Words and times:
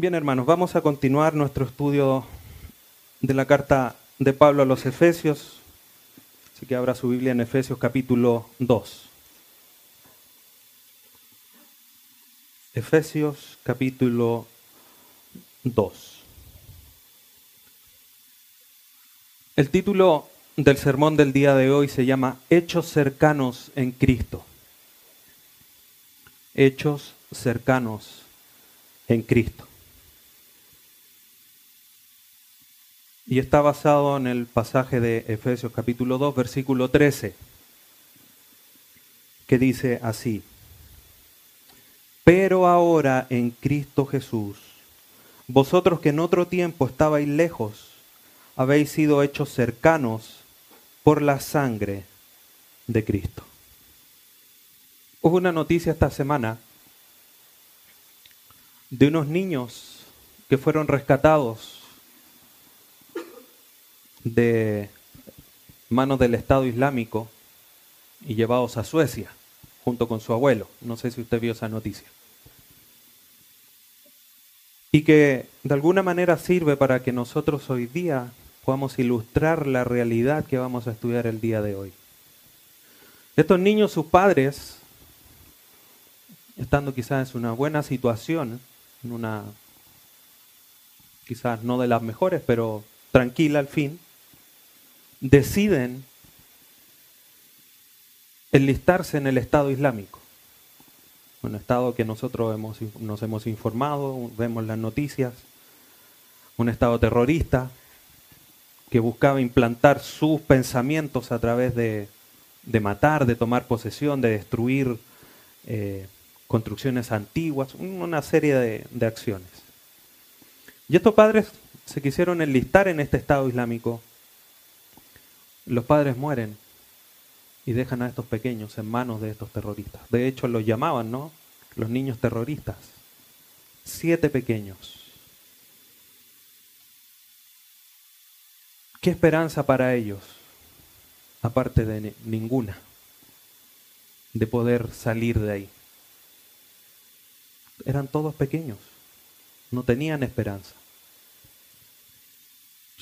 Bien, 0.00 0.14
hermanos, 0.14 0.46
vamos 0.46 0.76
a 0.76 0.80
continuar 0.80 1.34
nuestro 1.34 1.66
estudio 1.66 2.24
de 3.20 3.34
la 3.34 3.44
carta 3.44 3.96
de 4.18 4.32
Pablo 4.32 4.62
a 4.62 4.64
los 4.64 4.86
Efesios. 4.86 5.58
Así 6.56 6.64
que 6.64 6.74
abra 6.74 6.94
su 6.94 7.10
Biblia 7.10 7.32
en 7.32 7.42
Efesios 7.42 7.78
capítulo 7.78 8.48
2. 8.60 9.02
Efesios 12.72 13.58
capítulo 13.62 14.46
2. 15.64 16.22
El 19.56 19.68
título 19.68 20.30
del 20.56 20.78
sermón 20.78 21.18
del 21.18 21.34
día 21.34 21.54
de 21.54 21.70
hoy 21.70 21.88
se 21.88 22.06
llama 22.06 22.38
Hechos 22.48 22.88
cercanos 22.88 23.70
en 23.76 23.90
Cristo. 23.90 24.46
Hechos 26.54 27.12
cercanos 27.30 28.22
en 29.06 29.20
Cristo. 29.20 29.66
Y 33.30 33.38
está 33.38 33.60
basado 33.60 34.16
en 34.16 34.26
el 34.26 34.46
pasaje 34.46 34.98
de 34.98 35.24
Efesios 35.28 35.70
capítulo 35.70 36.18
2, 36.18 36.34
versículo 36.34 36.90
13, 36.90 37.32
que 39.46 39.56
dice 39.56 40.00
así, 40.02 40.42
pero 42.24 42.66
ahora 42.66 43.28
en 43.30 43.50
Cristo 43.50 44.04
Jesús, 44.04 44.58
vosotros 45.46 46.00
que 46.00 46.08
en 46.08 46.18
otro 46.18 46.48
tiempo 46.48 46.88
estabais 46.88 47.28
lejos, 47.28 47.90
habéis 48.56 48.90
sido 48.90 49.22
hechos 49.22 49.50
cercanos 49.50 50.40
por 51.04 51.22
la 51.22 51.38
sangre 51.38 52.02
de 52.88 53.04
Cristo. 53.04 53.44
Hubo 55.22 55.36
una 55.36 55.52
noticia 55.52 55.92
esta 55.92 56.10
semana 56.10 56.58
de 58.90 59.06
unos 59.06 59.28
niños 59.28 60.00
que 60.48 60.58
fueron 60.58 60.88
rescatados 60.88 61.79
de 64.24 64.90
manos 65.88 66.18
del 66.18 66.34
Estado 66.34 66.66
Islámico 66.66 67.28
y 68.26 68.34
llevados 68.34 68.76
a 68.76 68.84
Suecia 68.84 69.30
junto 69.84 70.08
con 70.08 70.20
su 70.20 70.32
abuelo. 70.32 70.68
No 70.80 70.96
sé 70.96 71.10
si 71.10 71.20
usted 71.20 71.40
vio 71.40 71.52
esa 71.52 71.68
noticia. 71.68 72.06
Y 74.92 75.02
que 75.02 75.46
de 75.62 75.74
alguna 75.74 76.02
manera 76.02 76.36
sirve 76.36 76.76
para 76.76 77.02
que 77.02 77.12
nosotros 77.12 77.70
hoy 77.70 77.86
día 77.86 78.32
podamos 78.64 78.98
ilustrar 78.98 79.66
la 79.66 79.84
realidad 79.84 80.44
que 80.44 80.58
vamos 80.58 80.86
a 80.86 80.92
estudiar 80.92 81.26
el 81.26 81.40
día 81.40 81.62
de 81.62 81.74
hoy. 81.74 81.92
Estos 83.36 83.58
niños, 83.58 83.92
sus 83.92 84.06
padres, 84.06 84.78
estando 86.56 86.92
quizás 86.92 87.30
en 87.30 87.38
una 87.38 87.52
buena 87.52 87.82
situación, 87.82 88.60
en 89.02 89.12
una 89.12 89.44
quizás 91.26 91.62
no 91.62 91.78
de 91.78 91.88
las 91.88 92.02
mejores, 92.02 92.42
pero 92.44 92.84
tranquila 93.12 93.60
al 93.60 93.68
fin, 93.68 94.00
deciden 95.20 96.04
enlistarse 98.52 99.18
en 99.18 99.26
el 99.26 99.38
Estado 99.38 99.70
Islámico. 99.70 100.18
Un 101.42 101.54
Estado 101.54 101.94
que 101.94 102.04
nosotros 102.04 102.54
hemos, 102.54 102.78
nos 102.98 103.22
hemos 103.22 103.46
informado, 103.46 104.30
vemos 104.36 104.64
las 104.64 104.78
noticias, 104.78 105.32
un 106.56 106.68
Estado 106.68 106.98
terrorista 106.98 107.70
que 108.90 109.00
buscaba 109.00 109.40
implantar 109.40 110.00
sus 110.00 110.40
pensamientos 110.40 111.32
a 111.32 111.38
través 111.38 111.74
de, 111.74 112.08
matar, 112.80 113.24
de 113.24 113.36
tomar 113.36 113.66
posesión, 113.66 114.20
de 114.20 114.30
destruir 114.30 114.98
eh, 115.66 116.06
construcciones 116.48 117.12
antiguas, 117.12 117.74
una 117.74 118.20
serie 118.20 118.54
de, 118.56 118.86
de 118.90 119.06
acciones. 119.06 119.48
Y 120.88 120.96
estos 120.96 121.14
padres 121.14 121.52
se 121.86 122.02
quisieron 122.02 122.42
enlistar 122.42 122.88
en 122.88 122.98
este 122.98 123.16
Estado 123.16 123.48
Islámico 123.48 124.02
los 125.66 125.84
padres 125.84 126.16
mueren 126.16 126.56
y 127.66 127.72
dejan 127.72 128.02
a 128.02 128.08
estos 128.08 128.26
pequeños 128.26 128.78
en 128.78 128.90
manos 128.90 129.20
de 129.20 129.30
estos 129.30 129.50
terroristas. 129.50 130.02
De 130.10 130.26
hecho, 130.26 130.48
los 130.48 130.64
llamaban, 130.64 131.10
¿no? 131.10 131.30
Los 131.76 131.90
niños 131.90 132.18
terroristas. 132.18 132.76
Siete 133.84 134.30
pequeños. 134.30 135.00
¿Qué 139.00 139.10
esperanza 139.10 139.64
para 139.64 139.94
ellos? 139.94 140.20
Aparte 141.42 141.86
de 141.86 142.14
ninguna, 142.24 142.78
de 144.34 144.46
poder 144.46 144.92
salir 144.92 145.38
de 145.38 145.52
ahí. 145.52 145.70
Eran 147.86 148.08
todos 148.08 148.34
pequeños, 148.34 148.76
no 149.70 149.84
tenían 149.84 150.22
esperanza. 150.22 150.74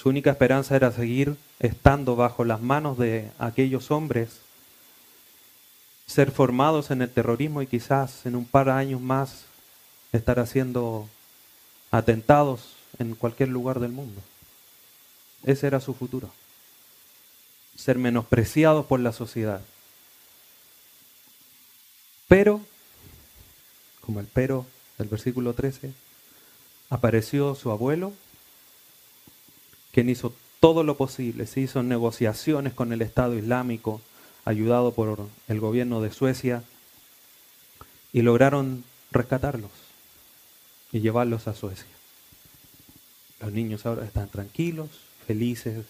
Su 0.00 0.10
única 0.10 0.31
esperanza 0.31 0.76
era 0.76 0.92
seguir 0.92 1.36
estando 1.59 2.14
bajo 2.14 2.44
las 2.44 2.60
manos 2.60 2.98
de 2.98 3.32
aquellos 3.36 3.91
hombres, 3.91 4.42
ser 6.06 6.31
formados 6.31 6.92
en 6.92 7.03
el 7.03 7.10
terrorismo 7.10 7.62
y 7.62 7.66
quizás 7.66 8.25
en 8.25 8.36
un 8.36 8.44
par 8.44 8.66
de 8.66 8.72
años 8.72 9.00
más 9.00 9.47
estar 10.12 10.38
haciendo 10.38 11.09
atentados 11.91 12.76
en 13.00 13.16
cualquier 13.16 13.48
lugar 13.48 13.81
del 13.81 13.91
mundo. 13.91 14.20
Ese 15.42 15.66
era 15.66 15.81
su 15.81 15.94
futuro. 15.94 16.30
Ser 17.75 17.98
menospreciados 17.98 18.86
por 18.86 19.00
la 19.00 19.10
sociedad. 19.10 19.62
Pero, 22.28 22.60
como 24.00 24.20
el 24.20 24.26
pero 24.26 24.65
del 24.97 25.09
versículo 25.09 25.54
13, 25.54 25.92
apareció 26.88 27.56
su 27.56 27.72
abuelo 27.72 28.12
quien 29.98 30.10
hizo 30.10 30.32
todo 30.60 30.84
lo 30.84 30.97
posible, 30.97 31.44
se 31.48 31.59
hizo 31.59 31.82
negociaciones 31.82 32.72
con 32.72 32.92
el 32.92 33.03
Estado 33.03 33.36
Islámico, 33.36 34.00
ayudado 34.44 34.92
por 34.92 35.26
el 35.48 35.59
gobierno 35.59 36.00
de 36.00 36.12
Suecia, 36.12 36.62
y 38.12 38.22
lograron 38.22 38.84
rescatarlos 39.10 39.72
y 40.92 41.00
llevarlos 41.00 41.48
a 41.48 41.54
Suecia. 41.54 41.91
Los 43.41 43.50
niños 43.50 43.86
ahora 43.86 44.04
están 44.04 44.28
tranquilos, 44.28 44.88
felices, 45.26 45.84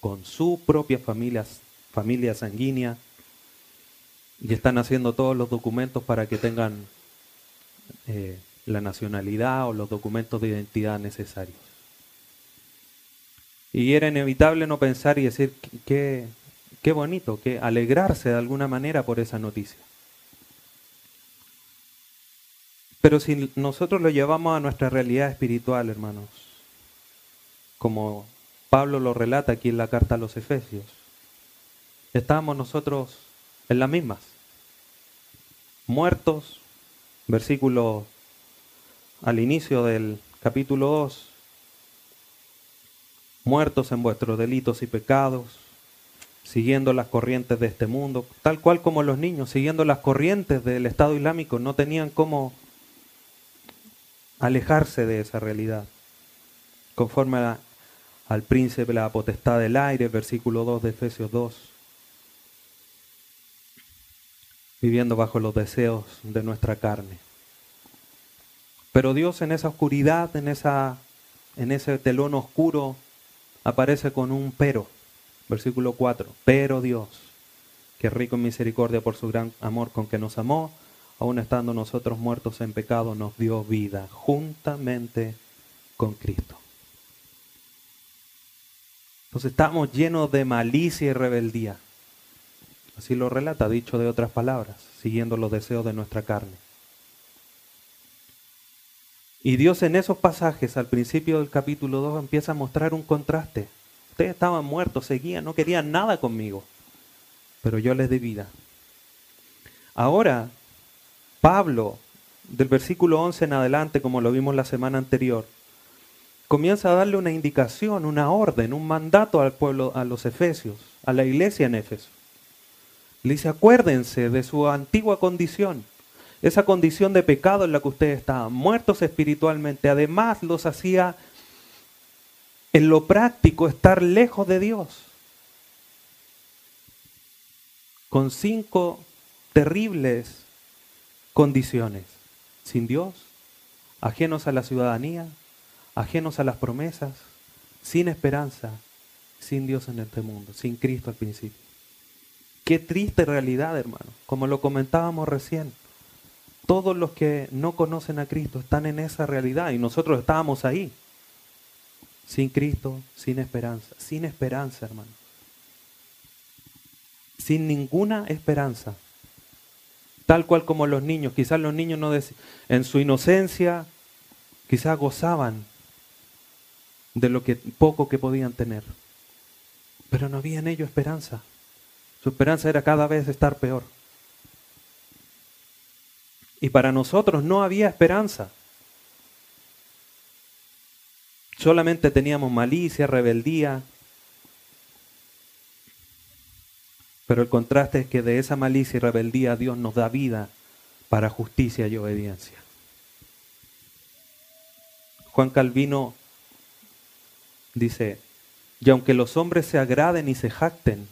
con 0.00 0.24
su 0.24 0.58
propia 0.64 0.98
familia, 0.98 1.44
familia 1.92 2.34
sanguínea, 2.34 2.96
y 4.40 4.54
están 4.54 4.78
haciendo 4.78 5.12
todos 5.12 5.36
los 5.36 5.50
documentos 5.50 6.02
para 6.02 6.26
que 6.26 6.38
tengan 6.38 6.86
eh, 8.06 8.38
la 8.64 8.80
nacionalidad 8.80 9.68
o 9.68 9.74
los 9.74 9.90
documentos 9.90 10.40
de 10.40 10.48
identidad 10.48 10.98
necesarios. 10.98 11.69
Y 13.72 13.94
era 13.94 14.08
inevitable 14.08 14.66
no 14.66 14.78
pensar 14.78 15.18
y 15.18 15.24
decir, 15.24 15.54
qué, 15.86 16.26
qué 16.82 16.92
bonito, 16.92 17.40
que 17.40 17.58
alegrarse 17.58 18.30
de 18.30 18.38
alguna 18.38 18.68
manera 18.68 19.04
por 19.04 19.20
esa 19.20 19.38
noticia. 19.38 19.78
Pero 23.00 23.20
si 23.20 23.50
nosotros 23.54 24.00
lo 24.00 24.10
llevamos 24.10 24.56
a 24.56 24.60
nuestra 24.60 24.90
realidad 24.90 25.30
espiritual, 25.30 25.88
hermanos, 25.88 26.28
como 27.78 28.26
Pablo 28.68 29.00
lo 29.00 29.14
relata 29.14 29.52
aquí 29.52 29.70
en 29.70 29.78
la 29.78 29.88
carta 29.88 30.16
a 30.16 30.18
los 30.18 30.36
Efesios, 30.36 30.84
estamos 32.12 32.56
nosotros 32.56 33.18
en 33.68 33.78
las 33.78 33.88
mismas, 33.88 34.18
muertos, 35.86 36.60
versículo 37.26 38.04
al 39.22 39.38
inicio 39.38 39.84
del 39.84 40.20
capítulo 40.42 40.88
2, 40.88 41.29
muertos 43.50 43.90
en 43.90 44.04
vuestros 44.04 44.38
delitos 44.38 44.80
y 44.82 44.86
pecados, 44.86 45.58
siguiendo 46.44 46.92
las 46.92 47.08
corrientes 47.08 47.58
de 47.58 47.66
este 47.66 47.88
mundo, 47.88 48.24
tal 48.42 48.60
cual 48.60 48.80
como 48.80 49.02
los 49.02 49.18
niños, 49.18 49.50
siguiendo 49.50 49.84
las 49.84 49.98
corrientes 49.98 50.64
del 50.64 50.86
Estado 50.86 51.16
Islámico, 51.16 51.58
no 51.58 51.74
tenían 51.74 52.10
cómo 52.10 52.52
alejarse 54.38 55.04
de 55.04 55.20
esa 55.20 55.40
realidad. 55.40 55.84
Conforme 56.94 57.56
al 58.28 58.42
príncipe 58.42 58.92
la 58.92 59.10
potestad 59.10 59.58
del 59.58 59.76
aire, 59.76 60.06
versículo 60.06 60.64
2 60.64 60.82
de 60.82 60.90
Efesios 60.90 61.32
2, 61.32 61.56
viviendo 64.80 65.16
bajo 65.16 65.40
los 65.40 65.56
deseos 65.56 66.04
de 66.22 66.44
nuestra 66.44 66.76
carne. 66.76 67.18
Pero 68.92 69.12
Dios 69.12 69.42
en 69.42 69.50
esa 69.50 69.68
oscuridad, 69.68 70.34
en, 70.36 70.46
esa, 70.46 70.98
en 71.56 71.72
ese 71.72 71.98
telón 71.98 72.34
oscuro 72.34 72.94
aparece 73.64 74.12
con 74.12 74.32
un 74.32 74.52
pero. 74.52 74.86
Versículo 75.48 75.92
4. 75.92 76.26
Pero 76.44 76.80
Dios, 76.80 77.08
que 77.98 78.10
rico 78.10 78.36
en 78.36 78.42
misericordia 78.42 79.00
por 79.00 79.16
su 79.16 79.28
gran 79.28 79.52
amor 79.60 79.90
con 79.90 80.06
que 80.06 80.18
nos 80.18 80.38
amó, 80.38 80.72
aun 81.18 81.38
estando 81.38 81.74
nosotros 81.74 82.18
muertos 82.18 82.60
en 82.60 82.72
pecado, 82.72 83.14
nos 83.14 83.36
dio 83.36 83.64
vida 83.64 84.08
juntamente 84.10 85.34
con 85.96 86.14
Cristo. 86.14 86.56
Entonces 89.28 89.50
estamos 89.52 89.92
llenos 89.92 90.32
de 90.32 90.44
malicia 90.44 91.08
y 91.08 91.12
rebeldía. 91.12 91.76
Así 92.96 93.14
lo 93.14 93.28
relata, 93.28 93.68
dicho 93.68 93.96
de 93.98 94.08
otras 94.08 94.30
palabras, 94.30 94.76
siguiendo 95.00 95.36
los 95.36 95.50
deseos 95.50 95.84
de 95.84 95.92
nuestra 95.92 96.22
carne. 96.22 96.56
Y 99.42 99.56
Dios 99.56 99.82
en 99.82 99.96
esos 99.96 100.18
pasajes, 100.18 100.76
al 100.76 100.86
principio 100.86 101.38
del 101.38 101.48
capítulo 101.48 102.00
2, 102.00 102.20
empieza 102.20 102.52
a 102.52 102.54
mostrar 102.54 102.92
un 102.92 103.02
contraste. 103.02 103.68
Ustedes 104.10 104.32
estaban 104.32 104.64
muertos, 104.64 105.06
seguían, 105.06 105.44
no 105.44 105.54
querían 105.54 105.90
nada 105.90 106.18
conmigo, 106.18 106.62
pero 107.62 107.78
yo 107.78 107.94
les 107.94 108.10
di 108.10 108.18
vida. 108.18 108.48
Ahora, 109.94 110.50
Pablo, 111.40 111.98
del 112.48 112.68
versículo 112.68 113.22
11 113.22 113.46
en 113.46 113.52
adelante, 113.54 114.02
como 114.02 114.20
lo 114.20 114.30
vimos 114.30 114.54
la 114.54 114.66
semana 114.66 114.98
anterior, 114.98 115.46
comienza 116.48 116.90
a 116.90 116.94
darle 116.94 117.16
una 117.16 117.30
indicación, 117.30 118.04
una 118.04 118.30
orden, 118.30 118.74
un 118.74 118.86
mandato 118.86 119.40
al 119.40 119.52
pueblo, 119.52 119.92
a 119.94 120.04
los 120.04 120.26
efesios, 120.26 120.76
a 121.06 121.14
la 121.14 121.24
iglesia 121.24 121.66
en 121.66 121.76
Éfeso. 121.76 122.08
Le 123.22 123.34
dice, 123.34 123.48
acuérdense 123.48 124.28
de 124.28 124.42
su 124.42 124.68
antigua 124.68 125.18
condición, 125.18 125.84
esa 126.42 126.64
condición 126.64 127.12
de 127.12 127.22
pecado 127.22 127.64
en 127.64 127.72
la 127.72 127.80
que 127.80 127.88
ustedes 127.88 128.18
estaban, 128.18 128.52
muertos 128.52 129.02
espiritualmente. 129.02 129.88
Además 129.88 130.42
los 130.42 130.66
hacía 130.66 131.16
en 132.72 132.88
lo 132.88 133.06
práctico 133.06 133.68
estar 133.68 134.02
lejos 134.02 134.46
de 134.46 134.58
Dios. 134.58 135.02
Con 138.08 138.30
cinco 138.30 139.00
terribles 139.52 140.44
condiciones. 141.32 142.04
Sin 142.64 142.86
Dios, 142.86 143.14
ajenos 144.00 144.46
a 144.46 144.52
la 144.52 144.62
ciudadanía, 144.62 145.26
ajenos 145.94 146.38
a 146.38 146.44
las 146.44 146.56
promesas, 146.56 147.14
sin 147.82 148.08
esperanza, 148.08 148.70
sin 149.40 149.66
Dios 149.66 149.88
en 149.88 149.98
este 149.98 150.22
mundo, 150.22 150.52
sin 150.52 150.76
Cristo 150.76 151.10
al 151.10 151.16
principio. 151.16 151.58
Qué 152.64 152.78
triste 152.78 153.24
realidad, 153.24 153.76
hermano, 153.78 154.06
como 154.26 154.46
lo 154.46 154.60
comentábamos 154.60 155.28
recién. 155.28 155.72
Todos 156.70 156.96
los 156.96 157.10
que 157.10 157.48
no 157.50 157.72
conocen 157.72 158.20
a 158.20 158.26
Cristo 158.26 158.60
están 158.60 158.86
en 158.86 159.00
esa 159.00 159.26
realidad 159.26 159.72
y 159.72 159.78
nosotros 159.78 160.20
estábamos 160.20 160.64
ahí. 160.64 160.92
Sin 162.28 162.48
Cristo, 162.48 163.00
sin 163.16 163.40
esperanza, 163.40 163.92
sin 163.98 164.24
esperanza, 164.24 164.86
hermano. 164.86 165.10
Sin 167.38 167.66
ninguna 167.66 168.24
esperanza. 168.28 168.94
Tal 170.26 170.46
cual 170.46 170.64
como 170.64 170.86
los 170.86 171.02
niños, 171.02 171.32
quizás 171.32 171.58
los 171.58 171.74
niños 171.74 171.98
no 171.98 172.12
en 172.68 172.84
su 172.84 173.00
inocencia, 173.00 173.84
quizás 174.68 174.96
gozaban 174.96 175.64
de 177.14 177.30
lo 177.30 177.42
que 177.42 177.56
poco 177.56 178.08
que 178.08 178.18
podían 178.18 178.52
tener. 178.52 178.84
Pero 180.08 180.28
no 180.28 180.36
había 180.38 180.60
en 180.60 180.68
ellos 180.68 180.88
esperanza. 180.88 181.42
Su 182.22 182.28
esperanza 182.28 182.68
era 182.68 182.82
cada 182.82 183.08
vez 183.08 183.26
estar 183.26 183.56
peor. 183.58 183.82
Y 186.60 186.70
para 186.70 186.92
nosotros 186.92 187.42
no 187.42 187.62
había 187.62 187.88
esperanza. 187.88 188.50
Solamente 191.56 192.10
teníamos 192.10 192.50
malicia, 192.50 193.06
rebeldía. 193.06 193.82
Pero 197.26 197.42
el 197.42 197.48
contraste 197.48 198.00
es 198.00 198.06
que 198.06 198.22
de 198.22 198.38
esa 198.38 198.56
malicia 198.56 198.96
y 198.96 199.00
rebeldía 199.00 199.56
Dios 199.56 199.76
nos 199.76 199.94
da 199.94 200.08
vida 200.08 200.48
para 201.08 201.28
justicia 201.28 201.86
y 201.86 201.96
obediencia. 201.96 202.58
Juan 205.32 205.50
Calvino 205.50 206.14
dice, 207.74 208.18
y 208.80 208.90
aunque 208.90 209.14
los 209.14 209.36
hombres 209.36 209.66
se 209.66 209.78
agraden 209.78 210.28
y 210.28 210.34
se 210.34 210.50
jacten, 210.50 211.08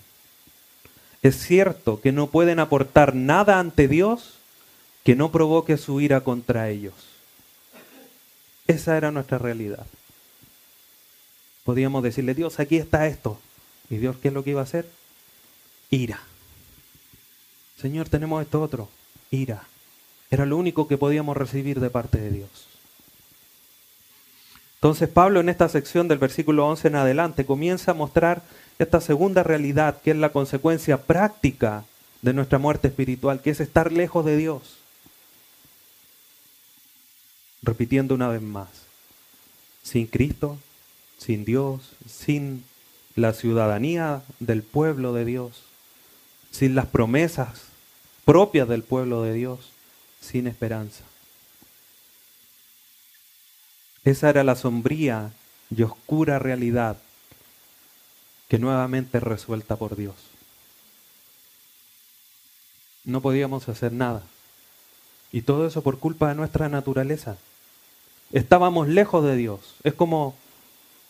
es 1.23 1.37
cierto 1.37 2.01
que 2.01 2.13
no 2.13 2.29
pueden 2.29 2.59
aportar 2.59 3.15
nada 3.15 3.59
ante 3.59 3.89
Dios 3.89 4.38
que 5.09 5.17
no 5.17 5.33
provoque 5.33 5.79
su 5.79 6.03
ira 6.03 6.21
contra 6.21 6.69
ellos. 6.69 6.93
Esa 8.67 8.95
era 8.95 9.11
nuestra 9.11 9.39
realidad. 9.39 9.87
Podíamos 11.65 12.03
decirle, 12.03 12.35
Dios, 12.35 12.61
aquí 12.61 12.77
está 12.77 13.07
esto. 13.07 13.41
¿Y 13.89 13.97
Dios 13.97 14.17
qué 14.21 14.29
es 14.29 14.35
lo 14.35 14.45
que 14.45 14.51
iba 14.51 14.61
a 14.61 14.65
hacer? 14.65 14.87
Ira. 15.89 16.21
Señor, 17.81 18.11
tenemos 18.11 18.43
esto 18.43 18.61
otro. 18.61 18.91
Ira. 19.31 19.63
Era 20.31 20.45
lo 20.45 20.59
único 20.59 20.87
que 20.87 20.99
podíamos 20.99 21.39
recibir 21.39 21.81
de 21.81 21.89
parte 21.89 22.19
de 22.19 22.31
Dios. 22.31 22.69
Entonces 24.75 25.09
Pablo 25.09 25.41
en 25.41 25.49
esta 25.49 25.71
sección 25.71 26.07
del 26.09 26.19
versículo 26.19 26.69
11 26.69 26.89
en 26.89 26.97
adelante 26.97 27.47
comienza 27.47 27.93
a 27.93 27.95
mostrar 27.95 28.43
esta 28.79 29.01
segunda 29.01 29.43
realidad 29.43 30.03
que 30.03 30.11
es 30.11 30.19
la 30.19 30.33
consecuencia 30.33 30.99
práctica 30.99 31.85
de 32.21 32.35
nuestra 32.35 32.59
muerte 32.59 32.89
espiritual, 32.89 33.41
que 33.41 33.49
es 33.49 33.61
estar 33.61 33.91
lejos 33.91 34.27
de 34.27 34.37
Dios. 34.37 34.79
Repitiendo 37.63 38.15
una 38.15 38.29
vez 38.29 38.43
más, 38.43 38.69
sin 39.83 40.07
Cristo, 40.07 40.59
sin 41.19 41.45
Dios, 41.45 41.93
sin 42.09 42.65
la 43.17 43.33
ciudadanía 43.33 44.23
del 44.39 44.63
pueblo 44.63 45.13
de 45.13 45.25
Dios, 45.25 45.63
sin 46.51 46.75
las 46.75 46.87
promesas 46.87 47.65
propias 48.25 48.69
del 48.69 48.83
pueblo 48.83 49.23
de 49.23 49.33
Dios, 49.33 49.71
sin 50.21 50.47
esperanza. 50.47 51.05
Esa 54.05 54.31
era 54.31 54.45
la 54.45 54.55
sombría 54.55 55.33
y 55.75 55.83
oscura 55.83 56.39
realidad 56.39 56.99
que 58.49 58.59
nuevamente 58.59 59.21
resuelta 59.21 59.77
por 59.77 59.97
Dios. 59.97 60.15
No 63.05 63.21
podíamos 63.21 63.69
hacer 63.69 63.93
nada. 63.93 64.23
Y 65.33 65.43
todo 65.43 65.67
eso 65.67 65.83
por 65.83 65.99
culpa 65.99 66.29
de 66.29 66.35
nuestra 66.35 66.69
naturaleza. 66.69 67.37
Estábamos 68.33 68.89
lejos 68.89 69.25
de 69.25 69.37
Dios. 69.37 69.61
Es 69.85 69.95
como 69.95 70.35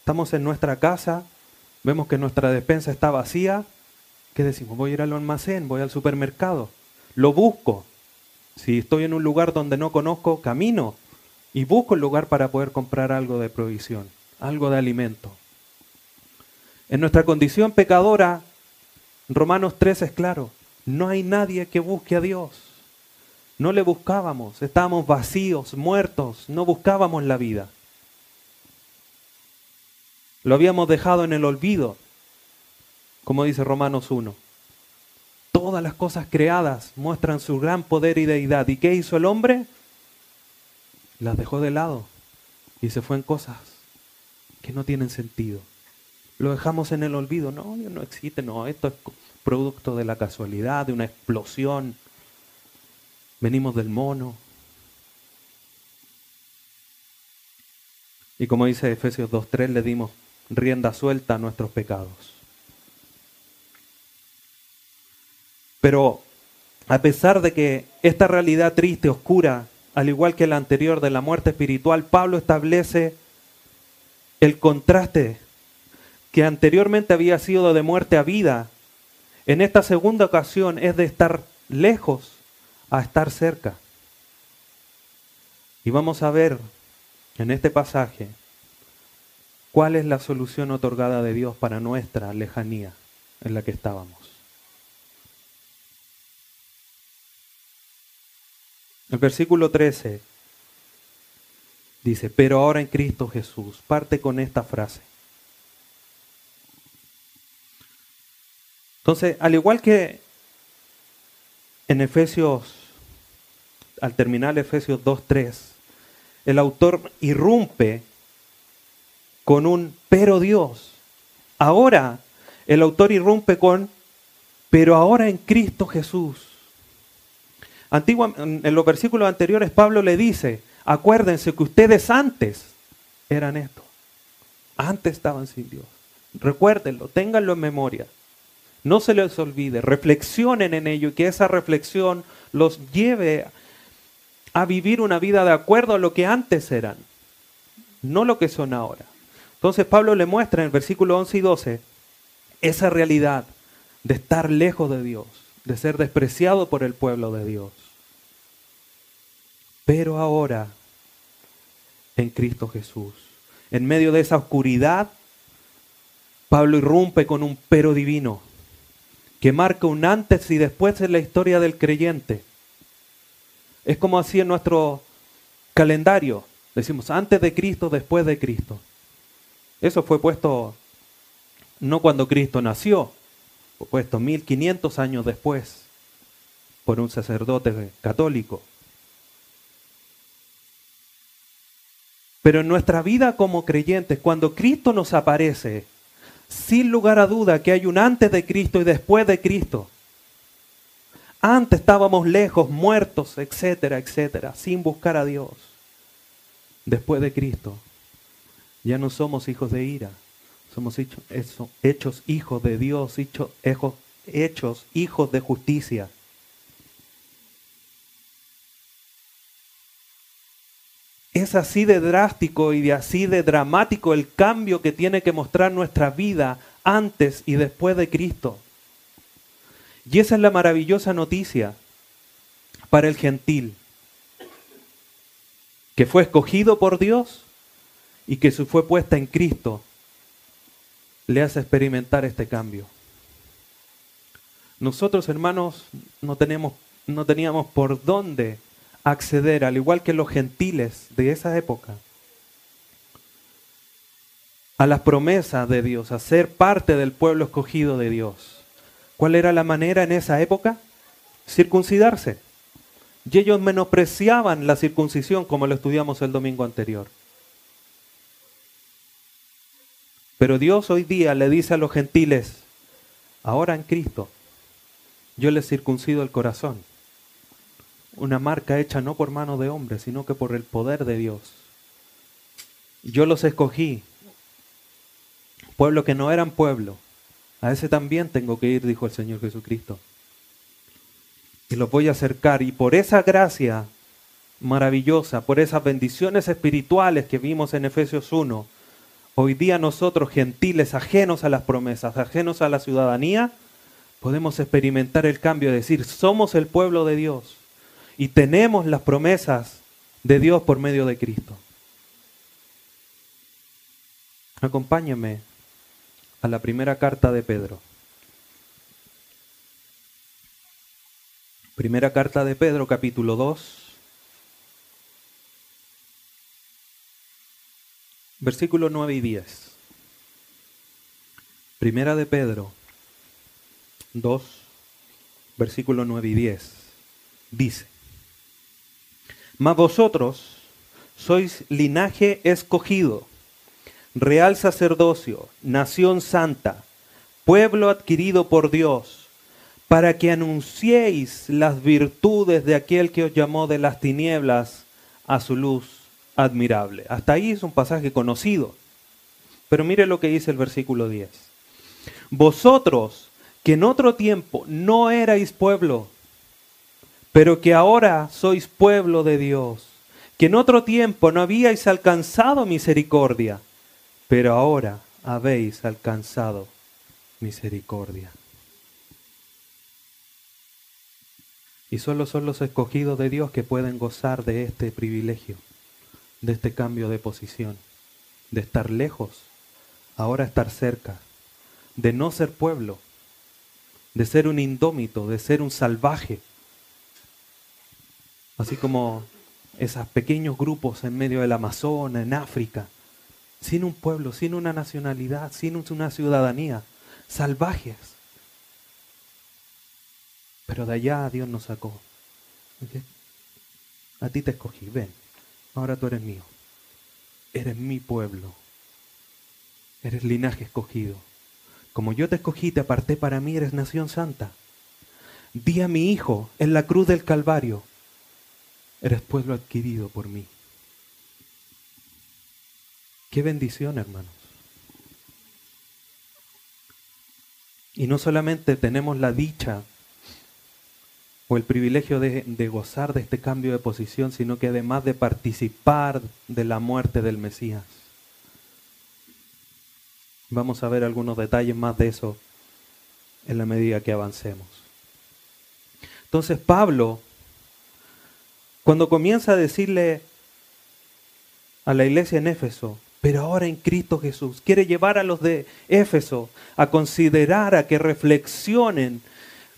estamos 0.00 0.32
en 0.32 0.44
nuestra 0.44 0.76
casa, 0.76 1.24
vemos 1.82 2.08
que 2.08 2.18
nuestra 2.18 2.50
despensa 2.50 2.90
está 2.90 3.10
vacía. 3.10 3.64
¿Qué 4.34 4.44
decimos? 4.44 4.76
Voy 4.76 4.90
a 4.90 4.94
ir 4.94 5.02
al 5.02 5.12
almacén, 5.12 5.68
voy 5.68 5.82
al 5.82 5.90
supermercado. 5.90 6.70
Lo 7.14 7.32
busco. 7.32 7.84
Si 8.56 8.78
estoy 8.78 9.04
en 9.04 9.14
un 9.14 9.22
lugar 9.22 9.52
donde 9.52 9.76
no 9.76 9.92
conozco, 9.92 10.40
camino 10.40 10.94
y 11.52 11.64
busco 11.64 11.94
el 11.94 12.00
lugar 12.00 12.26
para 12.26 12.48
poder 12.48 12.72
comprar 12.72 13.12
algo 13.12 13.38
de 13.38 13.48
provisión, 13.48 14.08
algo 14.40 14.70
de 14.70 14.78
alimento. 14.78 15.32
En 16.88 17.00
nuestra 17.00 17.24
condición 17.24 17.72
pecadora, 17.72 18.42
Romanos 19.28 19.74
3 19.78 20.02
es 20.02 20.12
claro, 20.12 20.50
no 20.86 21.08
hay 21.08 21.22
nadie 21.22 21.66
que 21.66 21.80
busque 21.80 22.16
a 22.16 22.20
Dios. 22.20 22.67
No 23.58 23.72
le 23.72 23.82
buscábamos, 23.82 24.62
estábamos 24.62 25.06
vacíos, 25.06 25.74
muertos, 25.74 26.44
no 26.48 26.64
buscábamos 26.64 27.24
la 27.24 27.36
vida. 27.36 27.68
Lo 30.44 30.54
habíamos 30.54 30.88
dejado 30.88 31.24
en 31.24 31.32
el 31.32 31.44
olvido, 31.44 31.96
como 33.24 33.44
dice 33.44 33.64
Romanos 33.64 34.10
1. 34.10 34.34
Todas 35.52 35.82
las 35.82 35.94
cosas 35.94 36.26
creadas 36.30 36.92
muestran 36.94 37.40
su 37.40 37.58
gran 37.58 37.82
poder 37.82 38.18
y 38.18 38.26
deidad. 38.26 38.68
¿Y 38.68 38.76
qué 38.76 38.94
hizo 38.94 39.16
el 39.16 39.24
hombre? 39.24 39.66
las 41.20 41.36
dejó 41.36 41.60
de 41.60 41.70
lado 41.70 42.06
y 42.80 42.90
se 42.90 43.02
fue 43.02 43.16
en 43.16 43.22
cosas 43.22 43.56
que 44.62 44.72
no 44.72 44.84
tienen 44.84 45.10
sentido. 45.10 45.60
Lo 46.38 46.52
dejamos 46.52 46.92
en 46.92 47.02
el 47.02 47.14
olvido. 47.14 47.50
No, 47.50 47.76
no 47.76 48.02
existe, 48.02 48.42
no, 48.42 48.66
esto 48.66 48.88
es 48.88 48.94
producto 49.42 49.96
de 49.96 50.04
la 50.04 50.16
casualidad, 50.16 50.86
de 50.86 50.92
una 50.92 51.04
explosión. 51.04 51.96
Venimos 53.40 53.74
del 53.74 53.88
mono. 53.88 54.36
Y 58.38 58.46
como 58.46 58.66
dice 58.66 58.90
Efesios 58.90 59.30
2.3, 59.30 59.68
le 59.68 59.82
dimos 59.82 60.10
rienda 60.50 60.92
suelta 60.92 61.34
a 61.34 61.38
nuestros 61.38 61.70
pecados. 61.70 62.32
Pero 65.80 66.22
a 66.88 67.02
pesar 67.02 67.40
de 67.40 67.52
que 67.52 67.84
esta 68.02 68.26
realidad 68.26 68.74
triste, 68.74 69.08
oscura, 69.08 69.66
al 69.94 70.08
igual 70.08 70.34
que 70.34 70.46
la 70.46 70.56
anterior 70.56 71.00
de 71.00 71.10
la 71.10 71.20
muerte 71.20 71.50
espiritual, 71.50 72.04
Pablo 72.04 72.38
establece 72.38 73.14
el 74.40 74.58
contraste 74.58 75.38
que 76.32 76.44
anteriormente 76.44 77.14
había 77.14 77.38
sido 77.38 77.74
de 77.74 77.82
muerte 77.82 78.16
a 78.16 78.22
vida. 78.22 78.70
En 79.46 79.60
esta 79.60 79.82
segunda 79.82 80.24
ocasión 80.24 80.78
es 80.78 80.96
de 80.96 81.04
estar 81.04 81.42
lejos 81.68 82.37
a 82.90 83.00
estar 83.00 83.30
cerca. 83.30 83.76
Y 85.84 85.90
vamos 85.90 86.22
a 86.22 86.30
ver 86.30 86.58
en 87.38 87.50
este 87.50 87.70
pasaje 87.70 88.28
cuál 89.72 89.96
es 89.96 90.04
la 90.04 90.18
solución 90.18 90.70
otorgada 90.70 91.22
de 91.22 91.32
Dios 91.34 91.56
para 91.56 91.80
nuestra 91.80 92.32
lejanía 92.34 92.92
en 93.42 93.54
la 93.54 93.62
que 93.62 93.70
estábamos. 93.70 94.18
El 99.10 99.18
versículo 99.18 99.70
13 99.70 100.20
dice, 102.02 102.30
pero 102.30 102.58
ahora 102.58 102.80
en 102.80 102.86
Cristo 102.86 103.28
Jesús, 103.28 103.78
parte 103.86 104.20
con 104.20 104.38
esta 104.38 104.62
frase. 104.62 105.00
Entonces, 108.98 109.36
al 109.40 109.54
igual 109.54 109.80
que 109.80 110.20
en 111.88 112.02
Efesios, 112.02 112.77
al 114.00 114.14
terminar 114.14 114.58
Efesios 114.58 115.00
2.3, 115.04 115.54
el 116.46 116.58
autor 116.58 117.12
irrumpe 117.20 118.02
con 119.44 119.66
un 119.66 119.94
pero 120.08 120.40
Dios. 120.40 120.92
Ahora 121.58 122.20
el 122.66 122.82
autor 122.82 123.12
irrumpe 123.12 123.58
con 123.58 123.90
pero 124.70 124.94
ahora 124.94 125.28
en 125.28 125.38
Cristo 125.38 125.86
Jesús. 125.86 126.48
En 127.90 128.74
los 128.74 128.84
versículos 128.84 129.26
anteriores 129.26 129.70
Pablo 129.70 130.02
le 130.02 130.16
dice, 130.16 130.60
acuérdense 130.84 131.54
que 131.54 131.62
ustedes 131.62 132.10
antes 132.10 132.66
eran 133.30 133.56
esto. 133.56 133.82
Antes 134.76 135.14
estaban 135.14 135.46
sin 135.46 135.68
Dios. 135.70 135.84
Recuérdenlo, 136.34 137.08
ténganlo 137.08 137.54
en 137.54 137.60
memoria. 137.60 138.06
No 138.84 139.00
se 139.00 139.14
les 139.14 139.38
olvide, 139.38 139.80
reflexionen 139.80 140.74
en 140.74 140.86
ello 140.86 141.08
y 141.08 141.12
que 141.12 141.26
esa 141.26 141.48
reflexión 141.48 142.24
los 142.52 142.92
lleve 142.92 143.46
a 144.60 144.66
vivir 144.66 145.00
una 145.00 145.18
vida 145.18 145.44
de 145.44 145.52
acuerdo 145.52 145.94
a 145.94 145.98
lo 145.98 146.14
que 146.14 146.26
antes 146.26 146.70
eran, 146.72 146.96
no 148.02 148.24
lo 148.24 148.38
que 148.38 148.48
son 148.48 148.72
ahora. 148.72 149.04
Entonces 149.54 149.86
Pablo 149.86 150.14
le 150.14 150.26
muestra 150.26 150.62
en 150.62 150.66
el 150.66 150.72
versículo 150.72 151.18
11 151.18 151.38
y 151.38 151.40
12 151.40 151.80
esa 152.60 152.90
realidad 152.90 153.44
de 154.04 154.14
estar 154.14 154.50
lejos 154.50 154.90
de 154.90 155.02
Dios, 155.02 155.26
de 155.64 155.76
ser 155.76 155.96
despreciado 155.96 156.68
por 156.68 156.82
el 156.82 156.94
pueblo 156.94 157.32
de 157.32 157.44
Dios. 157.44 157.72
Pero 159.84 160.18
ahora, 160.18 160.68
en 162.16 162.30
Cristo 162.30 162.68
Jesús, 162.68 163.14
en 163.70 163.86
medio 163.86 164.12
de 164.12 164.20
esa 164.20 164.36
oscuridad, 164.36 165.10
Pablo 166.48 166.78
irrumpe 166.78 167.26
con 167.26 167.42
un 167.42 167.58
pero 167.68 167.94
divino 167.94 168.42
que 169.40 169.52
marca 169.52 169.86
un 169.86 170.04
antes 170.04 170.50
y 170.50 170.58
después 170.58 171.00
en 171.00 171.12
la 171.12 171.18
historia 171.18 171.60
del 171.60 171.78
creyente. 171.78 172.42
Es 173.88 173.96
como 173.96 174.18
así 174.18 174.38
en 174.38 174.48
nuestro 174.48 175.02
calendario. 175.72 176.44
Decimos 176.74 177.08
antes 177.08 177.40
de 177.40 177.54
Cristo, 177.54 177.88
después 177.88 178.26
de 178.26 178.38
Cristo. 178.38 178.78
Eso 179.80 180.02
fue 180.02 180.20
puesto 180.20 180.74
no 181.80 182.00
cuando 182.00 182.28
Cristo 182.28 182.60
nació, 182.60 183.10
fue 183.78 183.86
puesto 183.86 184.20
1500 184.20 184.98
años 184.98 185.24
después 185.24 185.84
por 186.84 187.00
un 187.00 187.08
sacerdote 187.08 187.90
católico. 188.02 188.60
Pero 192.42 192.60
en 192.60 192.68
nuestra 192.68 193.00
vida 193.00 193.36
como 193.36 193.64
creyentes, 193.64 194.18
cuando 194.18 194.54
Cristo 194.54 194.92
nos 194.92 195.14
aparece, 195.14 195.86
sin 196.46 196.90
lugar 196.90 197.18
a 197.18 197.26
duda 197.26 197.62
que 197.62 197.72
hay 197.72 197.86
un 197.86 197.96
antes 197.96 198.30
de 198.30 198.44
Cristo 198.44 198.82
y 198.82 198.84
después 198.84 199.26
de 199.26 199.40
Cristo. 199.40 199.88
Antes 201.40 201.80
estábamos 201.80 202.26
lejos, 202.26 202.68
muertos, 202.68 203.38
etcétera, 203.38 203.98
etcétera, 203.98 204.54
sin 204.54 204.82
buscar 204.82 205.16
a 205.16 205.24
Dios. 205.24 205.50
Después 206.84 207.20
de 207.20 207.32
Cristo, 207.32 207.78
ya 208.82 208.98
no 208.98 209.08
somos 209.10 209.48
hijos 209.48 209.70
de 209.70 209.84
ira, 209.84 210.10
somos 210.74 210.98
hechos, 210.98 211.22
hechos 211.82 212.22
hijos 212.26 212.62
de 212.62 212.78
Dios, 212.78 213.18
hechos, 213.18 213.50
hechos 214.26 214.86
hijos 214.94 215.30
de 215.30 215.40
justicia. 215.40 216.10
Es 221.34 221.54
así 221.54 221.84
de 221.84 222.00
drástico 222.00 222.72
y 222.72 222.80
de 222.80 222.94
así 222.94 223.26
de 223.26 223.44
dramático 223.44 224.12
el 224.12 224.32
cambio 224.32 224.82
que 224.82 224.90
tiene 224.90 225.22
que 225.22 225.30
mostrar 225.30 225.70
nuestra 225.70 226.10
vida 226.10 226.58
antes 226.82 227.44
y 227.46 227.52
después 227.52 227.96
de 227.96 228.08
Cristo. 228.08 228.58
Y 230.10 230.20
esa 230.20 230.36
es 230.36 230.40
la 230.40 230.50
maravillosa 230.50 231.12
noticia 231.12 231.74
para 232.88 233.08
el 233.08 233.16
gentil, 233.16 233.74
que 235.94 236.06
fue 236.06 236.22
escogido 236.22 236.78
por 236.78 236.98
Dios 236.98 237.42
y 238.26 238.36
que 238.36 238.50
su 238.50 238.66
fue 238.66 238.86
puesta 238.86 239.16
en 239.16 239.26
Cristo, 239.26 239.82
le 241.26 241.42
hace 241.42 241.60
experimentar 241.60 242.24
este 242.24 242.46
cambio. 242.46 242.86
Nosotros, 244.80 245.28
hermanos, 245.28 245.84
no, 246.22 246.36
teníamos 246.36 247.66
por 247.74 248.02
dónde 248.02 248.58
acceder, 249.04 249.64
al 249.64 249.76
igual 249.76 250.02
que 250.02 250.12
los 250.12 250.28
gentiles 250.28 251.08
de 251.16 251.32
esa 251.32 251.56
época, 251.56 251.96
a 254.78 254.86
las 254.86 255.00
promesas 255.00 255.68
de 255.68 255.82
Dios, 255.82 256.12
a 256.12 256.18
ser 256.18 256.48
parte 256.48 256.96
del 256.96 257.12
pueblo 257.12 257.46
escogido 257.46 257.98
de 257.98 258.10
Dios. 258.10 258.57
¿Cuál 259.18 259.34
era 259.34 259.52
la 259.52 259.64
manera 259.64 260.02
en 260.04 260.12
esa 260.12 260.40
época? 260.40 260.78
Circuncidarse. 261.46 262.38
Y 263.30 263.38
ellos 263.38 263.60
menospreciaban 263.60 264.66
la 264.66 264.76
circuncisión 264.76 265.44
como 265.44 265.66
lo 265.66 265.74
estudiamos 265.74 266.22
el 266.22 266.32
domingo 266.32 266.64
anterior. 266.64 267.08
Pero 270.38 270.58
Dios 270.58 270.88
hoy 270.88 271.04
día 271.04 271.34
le 271.34 271.50
dice 271.50 271.74
a 271.74 271.76
los 271.76 271.90
gentiles, 271.90 272.62
ahora 273.42 273.74
en 273.74 273.82
Cristo, 273.82 274.30
yo 275.36 275.50
les 275.50 275.68
circuncido 275.68 276.22
el 276.22 276.30
corazón 276.30 276.82
una 278.18 278.38
marca 278.38 278.78
hecha 278.78 279.00
no 279.00 279.14
por 279.14 279.30
mano 279.30 279.56
de 279.58 279.68
hombre, 279.68 279.98
sino 279.98 280.24
que 280.24 280.34
por 280.34 280.54
el 280.54 280.62
poder 280.62 281.04
de 281.04 281.16
Dios. 281.16 281.40
Yo 283.02 283.26
los 283.26 283.44
escogí, 283.44 284.02
pueblo 285.76 286.04
que 286.04 286.14
no 286.14 286.30
eran 286.32 286.50
pueblo, 286.50 286.96
a 287.60 287.72
ese 287.72 287.88
también 287.88 288.28
tengo 288.28 288.58
que 288.58 288.66
ir, 288.66 288.86
dijo 288.86 289.06
el 289.06 289.12
Señor 289.12 289.40
Jesucristo. 289.40 289.98
Y 291.68 291.76
los 291.76 291.90
voy 291.90 292.08
a 292.08 292.12
acercar, 292.12 292.62
y 292.62 292.72
por 292.72 292.94
esa 292.94 293.22
gracia 293.22 293.84
maravillosa, 294.60 295.42
por 295.42 295.60
esas 295.60 295.84
bendiciones 295.84 296.48
espirituales 296.48 297.26
que 297.26 297.38
vimos 297.38 297.74
en 297.74 297.84
Efesios 297.84 298.32
1, 298.32 298.66
hoy 299.34 299.54
día 299.54 299.78
nosotros, 299.78 300.30
gentiles, 300.30 300.94
ajenos 300.94 301.44
a 301.44 301.48
las 301.48 301.62
promesas, 301.62 302.16
ajenos 302.16 302.62
a 302.62 302.68
la 302.68 302.80
ciudadanía, 302.80 303.52
podemos 304.20 304.58
experimentar 304.58 305.26
el 305.26 305.40
cambio, 305.40 305.70
de 305.70 305.76
decir, 305.76 306.04
somos 306.04 306.54
el 306.54 306.66
pueblo 306.66 307.04
de 307.04 307.16
Dios 307.16 307.56
y 308.16 308.28
tenemos 308.28 308.86
las 308.86 309.02
promesas 309.02 309.78
de 310.24 310.40
Dios 310.40 310.62
por 310.62 310.78
medio 310.78 311.06
de 311.06 311.16
Cristo. 311.16 311.56
Acompáñame 314.60 315.40
a 316.40 316.48
la 316.48 316.60
primera 316.60 316.98
carta 316.98 317.32
de 317.32 317.42
Pedro. 317.42 317.80
Primera 321.74 322.12
carta 322.12 322.44
de 322.44 322.56
Pedro, 322.56 322.86
capítulo 322.86 323.36
2, 323.36 323.88
versículos 328.40 328.90
9 328.90 329.14
y 329.14 329.20
10. 329.20 329.70
Primera 331.78 332.16
de 332.16 332.26
Pedro 332.26 332.72
2, 334.14 334.42
versículo 335.56 336.04
9 336.04 336.28
y 336.28 336.34
10. 336.34 336.72
Dice, 337.50 337.86
mas 339.58 339.76
vosotros 339.76 340.56
sois 341.16 341.64
linaje 341.68 342.40
escogido, 342.44 343.26
real 344.20 344.56
sacerdocio, 344.56 345.48
nación 345.62 346.20
santa, 346.20 346.84
pueblo 347.44 347.90
adquirido 347.90 348.48
por 348.48 348.70
Dios, 348.70 349.26
para 349.88 350.18
que 350.18 350.30
anunciéis 350.30 351.48
las 351.48 351.82
virtudes 351.82 352.64
de 352.64 352.74
aquel 352.74 353.10
que 353.10 353.24
os 353.24 353.34
llamó 353.34 353.66
de 353.66 353.78
las 353.78 354.00
tinieblas 354.00 354.84
a 355.26 355.40
su 355.40 355.56
luz 355.56 355.84
admirable. 356.36 357.04
Hasta 357.08 357.34
ahí 357.34 357.50
es 357.50 357.62
un 357.62 357.72
pasaje 357.72 358.12
conocido. 358.12 358.74
Pero 359.68 359.84
mire 359.84 360.06
lo 360.06 360.20
que 360.20 360.28
dice 360.28 360.50
el 360.50 360.56
versículo 360.56 361.08
10. 361.08 361.28
Vosotros, 362.30 363.28
que 363.62 363.74
en 363.74 363.84
otro 363.84 364.14
tiempo 364.14 364.64
no 364.66 365.10
erais 365.10 365.52
pueblo, 365.52 366.08
pero 367.32 367.60
que 367.60 367.74
ahora 367.74 368.28
sois 368.32 368.66
pueblo 368.66 369.24
de 369.24 369.36
Dios, 369.36 369.86
que 370.38 370.46
en 370.46 370.54
otro 370.54 370.84
tiempo 370.84 371.32
no 371.32 371.42
habíais 371.42 371.86
alcanzado 371.86 372.64
misericordia, 372.64 373.60
pero 374.28 374.52
ahora 374.52 375.00
habéis 375.24 375.84
alcanzado 375.84 376.68
misericordia. 377.40 378.30
Y 381.90 381.98
solo 381.98 382.26
son 382.26 382.44
los 382.44 382.60
escogidos 382.60 383.18
de 383.18 383.30
Dios 383.30 383.50
que 383.50 383.62
pueden 383.62 383.98
gozar 383.98 384.44
de 384.44 384.64
este 384.64 384.92
privilegio, 384.92 385.56
de 386.42 386.52
este 386.52 386.74
cambio 386.74 387.08
de 387.08 387.18
posición, 387.18 387.78
de 388.50 388.60
estar 388.60 388.90
lejos, 388.90 389.30
ahora 390.16 390.44
estar 390.44 390.70
cerca, 390.70 391.18
de 391.96 392.12
no 392.12 392.30
ser 392.30 392.52
pueblo, 392.52 392.98
de 394.12 394.26
ser 394.26 394.46
un 394.46 394.58
indómito, 394.58 395.26
de 395.26 395.38
ser 395.38 395.62
un 395.62 395.70
salvaje, 395.70 396.40
así 398.58 398.76
como 398.76 399.24
esos 399.78 400.06
pequeños 400.08 400.58
grupos 400.58 401.04
en 401.04 401.16
medio 401.16 401.40
del 401.40 401.52
Amazonas, 401.52 402.24
en 402.24 402.34
África, 402.34 402.88
sin 403.60 403.84
un 403.84 403.94
pueblo, 403.94 404.32
sin 404.32 404.54
una 404.54 404.72
nacionalidad, 404.72 405.52
sin 405.52 405.76
una 405.76 406.10
ciudadanía, 406.10 406.82
salvajes. 407.28 407.96
Pero 410.66 410.86
de 410.86 410.94
allá 410.94 411.30
Dios 411.30 411.48
nos 411.48 411.64
sacó. 411.64 411.98
A 414.20 414.28
ti 414.28 414.42
te 414.42 414.52
escogí, 414.52 414.88
ven, 414.88 415.12
ahora 415.74 415.96
tú 415.96 416.06
eres 416.06 416.20
mío. 416.20 416.42
Eres 417.52 417.76
mi 417.76 418.00
pueblo. 418.00 418.54
Eres 420.02 420.24
linaje 420.24 420.64
escogido. 420.64 421.16
Como 421.92 422.12
yo 422.12 422.28
te 422.28 422.36
escogí, 422.36 422.70
te 422.70 422.80
aparté 422.80 423.16
para 423.16 423.40
mí, 423.40 423.56
eres 423.56 423.72
nación 423.72 424.08
santa. 424.08 424.52
Di 425.54 425.80
a 425.80 425.88
mi 425.88 426.12
hijo 426.12 426.50
en 426.58 426.72
la 426.72 426.86
cruz 426.86 427.08
del 427.08 427.24
Calvario, 427.24 427.82
eres 429.00 429.20
pueblo 429.20 429.54
adquirido 429.54 430.08
por 430.08 430.28
mí. 430.28 430.46
Qué 433.30 433.42
bendición, 433.42 433.98
hermanos. 433.98 434.30
Y 437.94 438.06
no 438.06 438.18
solamente 438.18 438.76
tenemos 438.76 439.18
la 439.18 439.32
dicha 439.32 439.82
o 441.48 441.56
el 441.56 441.62
privilegio 441.62 442.20
de, 442.20 442.42
de, 442.46 442.68
gozar 442.68 443.12
de 443.12 443.20
este 443.20 443.38
cambio 443.38 443.72
de 443.72 443.78
posición, 443.78 444.32
sino 444.32 444.58
que 444.58 444.68
además 444.68 445.04
de 445.04 445.14
participar 445.14 446.22
de 446.46 446.64
la 446.64 446.78
muerte 446.78 447.22
del 447.22 447.38
Mesías. 447.38 447.82
Vamos 450.50 450.82
a 450.82 450.88
ver 450.88 451.04
algunos 451.04 451.36
detalles 451.36 451.74
más 451.74 451.98
de 451.98 452.08
eso 452.08 452.36
en 453.46 453.58
la 453.58 453.66
medida 453.66 454.00
que 454.00 454.12
avancemos. 454.12 454.66
Entonces 456.24 456.58
Pablo, 456.58 457.20
cuando 458.84 459.08
comienza 459.08 459.52
a 459.52 459.56
decirle 459.56 460.22
a 461.84 461.94
la 461.94 462.04
iglesia 462.04 462.38
en 462.38 462.46
Éfeso, 462.46 462.98
pero 463.20 463.40
ahora 463.40 463.66
en 463.66 463.76
Cristo 463.76 464.18
Jesús, 464.18 464.60
quiere 464.64 464.86
llevar 464.86 465.18
a 465.18 465.24
los 465.24 465.40
de 465.40 465.66
Éfeso 465.88 466.50
a 466.76 466.90
considerar, 466.90 467.74
a 467.74 467.86
que 467.86 467.98
reflexionen 467.98 469.22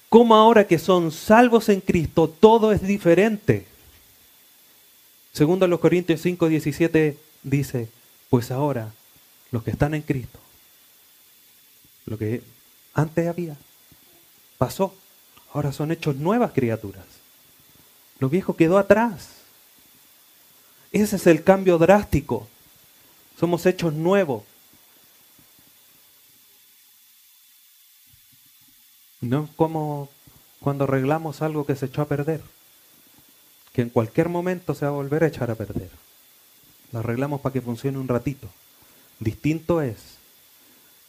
cómo 0.09 0.35
ahora 0.35 0.67
que 0.67 0.79
son 0.79 1.13
salvos 1.13 1.69
en 1.69 1.81
Cristo, 1.81 2.29
todo 2.29 2.73
es 2.73 2.83
diferente. 2.83 3.67
Segundo 5.33 5.67
los 5.69 5.81
Corintios 5.81 6.21
5, 6.21 6.49
17 6.49 7.17
dice, 7.43 7.89
pues 8.29 8.51
ahora 8.51 8.93
los 9.51 9.63
que 9.63 9.71
están 9.71 9.95
en 9.95 10.03
Cristo, 10.03 10.39
lo 12.07 12.19
que 12.19 12.43
antes 12.95 13.29
había, 13.29 13.57
pasó. 14.59 14.95
Ahora 15.53 15.73
son 15.73 15.91
hechos 15.91 16.17
nuevas 16.17 16.53
criaturas. 16.53 17.05
Lo 18.19 18.29
viejo 18.29 18.55
quedó 18.55 18.79
atrás. 18.79 19.31
Ese 20.93 21.17
es 21.17 21.27
el 21.27 21.43
cambio 21.43 21.79
drástico. 21.79 22.47
Somos 23.41 23.65
hechos 23.65 23.95
nuevos. 23.95 24.43
No 29.23 29.45
es 29.45 29.51
como 29.57 30.11
cuando 30.61 30.85
arreglamos 30.85 31.41
algo 31.41 31.65
que 31.65 31.75
se 31.75 31.87
echó 31.87 32.03
a 32.03 32.09
perder, 32.09 32.43
que 33.73 33.81
en 33.81 33.89
cualquier 33.89 34.29
momento 34.29 34.75
se 34.75 34.85
va 34.85 34.91
a 34.91 34.95
volver 34.95 35.25
a 35.25 35.29
echar 35.29 35.51
a 35.51 35.55
perder. 35.55 35.89
Lo 36.93 36.99
arreglamos 36.99 37.41
para 37.41 37.55
que 37.55 37.63
funcione 37.63 37.97
un 37.97 38.09
ratito. 38.09 38.47
Distinto 39.21 39.81
es 39.81 40.19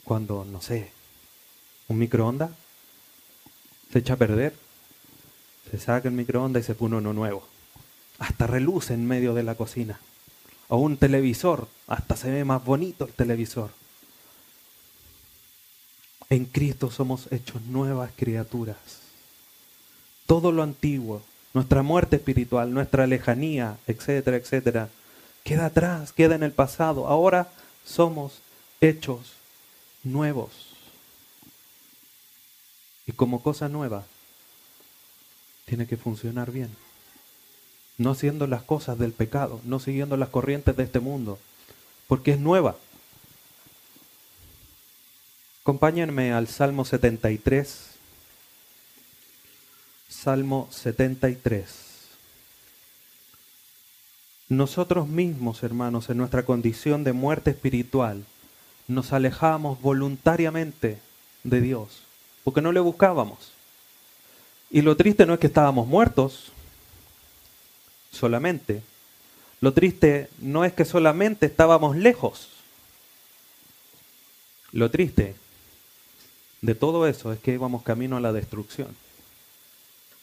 cuando, 0.05 0.45
no 0.45 0.61
sé, 0.61 0.89
un 1.89 1.97
microondas 1.97 2.51
se 3.91 3.99
echa 3.99 4.13
a 4.13 4.17
perder, 4.17 4.55
se 5.69 5.77
saca 5.77 6.07
el 6.07 6.13
microondas 6.13 6.63
y 6.63 6.65
se 6.65 6.75
pone 6.75 6.95
uno 6.95 7.11
nuevo. 7.11 7.45
Hasta 8.19 8.47
reluce 8.47 8.93
en 8.93 9.05
medio 9.05 9.33
de 9.33 9.43
la 9.43 9.55
cocina. 9.55 9.99
O 10.71 10.77
un 10.77 10.95
televisor, 10.95 11.67
hasta 11.85 12.15
se 12.15 12.31
ve 12.31 12.45
más 12.45 12.63
bonito 12.63 13.03
el 13.03 13.11
televisor. 13.11 13.71
En 16.29 16.45
Cristo 16.45 16.89
somos 16.89 17.29
hechos 17.29 17.61
nuevas 17.63 18.11
criaturas. 18.15 18.77
Todo 20.25 20.53
lo 20.53 20.63
antiguo, 20.63 21.21
nuestra 21.53 21.83
muerte 21.83 22.15
espiritual, 22.15 22.73
nuestra 22.73 23.05
lejanía, 23.05 23.79
etcétera, 23.85 24.37
etcétera, 24.37 24.87
queda 25.43 25.65
atrás, 25.65 26.13
queda 26.13 26.35
en 26.35 26.43
el 26.43 26.53
pasado. 26.53 27.05
Ahora 27.05 27.51
somos 27.83 28.39
hechos 28.79 29.33
nuevos. 30.05 30.51
Y 33.05 33.11
como 33.11 33.43
cosa 33.43 33.67
nueva, 33.67 34.05
tiene 35.65 35.85
que 35.85 35.97
funcionar 35.97 36.49
bien. 36.49 36.69
No 38.01 38.09
haciendo 38.09 38.47
las 38.47 38.63
cosas 38.63 38.97
del 38.97 39.11
pecado, 39.11 39.61
no 39.63 39.79
siguiendo 39.79 40.17
las 40.17 40.29
corrientes 40.29 40.75
de 40.75 40.81
este 40.81 40.99
mundo, 40.99 41.37
porque 42.07 42.31
es 42.31 42.39
nueva. 42.39 42.75
Acompáñenme 45.61 46.33
al 46.33 46.47
Salmo 46.47 46.83
73. 46.83 47.91
Salmo 50.09 50.67
73. 50.71 51.67
Nosotros 54.49 55.07
mismos, 55.07 55.61
hermanos, 55.61 56.09
en 56.09 56.17
nuestra 56.17 56.41
condición 56.41 57.03
de 57.03 57.13
muerte 57.13 57.51
espiritual, 57.51 58.25
nos 58.87 59.13
alejamos 59.13 59.79
voluntariamente 59.79 60.97
de 61.43 61.61
Dios, 61.61 62.01
porque 62.43 62.61
no 62.61 62.71
le 62.71 62.79
buscábamos. 62.79 63.51
Y 64.71 64.81
lo 64.81 64.97
triste 64.97 65.27
no 65.27 65.35
es 65.35 65.39
que 65.39 65.45
estábamos 65.45 65.85
muertos 65.85 66.51
solamente. 68.11 68.81
Lo 69.61 69.73
triste 69.73 70.29
no 70.39 70.65
es 70.65 70.73
que 70.73 70.85
solamente 70.85 71.45
estábamos 71.45 71.95
lejos. 71.95 72.49
Lo 74.71 74.89
triste 74.89 75.35
de 76.61 76.75
todo 76.75 77.07
eso 77.07 77.33
es 77.33 77.39
que 77.39 77.53
íbamos 77.53 77.83
camino 77.83 78.17
a 78.17 78.21
la 78.21 78.33
destrucción. 78.33 78.95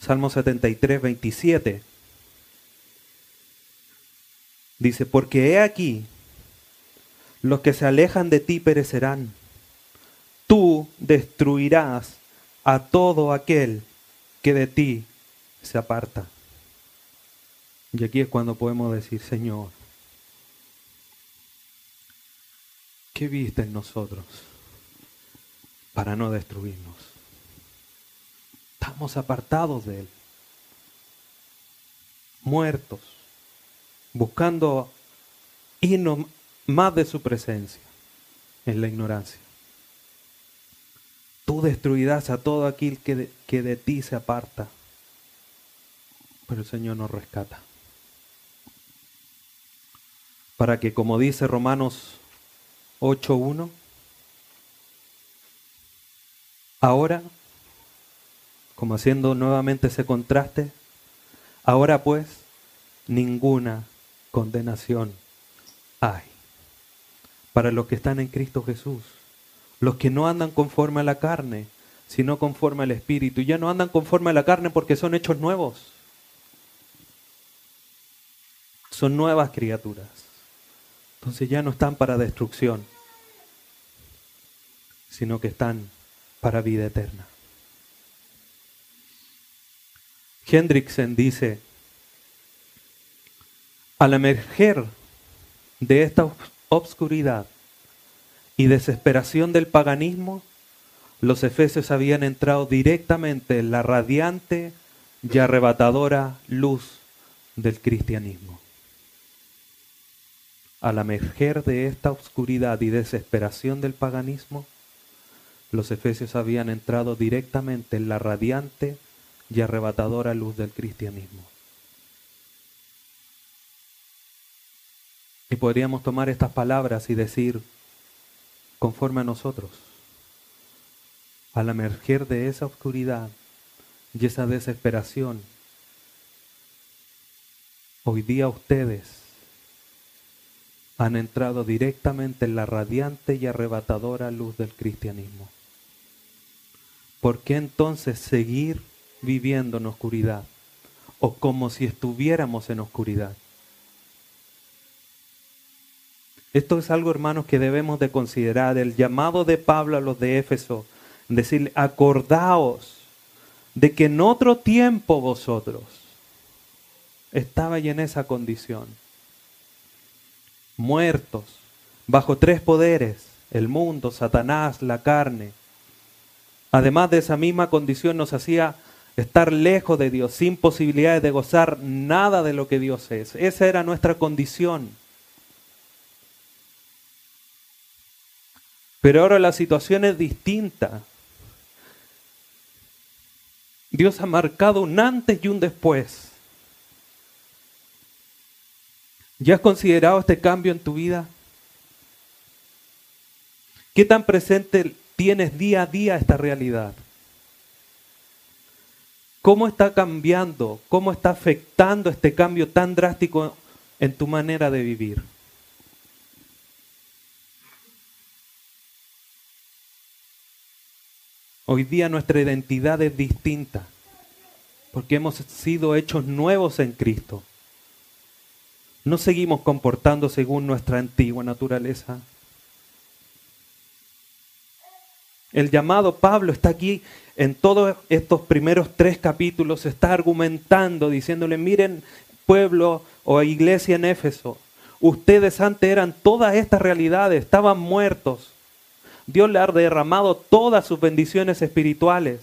Salmo 0.00 0.30
73, 0.30 1.02
27 1.02 1.82
dice, 4.78 5.06
porque 5.06 5.52
he 5.52 5.60
aquí 5.60 6.06
los 7.42 7.60
que 7.60 7.72
se 7.72 7.86
alejan 7.86 8.30
de 8.30 8.40
ti 8.40 8.60
perecerán. 8.60 9.32
Tú 10.46 10.88
destruirás 10.98 12.16
a 12.64 12.84
todo 12.86 13.32
aquel 13.32 13.82
que 14.42 14.54
de 14.54 14.66
ti 14.66 15.04
se 15.62 15.78
aparta. 15.78 16.26
Y 17.92 18.04
aquí 18.04 18.20
es 18.20 18.28
cuando 18.28 18.54
podemos 18.54 18.92
decir, 18.92 19.20
Señor, 19.20 19.70
¿qué 23.14 23.28
viste 23.28 23.62
en 23.62 23.72
nosotros 23.72 24.24
para 25.94 26.14
no 26.14 26.30
destruirnos? 26.30 26.96
Estamos 28.74 29.16
apartados 29.16 29.86
de 29.86 30.00
Él, 30.00 30.08
muertos, 32.42 33.00
buscando 34.12 34.92
irnos 35.80 36.26
más 36.66 36.94
de 36.94 37.04
su 37.06 37.22
presencia 37.22 37.80
en 38.66 38.80
la 38.80 38.88
ignorancia. 38.88 39.40
Tú 41.46 41.62
destruirás 41.62 42.28
a 42.28 42.42
todo 42.42 42.66
aquel 42.66 42.98
que 42.98 43.16
de, 43.16 43.32
que 43.46 43.62
de 43.62 43.76
ti 43.76 44.02
se 44.02 44.14
aparta, 44.14 44.68
pero 46.46 46.60
el 46.60 46.66
Señor 46.66 46.98
nos 46.98 47.10
rescata. 47.10 47.62
Para 50.58 50.78
que, 50.78 50.92
como 50.92 51.18
dice 51.18 51.46
Romanos 51.46 52.18
8.1, 53.00 53.70
ahora, 56.82 57.22
como 58.74 58.94
haciendo 58.94 59.34
nuevamente 59.34 59.86
ese 59.86 60.04
contraste, 60.04 60.70
ahora 61.64 62.04
pues 62.04 62.26
ninguna 63.06 63.84
condenación 64.30 65.14
hay 66.00 66.22
para 67.52 67.72
los 67.72 67.86
que 67.86 67.96
están 67.96 68.20
en 68.20 68.28
Cristo 68.28 68.62
Jesús. 68.62 69.02
Los 69.80 69.96
que 69.96 70.10
no 70.10 70.28
andan 70.28 70.50
conforme 70.52 71.00
a 71.00 71.04
la 71.04 71.18
carne, 71.18 71.66
sino 72.06 72.38
conforme 72.38 72.84
al 72.84 72.92
Espíritu. 72.92 73.40
Ya 73.40 73.58
no 73.58 73.68
andan 73.68 73.88
conforme 73.88 74.30
a 74.30 74.32
la 74.32 74.44
carne 74.44 74.70
porque 74.70 74.94
son 74.94 75.14
hechos 75.14 75.38
nuevos. 75.38 75.86
Son 78.90 79.16
nuevas 79.16 79.50
criaturas. 79.50 80.27
Entonces 81.20 81.48
ya 81.48 81.62
no 81.62 81.70
están 81.70 81.96
para 81.96 82.16
destrucción, 82.16 82.84
sino 85.10 85.40
que 85.40 85.48
están 85.48 85.90
para 86.40 86.62
vida 86.62 86.86
eterna. 86.86 87.26
Hendrickson 90.46 91.14
dice, 91.14 91.60
al 93.98 94.14
emerger 94.14 94.84
de 95.80 96.02
esta 96.02 96.32
obscuridad 96.68 97.46
y 98.56 98.66
desesperación 98.66 99.52
del 99.52 99.66
paganismo, 99.66 100.42
los 101.20 101.42
efesios 101.42 101.90
habían 101.90 102.22
entrado 102.22 102.66
directamente 102.66 103.58
en 103.58 103.70
la 103.70 103.82
radiante 103.82 104.72
y 105.22 105.38
arrebatadora 105.38 106.38
luz 106.46 106.98
del 107.56 107.80
cristianismo. 107.80 108.57
Al 110.80 110.98
emerger 110.98 111.64
de 111.64 111.86
esta 111.88 112.12
oscuridad 112.12 112.80
y 112.80 112.90
desesperación 112.90 113.80
del 113.80 113.94
paganismo, 113.94 114.64
los 115.72 115.90
efesios 115.90 116.36
habían 116.36 116.70
entrado 116.70 117.16
directamente 117.16 117.96
en 117.96 118.08
la 118.08 118.18
radiante 118.18 118.96
y 119.50 119.60
arrebatadora 119.60 120.34
luz 120.34 120.56
del 120.56 120.70
cristianismo. 120.70 121.42
Y 125.50 125.56
podríamos 125.56 126.02
tomar 126.02 126.28
estas 126.28 126.52
palabras 126.52 127.10
y 127.10 127.14
decir, 127.14 127.60
conforme 128.78 129.22
a 129.22 129.24
nosotros, 129.24 129.70
al 131.54 131.70
emerger 131.70 132.28
de 132.28 132.48
esa 132.48 132.66
oscuridad 132.66 133.30
y 134.14 134.26
esa 134.26 134.46
desesperación, 134.46 135.42
hoy 138.04 138.22
día 138.22 138.48
ustedes 138.48 139.27
han 140.98 141.14
entrado 141.14 141.62
directamente 141.62 142.44
en 142.44 142.56
la 142.56 142.66
radiante 142.66 143.36
y 143.36 143.46
arrebatadora 143.46 144.32
luz 144.32 144.56
del 144.56 144.74
cristianismo. 144.74 145.48
¿Por 147.20 147.38
qué 147.40 147.56
entonces 147.56 148.18
seguir 148.18 148.82
viviendo 149.22 149.78
en 149.78 149.86
oscuridad 149.86 150.44
o 151.20 151.34
como 151.34 151.70
si 151.70 151.84
estuviéramos 151.84 152.68
en 152.68 152.80
oscuridad? 152.80 153.36
Esto 156.52 156.78
es 156.78 156.90
algo, 156.90 157.10
hermanos, 157.12 157.46
que 157.46 157.60
debemos 157.60 158.00
de 158.00 158.10
considerar. 158.10 158.78
El 158.78 158.96
llamado 158.96 159.44
de 159.44 159.58
Pablo 159.58 159.96
a 159.96 160.00
los 160.00 160.18
de 160.18 160.38
Éfeso, 160.38 160.84
decirle, 161.28 161.70
acordaos 161.76 162.96
de 163.74 163.92
que 163.92 164.06
en 164.06 164.20
otro 164.20 164.56
tiempo 164.56 165.20
vosotros 165.20 165.84
estabais 167.30 167.84
en 167.84 168.00
esa 168.00 168.24
condición, 168.24 168.86
muertos, 170.78 171.44
bajo 172.06 172.38
tres 172.38 172.62
poderes, 172.62 173.26
el 173.50 173.68
mundo, 173.68 174.10
Satanás, 174.10 174.80
la 174.80 175.02
carne. 175.02 175.52
Además 176.72 177.10
de 177.10 177.18
esa 177.18 177.36
misma 177.36 177.68
condición 177.68 178.16
nos 178.16 178.32
hacía 178.32 178.76
estar 179.16 179.52
lejos 179.52 179.98
de 179.98 180.10
Dios, 180.10 180.32
sin 180.32 180.56
posibilidades 180.56 181.22
de 181.22 181.30
gozar 181.30 181.78
nada 181.80 182.42
de 182.42 182.52
lo 182.52 182.68
que 182.68 182.78
Dios 182.78 183.10
es. 183.10 183.34
Esa 183.34 183.66
era 183.66 183.82
nuestra 183.82 184.14
condición. 184.14 184.90
Pero 189.00 189.22
ahora 189.22 189.38
la 189.38 189.52
situación 189.52 190.04
es 190.04 190.16
distinta. 190.18 191.02
Dios 193.90 194.20
ha 194.20 194.26
marcado 194.26 194.82
un 194.82 195.00
antes 195.00 195.40
y 195.42 195.48
un 195.48 195.60
después. 195.60 196.27
¿Ya 199.38 199.54
has 199.54 199.60
considerado 199.60 200.18
este 200.18 200.40
cambio 200.40 200.72
en 200.72 200.80
tu 200.80 200.94
vida? 200.94 201.28
¿Qué 203.94 204.04
tan 204.04 204.24
presente 204.24 204.94
tienes 205.16 205.56
día 205.56 205.82
a 205.82 205.86
día 205.86 206.16
esta 206.16 206.36
realidad? 206.36 206.92
¿Cómo 209.42 209.68
está 209.68 209.94
cambiando? 209.94 210.80
¿Cómo 210.88 211.12
está 211.12 211.30
afectando 211.30 212.10
este 212.10 212.34
cambio 212.34 212.68
tan 212.68 212.94
drástico 212.94 213.56
en 214.00 214.12
tu 214.12 214.26
manera 214.26 214.70
de 214.70 214.82
vivir? 214.82 215.22
Hoy 221.64 221.84
día 221.84 222.08
nuestra 222.08 222.40
identidad 222.40 223.00
es 223.02 223.16
distinta 223.16 223.86
porque 224.92 225.16
hemos 225.16 225.36
sido 225.36 225.94
hechos 225.94 226.24
nuevos 226.24 226.78
en 226.80 226.92
Cristo. 226.92 227.42
No 229.08 229.16
seguimos 229.16 229.62
comportando 229.62 230.28
según 230.28 230.66
nuestra 230.66 230.98
antigua 230.98 231.42
naturaleza. 231.42 232.18
El 235.50 235.70
llamado 235.70 236.16
Pablo 236.16 236.52
está 236.52 236.68
aquí 236.68 237.02
en 237.34 237.54
todos 237.54 237.96
estos 238.10 238.42
primeros 238.42 238.90
tres 238.94 239.16
capítulos, 239.16 239.86
está 239.86 240.12
argumentando, 240.12 241.08
diciéndole, 241.08 241.56
miren 241.56 242.02
pueblo 242.44 243.02
o 243.24 243.42
iglesia 243.42 243.96
en 243.96 244.04
Éfeso, 244.04 244.58
ustedes 245.00 245.62
antes 245.62 245.88
eran 245.88 246.14
todas 246.22 246.54
estas 246.54 246.82
realidades, 246.82 247.44
estaban 247.44 247.78
muertos, 247.78 248.50
Dios 249.26 249.48
le 249.48 249.58
ha 249.58 249.66
derramado 249.68 250.36
todas 250.36 250.86
sus 250.86 251.00
bendiciones 251.00 251.62
espirituales. 251.62 252.40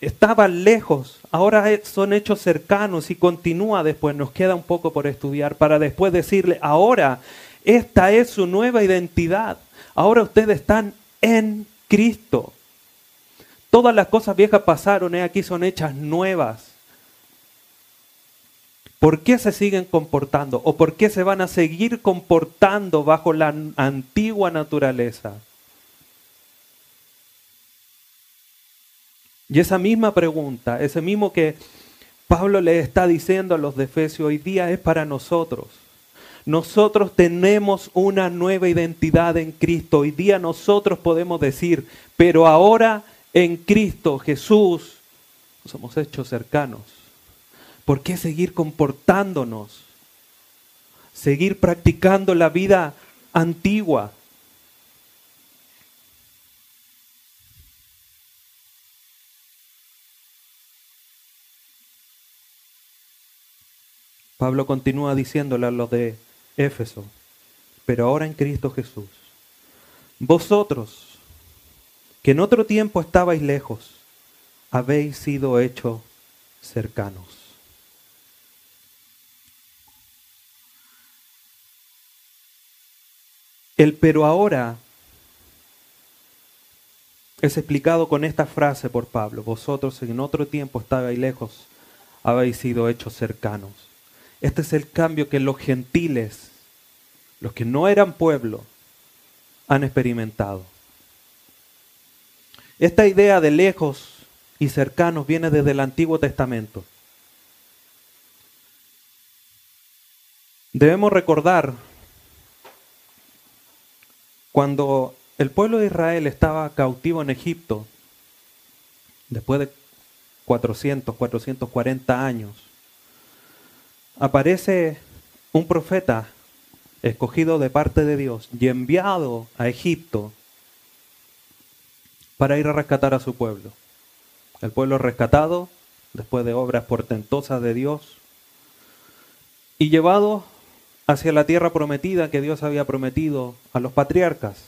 Estaban 0.00 0.62
lejos, 0.62 1.20
ahora 1.30 1.64
son 1.84 2.12
hechos 2.12 2.40
cercanos 2.42 3.10
y 3.10 3.14
continúa 3.14 3.82
después, 3.82 4.14
nos 4.14 4.30
queda 4.30 4.54
un 4.54 4.62
poco 4.62 4.92
por 4.92 5.06
estudiar 5.06 5.56
para 5.56 5.78
después 5.78 6.12
decirle, 6.12 6.58
ahora 6.60 7.20
esta 7.64 8.12
es 8.12 8.28
su 8.28 8.46
nueva 8.46 8.84
identidad, 8.84 9.56
ahora 9.94 10.22
ustedes 10.22 10.60
están 10.60 10.92
en 11.22 11.66
Cristo. 11.88 12.52
Todas 13.70 13.94
las 13.94 14.08
cosas 14.08 14.36
viejas 14.36 14.62
pasaron, 14.62 15.14
y 15.14 15.20
aquí 15.20 15.42
son 15.42 15.64
hechas 15.64 15.94
nuevas. 15.94 16.72
¿Por 18.98 19.20
qué 19.20 19.38
se 19.38 19.52
siguen 19.52 19.84
comportando 19.84 20.60
o 20.64 20.76
por 20.76 20.94
qué 20.94 21.10
se 21.10 21.22
van 21.22 21.40
a 21.40 21.48
seguir 21.48 22.00
comportando 22.00 23.04
bajo 23.04 23.32
la 23.32 23.54
antigua 23.76 24.50
naturaleza? 24.50 25.34
Y 29.48 29.60
esa 29.60 29.78
misma 29.78 30.12
pregunta, 30.12 30.82
ese 30.82 31.00
mismo 31.00 31.32
que 31.32 31.54
Pablo 32.26 32.60
le 32.60 32.80
está 32.80 33.06
diciendo 33.06 33.54
a 33.54 33.58
los 33.58 33.76
de 33.76 33.84
Efesios 33.84 34.26
hoy 34.26 34.38
día 34.38 34.70
es 34.70 34.78
para 34.78 35.04
nosotros. 35.04 35.66
Nosotros 36.44 37.14
tenemos 37.14 37.90
una 37.92 38.30
nueva 38.30 38.68
identidad 38.68 39.36
en 39.36 39.52
Cristo. 39.52 40.00
Hoy 40.00 40.10
día 40.10 40.38
nosotros 40.38 40.98
podemos 40.98 41.40
decir, 41.40 41.86
pero 42.16 42.46
ahora 42.46 43.02
en 43.32 43.56
Cristo 43.56 44.18
Jesús 44.18 44.94
nos 45.64 45.74
hemos 45.74 45.96
hecho 45.96 46.24
cercanos. 46.24 46.80
¿Por 47.84 48.00
qué 48.02 48.16
seguir 48.16 48.52
comportándonos? 48.52 49.80
Seguir 51.14 51.58
practicando 51.60 52.34
la 52.34 52.48
vida 52.48 52.94
antigua. 53.32 54.12
Pablo 64.36 64.66
continúa 64.66 65.14
diciéndole 65.14 65.66
a 65.66 65.70
los 65.70 65.90
de 65.90 66.16
Éfeso, 66.56 67.04
pero 67.86 68.06
ahora 68.06 68.26
en 68.26 68.34
Cristo 68.34 68.70
Jesús, 68.70 69.08
vosotros, 70.18 71.18
que 72.22 72.32
en 72.32 72.40
otro 72.40 72.66
tiempo 72.66 73.00
estabais 73.00 73.40
lejos, 73.40 73.92
habéis 74.70 75.16
sido 75.16 75.60
hechos 75.60 76.00
cercanos. 76.60 77.24
El 83.76 83.94
pero 83.94 84.24
ahora 84.24 84.76
es 87.42 87.56
explicado 87.58 88.08
con 88.08 88.24
esta 88.24 88.46
frase 88.46 88.88
por 88.88 89.06
Pablo. 89.06 89.42
Vosotros 89.42 90.02
en 90.02 90.18
otro 90.18 90.46
tiempo 90.46 90.80
estabais 90.80 91.18
lejos, 91.18 91.66
habéis 92.22 92.56
sido 92.56 92.88
hechos 92.88 93.14
cercanos. 93.14 93.85
Este 94.40 94.62
es 94.62 94.72
el 94.72 94.90
cambio 94.90 95.28
que 95.28 95.40
los 95.40 95.56
gentiles, 95.58 96.50
los 97.40 97.52
que 97.52 97.64
no 97.64 97.88
eran 97.88 98.12
pueblo, 98.12 98.64
han 99.68 99.84
experimentado. 99.84 100.64
Esta 102.78 103.06
idea 103.06 103.40
de 103.40 103.50
lejos 103.50 104.26
y 104.58 104.68
cercanos 104.68 105.26
viene 105.26 105.50
desde 105.50 105.70
el 105.70 105.80
Antiguo 105.80 106.18
Testamento. 106.18 106.84
Debemos 110.72 111.10
recordar 111.10 111.72
cuando 114.52 115.14
el 115.38 115.50
pueblo 115.50 115.78
de 115.78 115.86
Israel 115.86 116.26
estaba 116.26 116.68
cautivo 116.70 117.22
en 117.22 117.30
Egipto, 117.30 117.86
después 119.28 119.60
de 119.60 119.72
400, 120.44 121.14
440 121.14 122.26
años, 122.26 122.65
aparece 124.18 124.98
un 125.52 125.66
profeta 125.66 126.28
escogido 127.02 127.58
de 127.58 127.70
parte 127.70 128.04
de 128.04 128.16
Dios 128.16 128.48
y 128.58 128.68
enviado 128.68 129.46
a 129.58 129.68
Egipto 129.68 130.32
para 132.36 132.58
ir 132.58 132.66
a 132.66 132.72
rescatar 132.72 133.14
a 133.14 133.20
su 133.20 133.34
pueblo. 133.34 133.72
El 134.60 134.70
pueblo 134.70 134.98
rescatado, 134.98 135.68
después 136.12 136.44
de 136.44 136.54
obras 136.54 136.84
portentosas 136.84 137.62
de 137.62 137.74
Dios, 137.74 138.16
y 139.78 139.90
llevado 139.90 140.44
hacia 141.06 141.32
la 141.32 141.44
tierra 141.44 141.72
prometida 141.72 142.30
que 142.30 142.40
Dios 142.40 142.62
había 142.62 142.84
prometido 142.84 143.54
a 143.72 143.80
los 143.80 143.92
patriarcas. 143.92 144.64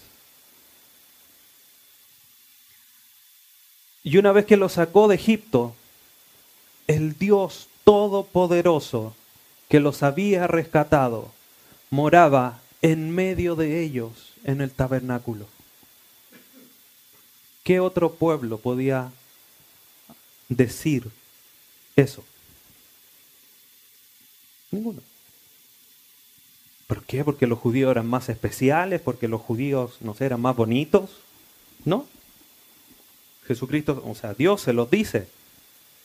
Y 4.05 4.17
una 4.19 4.33
vez 4.33 4.47
que 4.47 4.57
lo 4.57 4.69
sacó 4.69 5.09
de 5.09 5.17
Egipto, 5.17 5.75
el 6.87 7.19
Dios 7.19 7.69
Todopoderoso 7.85 9.15
que 9.69 9.81
los 9.81 10.03
había 10.03 10.47
rescatado, 10.47 11.33
moraba 11.91 12.61
en 12.83 13.11
medio 13.11 13.55
de 13.55 13.83
ellos 13.83 14.33
en 14.45 14.61
el 14.61 14.71
tabernáculo. 14.71 15.47
¿Qué 17.65 17.81
otro 17.81 18.15
pueblo 18.15 18.59
podía 18.59 19.13
decir 20.49 21.11
eso? 21.97 22.25
Ninguno. 24.71 25.03
¿Por 26.87 27.03
qué? 27.05 27.23
Porque 27.25 27.47
los 27.47 27.59
judíos 27.59 27.91
eran 27.91 28.07
más 28.07 28.31
especiales, 28.31 29.03
porque 29.03 29.29
los 29.29 29.43
judíos, 29.43 29.99
no 30.01 30.15
sé, 30.15 30.25
eran 30.25 30.41
más 30.41 30.57
bonitos. 30.57 31.11
No. 31.85 32.07
Jesucristo, 33.47 34.03
o 34.07 34.15
sea, 34.15 34.33
Dios 34.33 34.63
se 34.63 34.73
los 34.73 34.91
dice. 34.91 35.29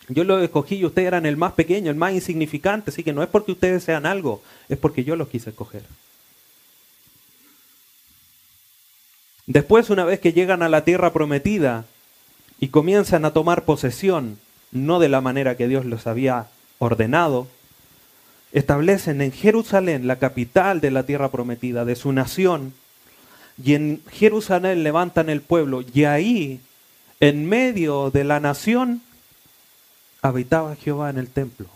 Yo 0.09 0.23
los 0.23 0.43
escogí 0.43 0.75
y 0.75 0.85
ustedes 0.85 1.07
eran 1.07 1.25
el 1.25 1.37
más 1.37 1.53
pequeño, 1.53 1.89
el 1.89 1.97
más 1.97 2.13
insignificante, 2.13 2.91
así 2.91 3.03
que 3.03 3.13
no 3.13 3.23
es 3.23 3.29
porque 3.29 3.53
ustedes 3.53 3.83
sean 3.83 4.05
algo, 4.05 4.41
es 4.67 4.77
porque 4.77 5.03
yo 5.03 5.15
los 5.15 5.29
quise 5.29 5.51
escoger. 5.51 5.83
Después, 9.45 9.89
una 9.89 10.05
vez 10.05 10.19
que 10.19 10.33
llegan 10.33 10.61
a 10.61 10.69
la 10.69 10.83
tierra 10.83 11.11
prometida 11.13 11.85
y 12.59 12.69
comienzan 12.69 13.25
a 13.25 13.31
tomar 13.31 13.65
posesión, 13.65 14.39
no 14.71 14.99
de 14.99 15.09
la 15.09 15.21
manera 15.21 15.57
que 15.57 15.67
Dios 15.67 15.85
los 15.85 16.07
había 16.07 16.47
ordenado, 16.79 17.47
establecen 18.51 19.21
en 19.21 19.31
Jerusalén, 19.31 20.07
la 20.07 20.17
capital 20.17 20.79
de 20.79 20.91
la 20.91 21.03
tierra 21.03 21.29
prometida, 21.29 21.85
de 21.85 21.95
su 21.95 22.11
nación, 22.11 22.73
y 23.61 23.73
en 23.73 24.01
Jerusalén 24.11 24.83
levantan 24.83 25.29
el 25.29 25.41
pueblo, 25.41 25.83
y 25.93 26.05
ahí, 26.05 26.61
en 27.19 27.47
medio 27.47 28.11
de 28.11 28.23
la 28.23 28.39
nación, 28.39 29.01
habitaba 30.23 30.75
Jehová 30.75 31.11
en 31.11 31.19
el 31.19 31.29
templo. 31.29 31.67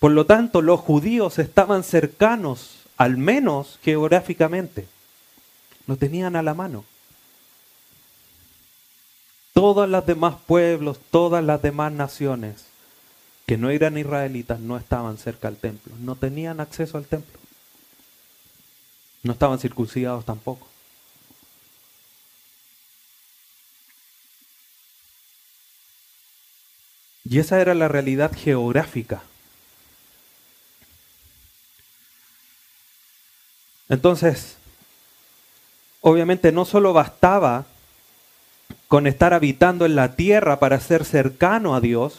Por 0.00 0.10
lo 0.10 0.26
tanto, 0.26 0.62
los 0.62 0.80
judíos 0.80 1.38
estaban 1.38 1.84
cercanos, 1.84 2.80
al 2.96 3.16
menos 3.18 3.78
geográficamente. 3.84 4.88
Lo 5.86 5.96
tenían 5.96 6.34
a 6.34 6.42
la 6.42 6.54
mano. 6.54 6.84
Todas 9.52 9.88
las 9.88 10.06
demás 10.06 10.36
pueblos, 10.46 10.98
todas 11.10 11.44
las 11.44 11.62
demás 11.62 11.92
naciones 11.92 12.64
que 13.46 13.58
no 13.58 13.70
eran 13.70 13.98
israelitas 13.98 14.58
no 14.58 14.76
estaban 14.76 15.18
cerca 15.18 15.48
al 15.48 15.56
templo, 15.56 15.94
no 16.00 16.16
tenían 16.16 16.58
acceso 16.58 16.96
al 16.96 17.04
templo. 17.04 17.38
No 19.22 19.34
estaban 19.34 19.58
circuncidados 19.58 20.24
tampoco. 20.24 20.71
Y 27.32 27.38
esa 27.38 27.62
era 27.62 27.72
la 27.72 27.88
realidad 27.88 28.30
geográfica. 28.36 29.22
Entonces, 33.88 34.58
obviamente 36.02 36.52
no 36.52 36.66
solo 36.66 36.92
bastaba 36.92 37.64
con 38.86 39.06
estar 39.06 39.32
habitando 39.32 39.86
en 39.86 39.96
la 39.96 40.14
tierra 40.14 40.58
para 40.60 40.78
ser 40.78 41.06
cercano 41.06 41.74
a 41.74 41.80
Dios, 41.80 42.18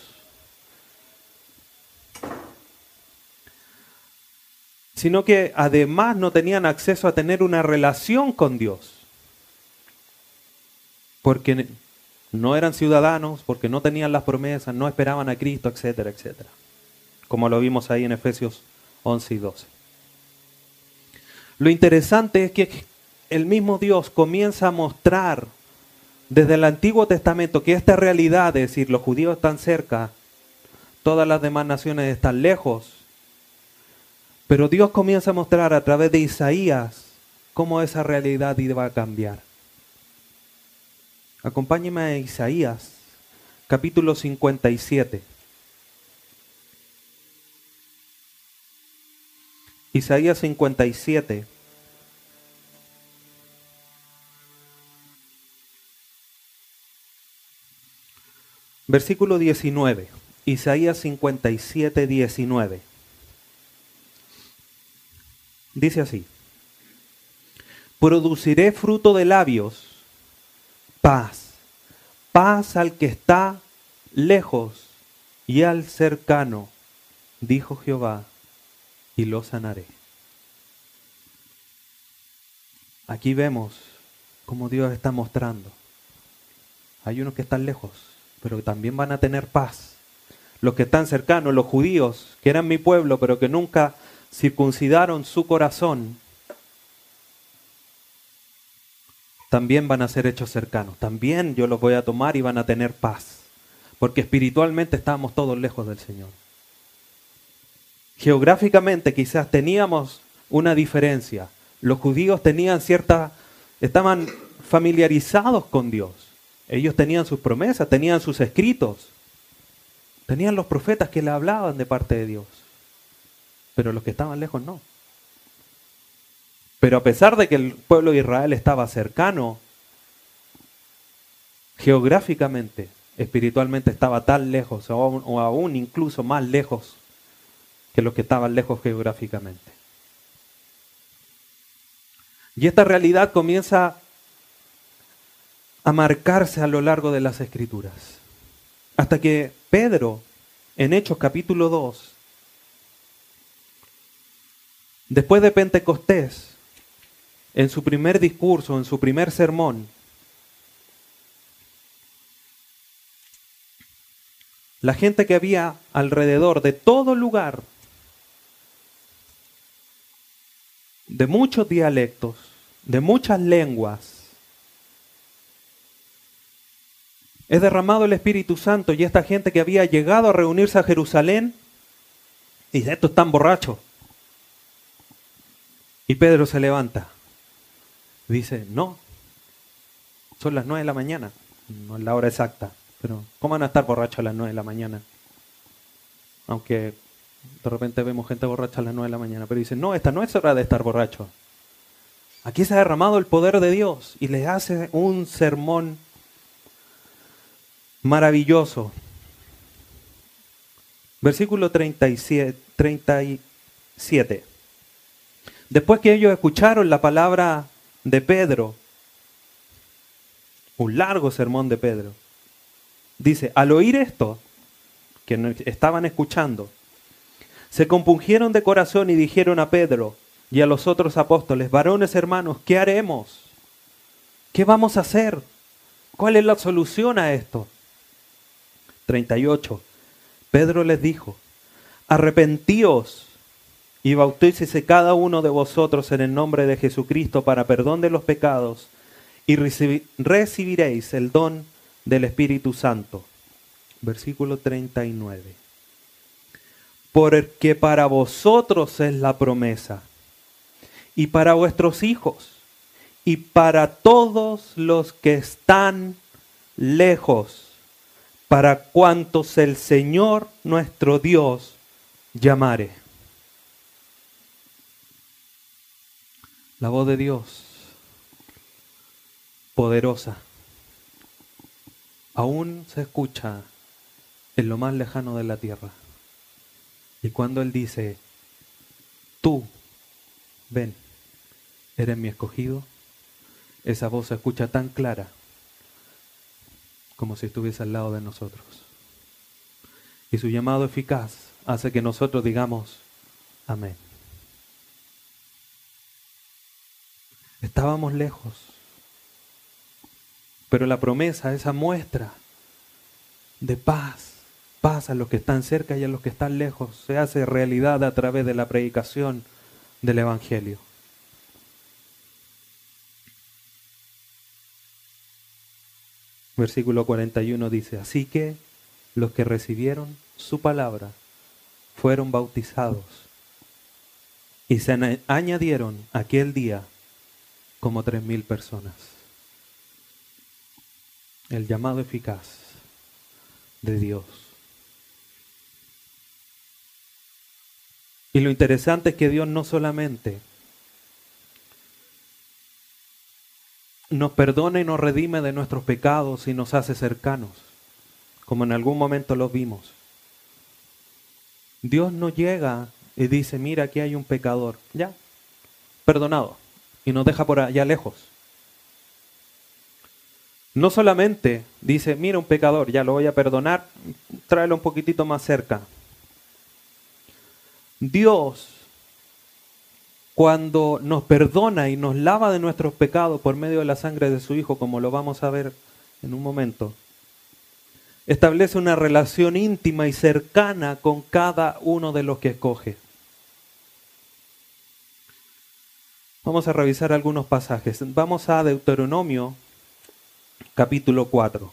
sino 4.95 5.23
que 5.23 5.53
además 5.55 6.15
no 6.15 6.31
tenían 6.31 6.65
acceso 6.65 7.07
a 7.07 7.13
tener 7.13 7.43
una 7.43 7.61
relación 7.61 8.31
con 8.31 8.57
Dios, 8.57 8.95
porque 11.21 11.67
no 12.33 12.57
eran 12.57 12.73
ciudadanos, 12.73 13.41
porque 13.45 13.69
no 13.69 13.81
tenían 13.81 14.11
las 14.11 14.23
promesas, 14.23 14.73
no 14.75 14.87
esperaban 14.87 15.29
a 15.29 15.37
Cristo, 15.37 15.69
etcétera, 15.69 16.09
etcétera, 16.09 16.49
como 17.27 17.47
lo 17.47 17.59
vimos 17.59 17.91
ahí 17.91 18.03
en 18.03 18.11
Efesios 18.11 18.63
11 19.03 19.33
y 19.35 19.37
12. 19.37 19.67
Lo 21.59 21.69
interesante 21.69 22.43
es 22.45 22.51
que 22.51 22.85
el 23.29 23.45
mismo 23.45 23.77
Dios 23.77 24.09
comienza 24.09 24.67
a 24.67 24.71
mostrar 24.71 25.47
desde 26.29 26.55
el 26.55 26.63
Antiguo 26.63 27.07
Testamento 27.07 27.61
que 27.61 27.73
esta 27.73 27.95
realidad, 27.95 28.57
es 28.57 28.69
decir, 28.69 28.89
los 28.89 29.03
judíos 29.03 29.35
están 29.35 29.59
cerca, 29.59 30.09
todas 31.03 31.27
las 31.27 31.41
demás 31.41 31.67
naciones 31.67 32.11
están 32.11 32.41
lejos, 32.41 32.93
pero 34.47 34.69
Dios 34.69 34.89
comienza 34.89 35.29
a 35.29 35.33
mostrar 35.33 35.71
a 35.73 35.83
través 35.83 36.11
de 36.11 36.19
Isaías 36.19 37.05
cómo 37.53 37.81
esa 37.81 38.01
realidad 38.01 38.57
iba 38.57 38.85
a 38.85 38.89
cambiar. 38.89 39.39
Acompáñeme 41.43 42.01
a 42.01 42.17
Isaías, 42.17 42.91
capítulo 43.67 44.15
57. 44.15 45.21
Isaías 49.91 50.37
57. 50.39 51.45
Versículo 58.87 59.37
19, 59.37 60.07
Isaías 60.45 60.97
57, 60.99 62.07
19. 62.07 62.81
Dice 65.73 65.99
así, 65.99 66.25
produciré 67.99 68.71
fruto 68.71 69.13
de 69.13 69.25
labios, 69.25 69.92
paz, 71.03 71.51
paz 72.31 72.77
al 72.77 72.93
que 72.93 73.05
está 73.05 73.59
lejos 74.15 74.87
y 75.45 75.63
al 75.63 75.83
cercano, 75.83 76.69
dijo 77.41 77.75
Jehová, 77.75 78.23
y 79.15 79.25
lo 79.25 79.43
sanaré. 79.43 79.85
Aquí 83.05 83.35
vemos 83.35 83.75
cómo 84.47 84.69
Dios 84.69 84.91
está 84.93 85.11
mostrando. 85.11 85.69
Hay 87.03 87.21
unos 87.21 87.33
que 87.33 87.43
están 87.43 87.65
lejos 87.65 87.91
pero 88.43 88.61
también 88.61 88.97
van 88.97 89.13
a 89.13 89.19
tener 89.19 89.47
paz. 89.47 89.95
Los 90.59 90.73
que 90.73 90.83
están 90.83 91.07
cercanos, 91.07 91.53
los 91.53 91.65
judíos, 91.65 92.37
que 92.43 92.49
eran 92.49 92.67
mi 92.67 92.77
pueblo, 92.77 93.17
pero 93.17 93.39
que 93.39 93.47
nunca 93.47 93.95
circuncidaron 94.33 95.23
su 95.23 95.47
corazón, 95.47 96.17
también 99.53 99.87
van 99.87 100.01
a 100.01 100.07
ser 100.07 100.25
hechos 100.25 100.49
cercanos. 100.49 100.97
También 100.97 101.53
yo 101.53 101.67
los 101.67 101.79
voy 101.79 101.93
a 101.93 102.03
tomar 102.03 102.35
y 102.35 102.41
van 102.41 102.57
a 102.57 102.65
tener 102.65 102.91
paz. 102.91 103.41
Porque 103.99 104.21
espiritualmente 104.21 104.95
estábamos 104.95 105.35
todos 105.35 105.59
lejos 105.59 105.85
del 105.85 105.99
Señor. 105.99 106.29
Geográficamente 108.17 109.13
quizás 109.13 109.51
teníamos 109.51 110.21
una 110.49 110.73
diferencia. 110.73 111.49
Los 111.81 111.99
judíos 111.99 112.41
tenían 112.41 112.81
cierta, 112.81 113.33
estaban 113.79 114.27
familiarizados 114.67 115.65
con 115.65 115.91
Dios. 115.91 116.13
Ellos 116.67 116.95
tenían 116.95 117.27
sus 117.27 117.39
promesas, 117.39 117.87
tenían 117.87 118.21
sus 118.21 118.41
escritos, 118.41 119.09
tenían 120.25 120.55
los 120.55 120.65
profetas 120.65 121.09
que 121.09 121.21
le 121.21 121.29
hablaban 121.29 121.77
de 121.77 121.85
parte 121.85 122.15
de 122.15 122.25
Dios, 122.25 122.47
pero 123.75 123.93
los 123.93 124.01
que 124.01 124.09
estaban 124.09 124.39
lejos 124.39 124.63
no. 124.63 124.81
Pero 126.83 126.97
a 126.97 127.03
pesar 127.03 127.37
de 127.37 127.47
que 127.47 127.55
el 127.55 127.75
pueblo 127.75 128.11
de 128.11 128.17
Israel 128.17 128.51
estaba 128.51 128.85
cercano, 128.89 129.57
geográficamente, 131.77 132.89
espiritualmente 133.17 133.89
estaba 133.89 134.25
tan 134.25 134.51
lejos, 134.51 134.89
o 134.89 135.01
aún, 135.01 135.23
o 135.25 135.39
aún 135.39 135.77
incluso 135.77 136.23
más 136.23 136.43
lejos 136.43 136.97
que 137.95 138.01
los 138.01 138.13
que 138.13 138.19
estaban 138.19 138.53
lejos 138.53 138.81
geográficamente. 138.83 139.71
Y 142.57 142.67
esta 142.67 142.83
realidad 142.83 143.31
comienza 143.31 144.01
a 145.85 145.93
marcarse 145.93 146.59
a 146.59 146.67
lo 146.67 146.81
largo 146.81 147.13
de 147.13 147.21
las 147.21 147.39
escrituras. 147.39 147.93
Hasta 148.97 149.21
que 149.21 149.53
Pedro, 149.69 150.21
en 150.75 150.91
Hechos 150.91 151.17
capítulo 151.17 151.69
2, 151.69 152.11
después 155.07 155.41
de 155.41 155.51
Pentecostés, 155.51 156.52
en 157.53 157.69
su 157.69 157.83
primer 157.83 158.19
discurso, 158.19 158.77
en 158.77 158.85
su 158.85 158.99
primer 158.99 159.31
sermón, 159.31 159.87
la 164.81 164.93
gente 164.93 165.25
que 165.25 165.35
había 165.35 165.75
alrededor 165.93 166.61
de 166.61 166.73
todo 166.73 167.15
lugar, 167.15 167.61
de 171.07 171.25
muchos 171.27 171.69
dialectos, 171.69 172.35
de 172.83 172.99
muchas 172.99 173.39
lenguas, 173.39 174.23
es 177.47 177.61
derramado 177.61 178.05
el 178.05 178.13
Espíritu 178.13 178.57
Santo 178.57 178.93
y 178.93 179.03
esta 179.03 179.23
gente 179.23 179.51
que 179.51 179.59
había 179.59 179.85
llegado 179.85 180.29
a 180.29 180.33
reunirse 180.33 180.79
a 180.79 180.83
Jerusalén 180.83 181.53
dice, 182.73 182.93
estos 182.93 183.11
están 183.11 183.31
borrachos. 183.31 183.77
Y 186.07 186.15
Pedro 186.15 186.45
se 186.45 186.59
levanta. 186.59 187.09
Dice, 188.27 188.65
no, 188.69 188.97
son 190.39 190.55
las 190.55 190.65
nueve 190.65 190.81
de 190.81 190.85
la 190.85 190.93
mañana, 190.93 191.31
no 191.87 191.97
es 191.97 192.03
la 192.03 192.15
hora 192.15 192.27
exacta, 192.27 192.71
pero 193.01 193.23
¿cómo 193.39 193.53
van 193.53 193.63
a 193.63 193.67
estar 193.67 193.85
borrachos 193.85 194.19
a 194.19 194.23
las 194.23 194.35
nueve 194.35 194.51
de 194.51 194.55
la 194.55 194.63
mañana? 194.63 195.01
Aunque 196.47 196.93
de 197.63 197.69
repente 197.69 198.03
vemos 198.03 198.27
gente 198.27 198.45
borracha 198.45 198.81
a 198.81 198.83
las 198.83 198.93
nueve 198.93 199.07
de 199.07 199.11
la 199.11 199.17
mañana, 199.17 199.45
pero 199.45 199.59
dice, 199.59 199.75
no, 199.75 199.95
esta 199.95 200.11
no 200.11 200.23
es 200.23 200.35
hora 200.35 200.55
de 200.55 200.61
estar 200.61 200.83
borracho. 200.83 201.29
Aquí 202.43 202.65
se 202.65 202.73
ha 202.73 202.77
derramado 202.77 203.17
el 203.17 203.25
poder 203.25 203.59
de 203.59 203.71
Dios 203.71 204.15
y 204.19 204.27
le 204.27 204.47
hace 204.47 204.89
un 204.91 205.25
sermón 205.25 205.97
maravilloso. 208.01 208.91
Versículo 211.21 211.71
37, 211.71 212.59
37. 212.75 214.43
Después 215.69 216.01
que 216.01 216.13
ellos 216.13 216.33
escucharon 216.33 216.89
la 216.89 216.99
palabra 216.99 217.67
de 218.03 218.21
Pedro, 218.21 218.75
un 220.77 220.97
largo 220.97 221.31
sermón 221.31 221.69
de 221.69 221.77
Pedro, 221.77 222.13
dice, 223.17 223.51
al 223.55 223.71
oír 223.71 223.95
esto, 223.95 224.39
que 225.25 225.55
estaban 225.65 226.05
escuchando, 226.05 226.69
se 227.69 227.87
compungieron 227.87 228.51
de 228.51 228.63
corazón 228.63 229.09
y 229.09 229.15
dijeron 229.15 229.59
a 229.59 229.69
Pedro 229.69 230.15
y 230.51 230.61
a 230.61 230.65
los 230.65 230.85
otros 230.85 231.17
apóstoles, 231.17 231.71
varones 231.71 232.13
hermanos, 232.15 232.57
¿qué 232.65 232.77
haremos? 232.77 233.41
¿Qué 234.51 234.65
vamos 234.65 234.97
a 234.97 235.01
hacer? 235.01 235.41
¿Cuál 236.15 236.35
es 236.35 236.45
la 236.45 236.55
solución 236.55 237.17
a 237.17 237.33
esto? 237.33 237.67
38. 239.07 239.81
Pedro 240.51 240.83
les 240.83 241.01
dijo, 241.01 241.35
arrepentíos 242.07 243.27
y 244.03 244.15
bautícese 244.15 244.83
cada 244.83 245.13
uno 245.13 245.41
de 245.41 245.49
vosotros 245.49 246.11
en 246.11 246.19
el 246.19 246.33
nombre 246.33 246.65
de 246.67 246.75
Jesucristo 246.75 247.43
para 247.43 247.63
perdón 247.63 248.01
de 248.01 248.09
los 248.09 248.25
pecados 248.25 248.89
y 249.47 249.55
recibiréis 249.55 251.13
el 251.13 251.31
don 251.31 251.65
del 252.03 252.25
Espíritu 252.25 252.73
Santo. 252.73 253.23
Versículo 254.01 254.57
39. 254.57 255.41
Porque 257.13 257.75
para 257.75 258.05
vosotros 258.07 258.99
es 258.99 259.13
la 259.13 259.37
promesa 259.37 260.03
y 261.15 261.27
para 261.27 261.53
vuestros 261.53 262.03
hijos 262.03 262.51
y 263.23 263.37
para 263.37 263.95
todos 263.95 264.73
los 264.75 265.13
que 265.13 265.35
están 265.35 266.17
lejos, 266.75 267.69
para 268.49 268.83
cuantos 268.83 269.57
el 269.57 269.77
Señor 269.77 270.49
nuestro 270.63 271.19
Dios 271.19 271.75
llamare. 272.33 273.02
La 276.83 276.89
voz 276.89 277.07
de 277.07 277.15
Dios, 277.15 277.63
poderosa, 279.73 280.35
aún 282.33 282.85
se 282.93 283.03
escucha 283.03 283.61
en 284.57 284.67
lo 284.67 284.77
más 284.77 284.93
lejano 284.93 285.37
de 285.37 285.45
la 285.45 285.55
tierra. 285.55 285.91
Y 287.21 287.29
cuando 287.29 287.61
Él 287.61 287.71
dice, 287.71 288.17
tú, 289.39 289.65
ven, 290.71 290.93
eres 291.95 292.17
mi 292.17 292.27
escogido, 292.27 292.83
esa 293.85 294.09
voz 294.09 294.27
se 294.27 294.35
escucha 294.35 294.67
tan 294.67 294.89
clara 294.89 295.29
como 297.15 297.37
si 297.37 297.45
estuviese 297.45 297.83
al 297.83 297.93
lado 297.93 298.11
de 298.11 298.19
nosotros. 298.19 298.65
Y 300.31 300.37
su 300.37 300.49
llamado 300.49 300.83
eficaz 300.83 301.47
hace 301.65 301.93
que 301.93 302.01
nosotros 302.01 302.43
digamos, 302.43 302.97
amén. 303.67 304.02
Estábamos 307.63 308.13
lejos, 308.13 308.53
pero 310.67 310.85
la 310.85 310.99
promesa, 310.99 311.53
esa 311.53 311.71
muestra 311.71 312.33
de 313.61 313.77
paz, 313.77 314.33
paz 314.81 315.09
a 315.09 315.15
los 315.15 315.29
que 315.29 315.37
están 315.37 315.63
cerca 315.63 315.97
y 315.97 316.03
a 316.03 316.09
los 316.09 316.19
que 316.19 316.27
están 316.27 316.57
lejos, 316.57 317.01
se 317.07 317.17
hace 317.17 317.45
realidad 317.45 318.03
a 318.03 318.13
través 318.13 318.45
de 318.45 318.53
la 318.53 318.67
predicación 318.67 319.45
del 320.01 320.19
Evangelio. 320.19 320.77
Versículo 326.57 327.05
41 327.05 327.69
dice, 327.69 327.97
así 327.97 328.25
que 328.25 328.57
los 329.15 329.31
que 329.31 329.45
recibieron 329.45 330.17
su 330.35 330.59
palabra 330.59 331.11
fueron 331.95 332.29
bautizados 332.29 333.05
y 334.67 334.79
se 334.79 335.21
añadieron 335.27 336.05
aquel 336.11 336.53
día 336.53 336.83
como 337.83 338.01
tres 338.01 338.23
mil 338.23 338.43
personas. 338.43 338.93
El 341.49 341.67
llamado 341.67 341.99
eficaz 341.99 342.59
de 343.81 343.99
Dios. 343.99 344.23
Y 348.31 348.39
lo 348.39 348.49
interesante 348.49 349.09
es 349.09 349.15
que 349.15 349.27
Dios 349.27 349.49
no 349.49 349.65
solamente 349.65 350.39
nos 354.09 354.31
perdona 354.31 354.79
y 354.79 354.85
nos 354.85 354.97
redime 354.97 355.41
de 355.41 355.51
nuestros 355.51 355.83
pecados 355.83 356.47
y 356.47 356.53
nos 356.53 356.73
hace 356.73 356.95
cercanos, 356.95 357.51
como 358.45 358.63
en 358.63 358.71
algún 358.71 358.97
momento 358.97 359.35
lo 359.35 359.49
vimos. 359.49 359.91
Dios 361.81 362.13
no 362.13 362.29
llega 362.29 362.87
y 363.17 363.27
dice, 363.27 363.59
mira, 363.59 363.83
aquí 363.83 363.99
hay 363.99 364.15
un 364.15 364.23
pecador, 364.23 364.79
ya, 364.93 365.11
perdonado, 366.05 366.62
y 367.05 367.11
nos 367.11 367.25
deja 367.25 367.45
por 367.45 367.59
allá 367.59 367.85
lejos. 367.85 368.13
No 370.73 370.89
solamente 370.89 371.63
dice, 371.81 372.15
mira 372.15 372.39
un 372.39 372.45
pecador, 372.45 372.91
ya 372.91 373.03
lo 373.03 373.13
voy 373.13 373.27
a 373.27 373.35
perdonar, 373.35 373.85
tráelo 374.47 374.75
un 374.75 374.81
poquitito 374.81 375.23
más 375.23 375.43
cerca. 375.43 375.81
Dios 377.99 378.69
cuando 380.33 380.99
nos 381.01 381.23
perdona 381.23 381.89
y 381.89 381.97
nos 381.97 382.15
lava 382.15 382.51
de 382.51 382.59
nuestros 382.59 382.93
pecados 382.93 383.39
por 383.39 383.55
medio 383.55 383.79
de 383.79 383.85
la 383.85 383.95
sangre 383.95 384.29
de 384.29 384.39
su 384.39 384.55
Hijo, 384.55 384.77
como 384.77 384.99
lo 384.99 385.11
vamos 385.11 385.43
a 385.43 385.49
ver 385.49 385.73
en 386.23 386.33
un 386.33 386.41
momento, 386.41 386.93
establece 388.25 388.77
una 388.77 388.95
relación 388.95 389.55
íntima 389.55 390.07
y 390.07 390.13
cercana 390.13 390.95
con 390.95 391.21
cada 391.21 391.77
uno 391.81 392.13
de 392.13 392.23
los 392.23 392.39
que 392.39 392.49
escoge. 392.49 392.97
Vamos 396.45 396.67
a 396.67 396.73
revisar 396.73 397.13
algunos 397.13 397.45
pasajes. 397.45 397.99
Vamos 398.01 398.49
a 398.49 398.63
Deuteronomio 398.65 399.55
capítulo 400.73 401.29
4. 401.29 401.71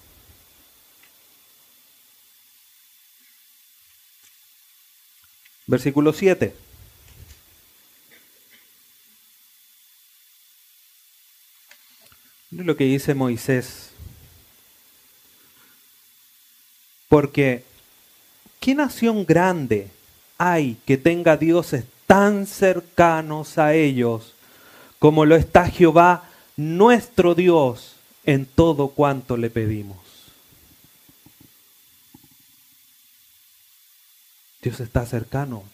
Versículo 5.66 6.12
7. 6.12 6.54
lo 12.50 12.76
que 12.76 12.84
dice 12.84 13.14
Moisés. 13.14 13.90
Porque, 17.08 17.64
¿qué 18.60 18.74
nación 18.74 19.24
grande 19.24 19.88
hay 20.38 20.76
que 20.86 20.96
tenga 20.96 21.36
dioses 21.36 21.84
tan 22.06 22.46
cercanos 22.46 23.58
a 23.58 23.74
ellos 23.74 24.34
como 25.00 25.24
lo 25.24 25.34
está 25.34 25.66
Jehová, 25.68 26.30
nuestro 26.56 27.34
Dios, 27.34 27.96
en 28.26 28.44
todo 28.44 28.88
cuanto 28.88 29.38
le 29.38 29.48
pedimos? 29.48 29.96
Dios 34.62 34.78
está 34.78 35.06
cercano. 35.06 35.64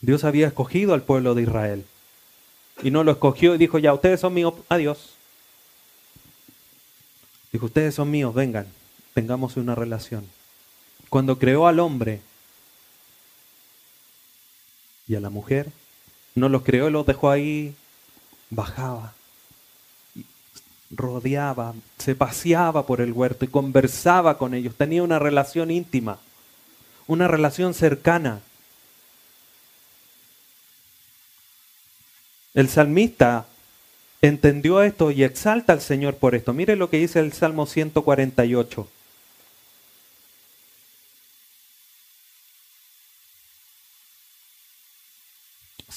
Dios 0.00 0.24
había 0.24 0.46
escogido 0.46 0.94
al 0.94 1.02
pueblo 1.02 1.34
de 1.34 1.42
Israel. 1.42 1.84
Y 2.82 2.90
no 2.90 3.04
lo 3.04 3.12
escogió 3.12 3.54
y 3.54 3.58
dijo, 3.58 3.78
ya, 3.78 3.92
ustedes 3.92 4.20
son 4.20 4.32
míos, 4.32 4.54
adiós. 4.70 5.10
Dijo, 7.52 7.66
ustedes 7.66 7.94
son 7.94 8.10
míos, 8.10 8.34
vengan, 8.34 8.66
tengamos 9.12 9.58
una 9.58 9.74
relación. 9.74 10.26
Cuando 11.10 11.38
creó 11.38 11.66
al 11.66 11.78
hombre 11.78 12.22
y 15.06 15.14
a 15.14 15.20
la 15.20 15.28
mujer, 15.28 15.70
no 16.34 16.48
los 16.48 16.62
creó 16.62 16.88
y 16.88 16.92
los 16.92 17.06
dejó 17.06 17.30
ahí, 17.30 17.74
bajaba, 18.50 19.14
rodeaba, 20.90 21.74
se 21.98 22.14
paseaba 22.14 22.86
por 22.86 23.00
el 23.00 23.12
huerto 23.12 23.44
y 23.44 23.48
conversaba 23.48 24.38
con 24.38 24.54
ellos, 24.54 24.74
tenía 24.76 25.02
una 25.02 25.18
relación 25.18 25.70
íntima, 25.70 26.18
una 27.06 27.28
relación 27.28 27.74
cercana. 27.74 28.40
El 32.54 32.68
salmista 32.68 33.46
entendió 34.20 34.82
esto 34.82 35.10
y 35.10 35.24
exalta 35.24 35.72
al 35.72 35.80
Señor 35.80 36.16
por 36.16 36.34
esto. 36.34 36.52
Mire 36.52 36.76
lo 36.76 36.90
que 36.90 36.98
dice 36.98 37.18
el 37.20 37.32
Salmo 37.32 37.66
148. 37.66 38.88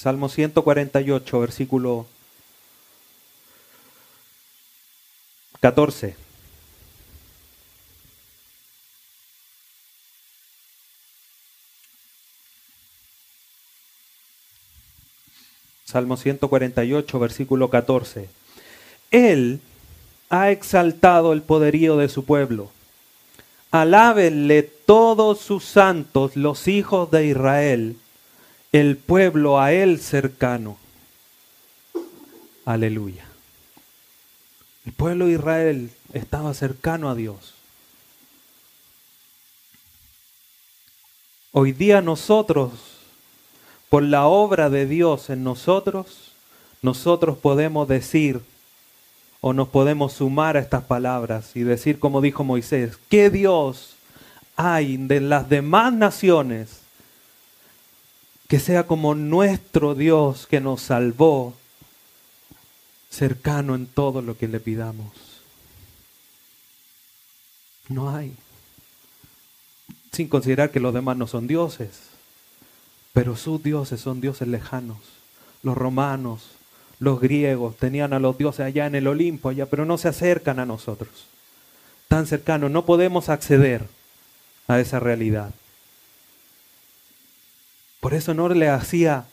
Salmo 0.06 0.30
148, 0.30 1.40
versículo 1.40 2.06
14. 5.62 6.16
Salmo 15.86 16.18
148, 16.18 17.20
versículo 17.20 17.72
14. 17.72 18.30
Él 19.10 19.60
ha 20.30 20.52
exaltado 20.52 21.34
el 21.34 21.42
poderío 21.42 21.98
de 21.98 22.10
su 22.10 22.26
pueblo, 22.26 22.70
Alábenle 23.72 24.62
todos 24.62 25.40
sus 25.40 25.66
santos, 25.66 26.36
los 26.36 26.68
hijos 26.68 27.10
de 27.10 27.26
Israel, 27.26 27.98
el 28.76 28.98
pueblo 28.98 29.58
a 29.58 29.72
él 29.72 30.02
cercano. 30.02 30.76
Aleluya. 32.66 33.24
El 34.86 34.92
pueblo 34.92 35.28
de 35.28 35.32
Israel 35.32 35.92
estaba 36.12 36.54
cercano 36.54 37.10
a 37.10 37.16
Dios. 37.16 37.54
Hoy 41.54 41.72
día 41.72 42.02
nosotros, 42.02 42.72
por 43.90 44.04
la 44.04 44.26
obra 44.26 44.70
de 44.70 44.86
Dios 44.86 45.30
en 45.30 45.46
nosotros, 45.46 46.34
nosotros 46.82 47.38
podemos 47.38 47.88
decir 47.88 48.42
o 49.40 49.54
nos 49.54 49.70
podemos 49.70 50.12
sumar 50.12 50.58
a 50.58 50.60
estas 50.60 50.84
palabras 50.84 51.56
y 51.56 51.64
decir 51.64 51.98
como 51.98 52.20
dijo 52.20 52.44
Moisés, 52.44 53.00
¿qué 53.08 53.30
Dios 53.30 53.96
hay 54.58 54.98
de 54.98 55.22
las 55.22 55.48
demás 55.48 55.94
naciones 55.94 56.85
que 58.48 58.60
sea 58.60 58.88
como 58.88 59.16
nuestro 59.16 59.96
Dios 59.96 60.48
que 60.48 60.62
nos 60.62 60.82
salvó, 60.82 61.54
cercano 63.10 63.76
en 63.76 63.88
todo 63.88 64.22
lo 64.22 64.38
que 64.38 64.48
le 64.48 64.60
pidamos? 64.60 65.12
No 67.88 68.10
hay 68.16 68.36
sin 70.16 70.28
considerar 70.30 70.72
que 70.72 70.80
los 70.80 70.94
demás 70.94 71.18
no 71.18 71.28
son 71.28 71.46
dioses, 71.46 71.90
pero 73.14 73.36
sus 73.36 73.62
dioses 73.62 74.00
son 74.00 74.22
dioses 74.22 74.48
lejanos. 74.48 74.98
Los 75.62 75.78
romanos, 75.78 76.52
los 77.00 77.20
griegos 77.20 77.76
tenían 77.76 78.14
a 78.14 78.20
los 78.20 78.38
dioses 78.38 78.62
allá 78.62 78.88
en 78.88 78.96
el 78.96 79.08
Olimpo, 79.08 79.50
allá, 79.50 79.66
pero 79.66 79.86
no 79.86 79.98
se 79.98 80.08
acercan 80.08 80.60
a 80.60 80.66
nosotros. 80.66 81.28
Tan 82.08 82.28
cercanos, 82.28 82.72
no 82.72 82.86
podemos 82.86 83.30
acceder 83.30 83.88
a 84.68 84.80
esa 84.80 85.00
realidad. 85.00 85.54
Por 88.06 88.14
eso 88.14 88.36
no 88.36 88.48
le 88.50 88.70
hacía, 88.70 89.26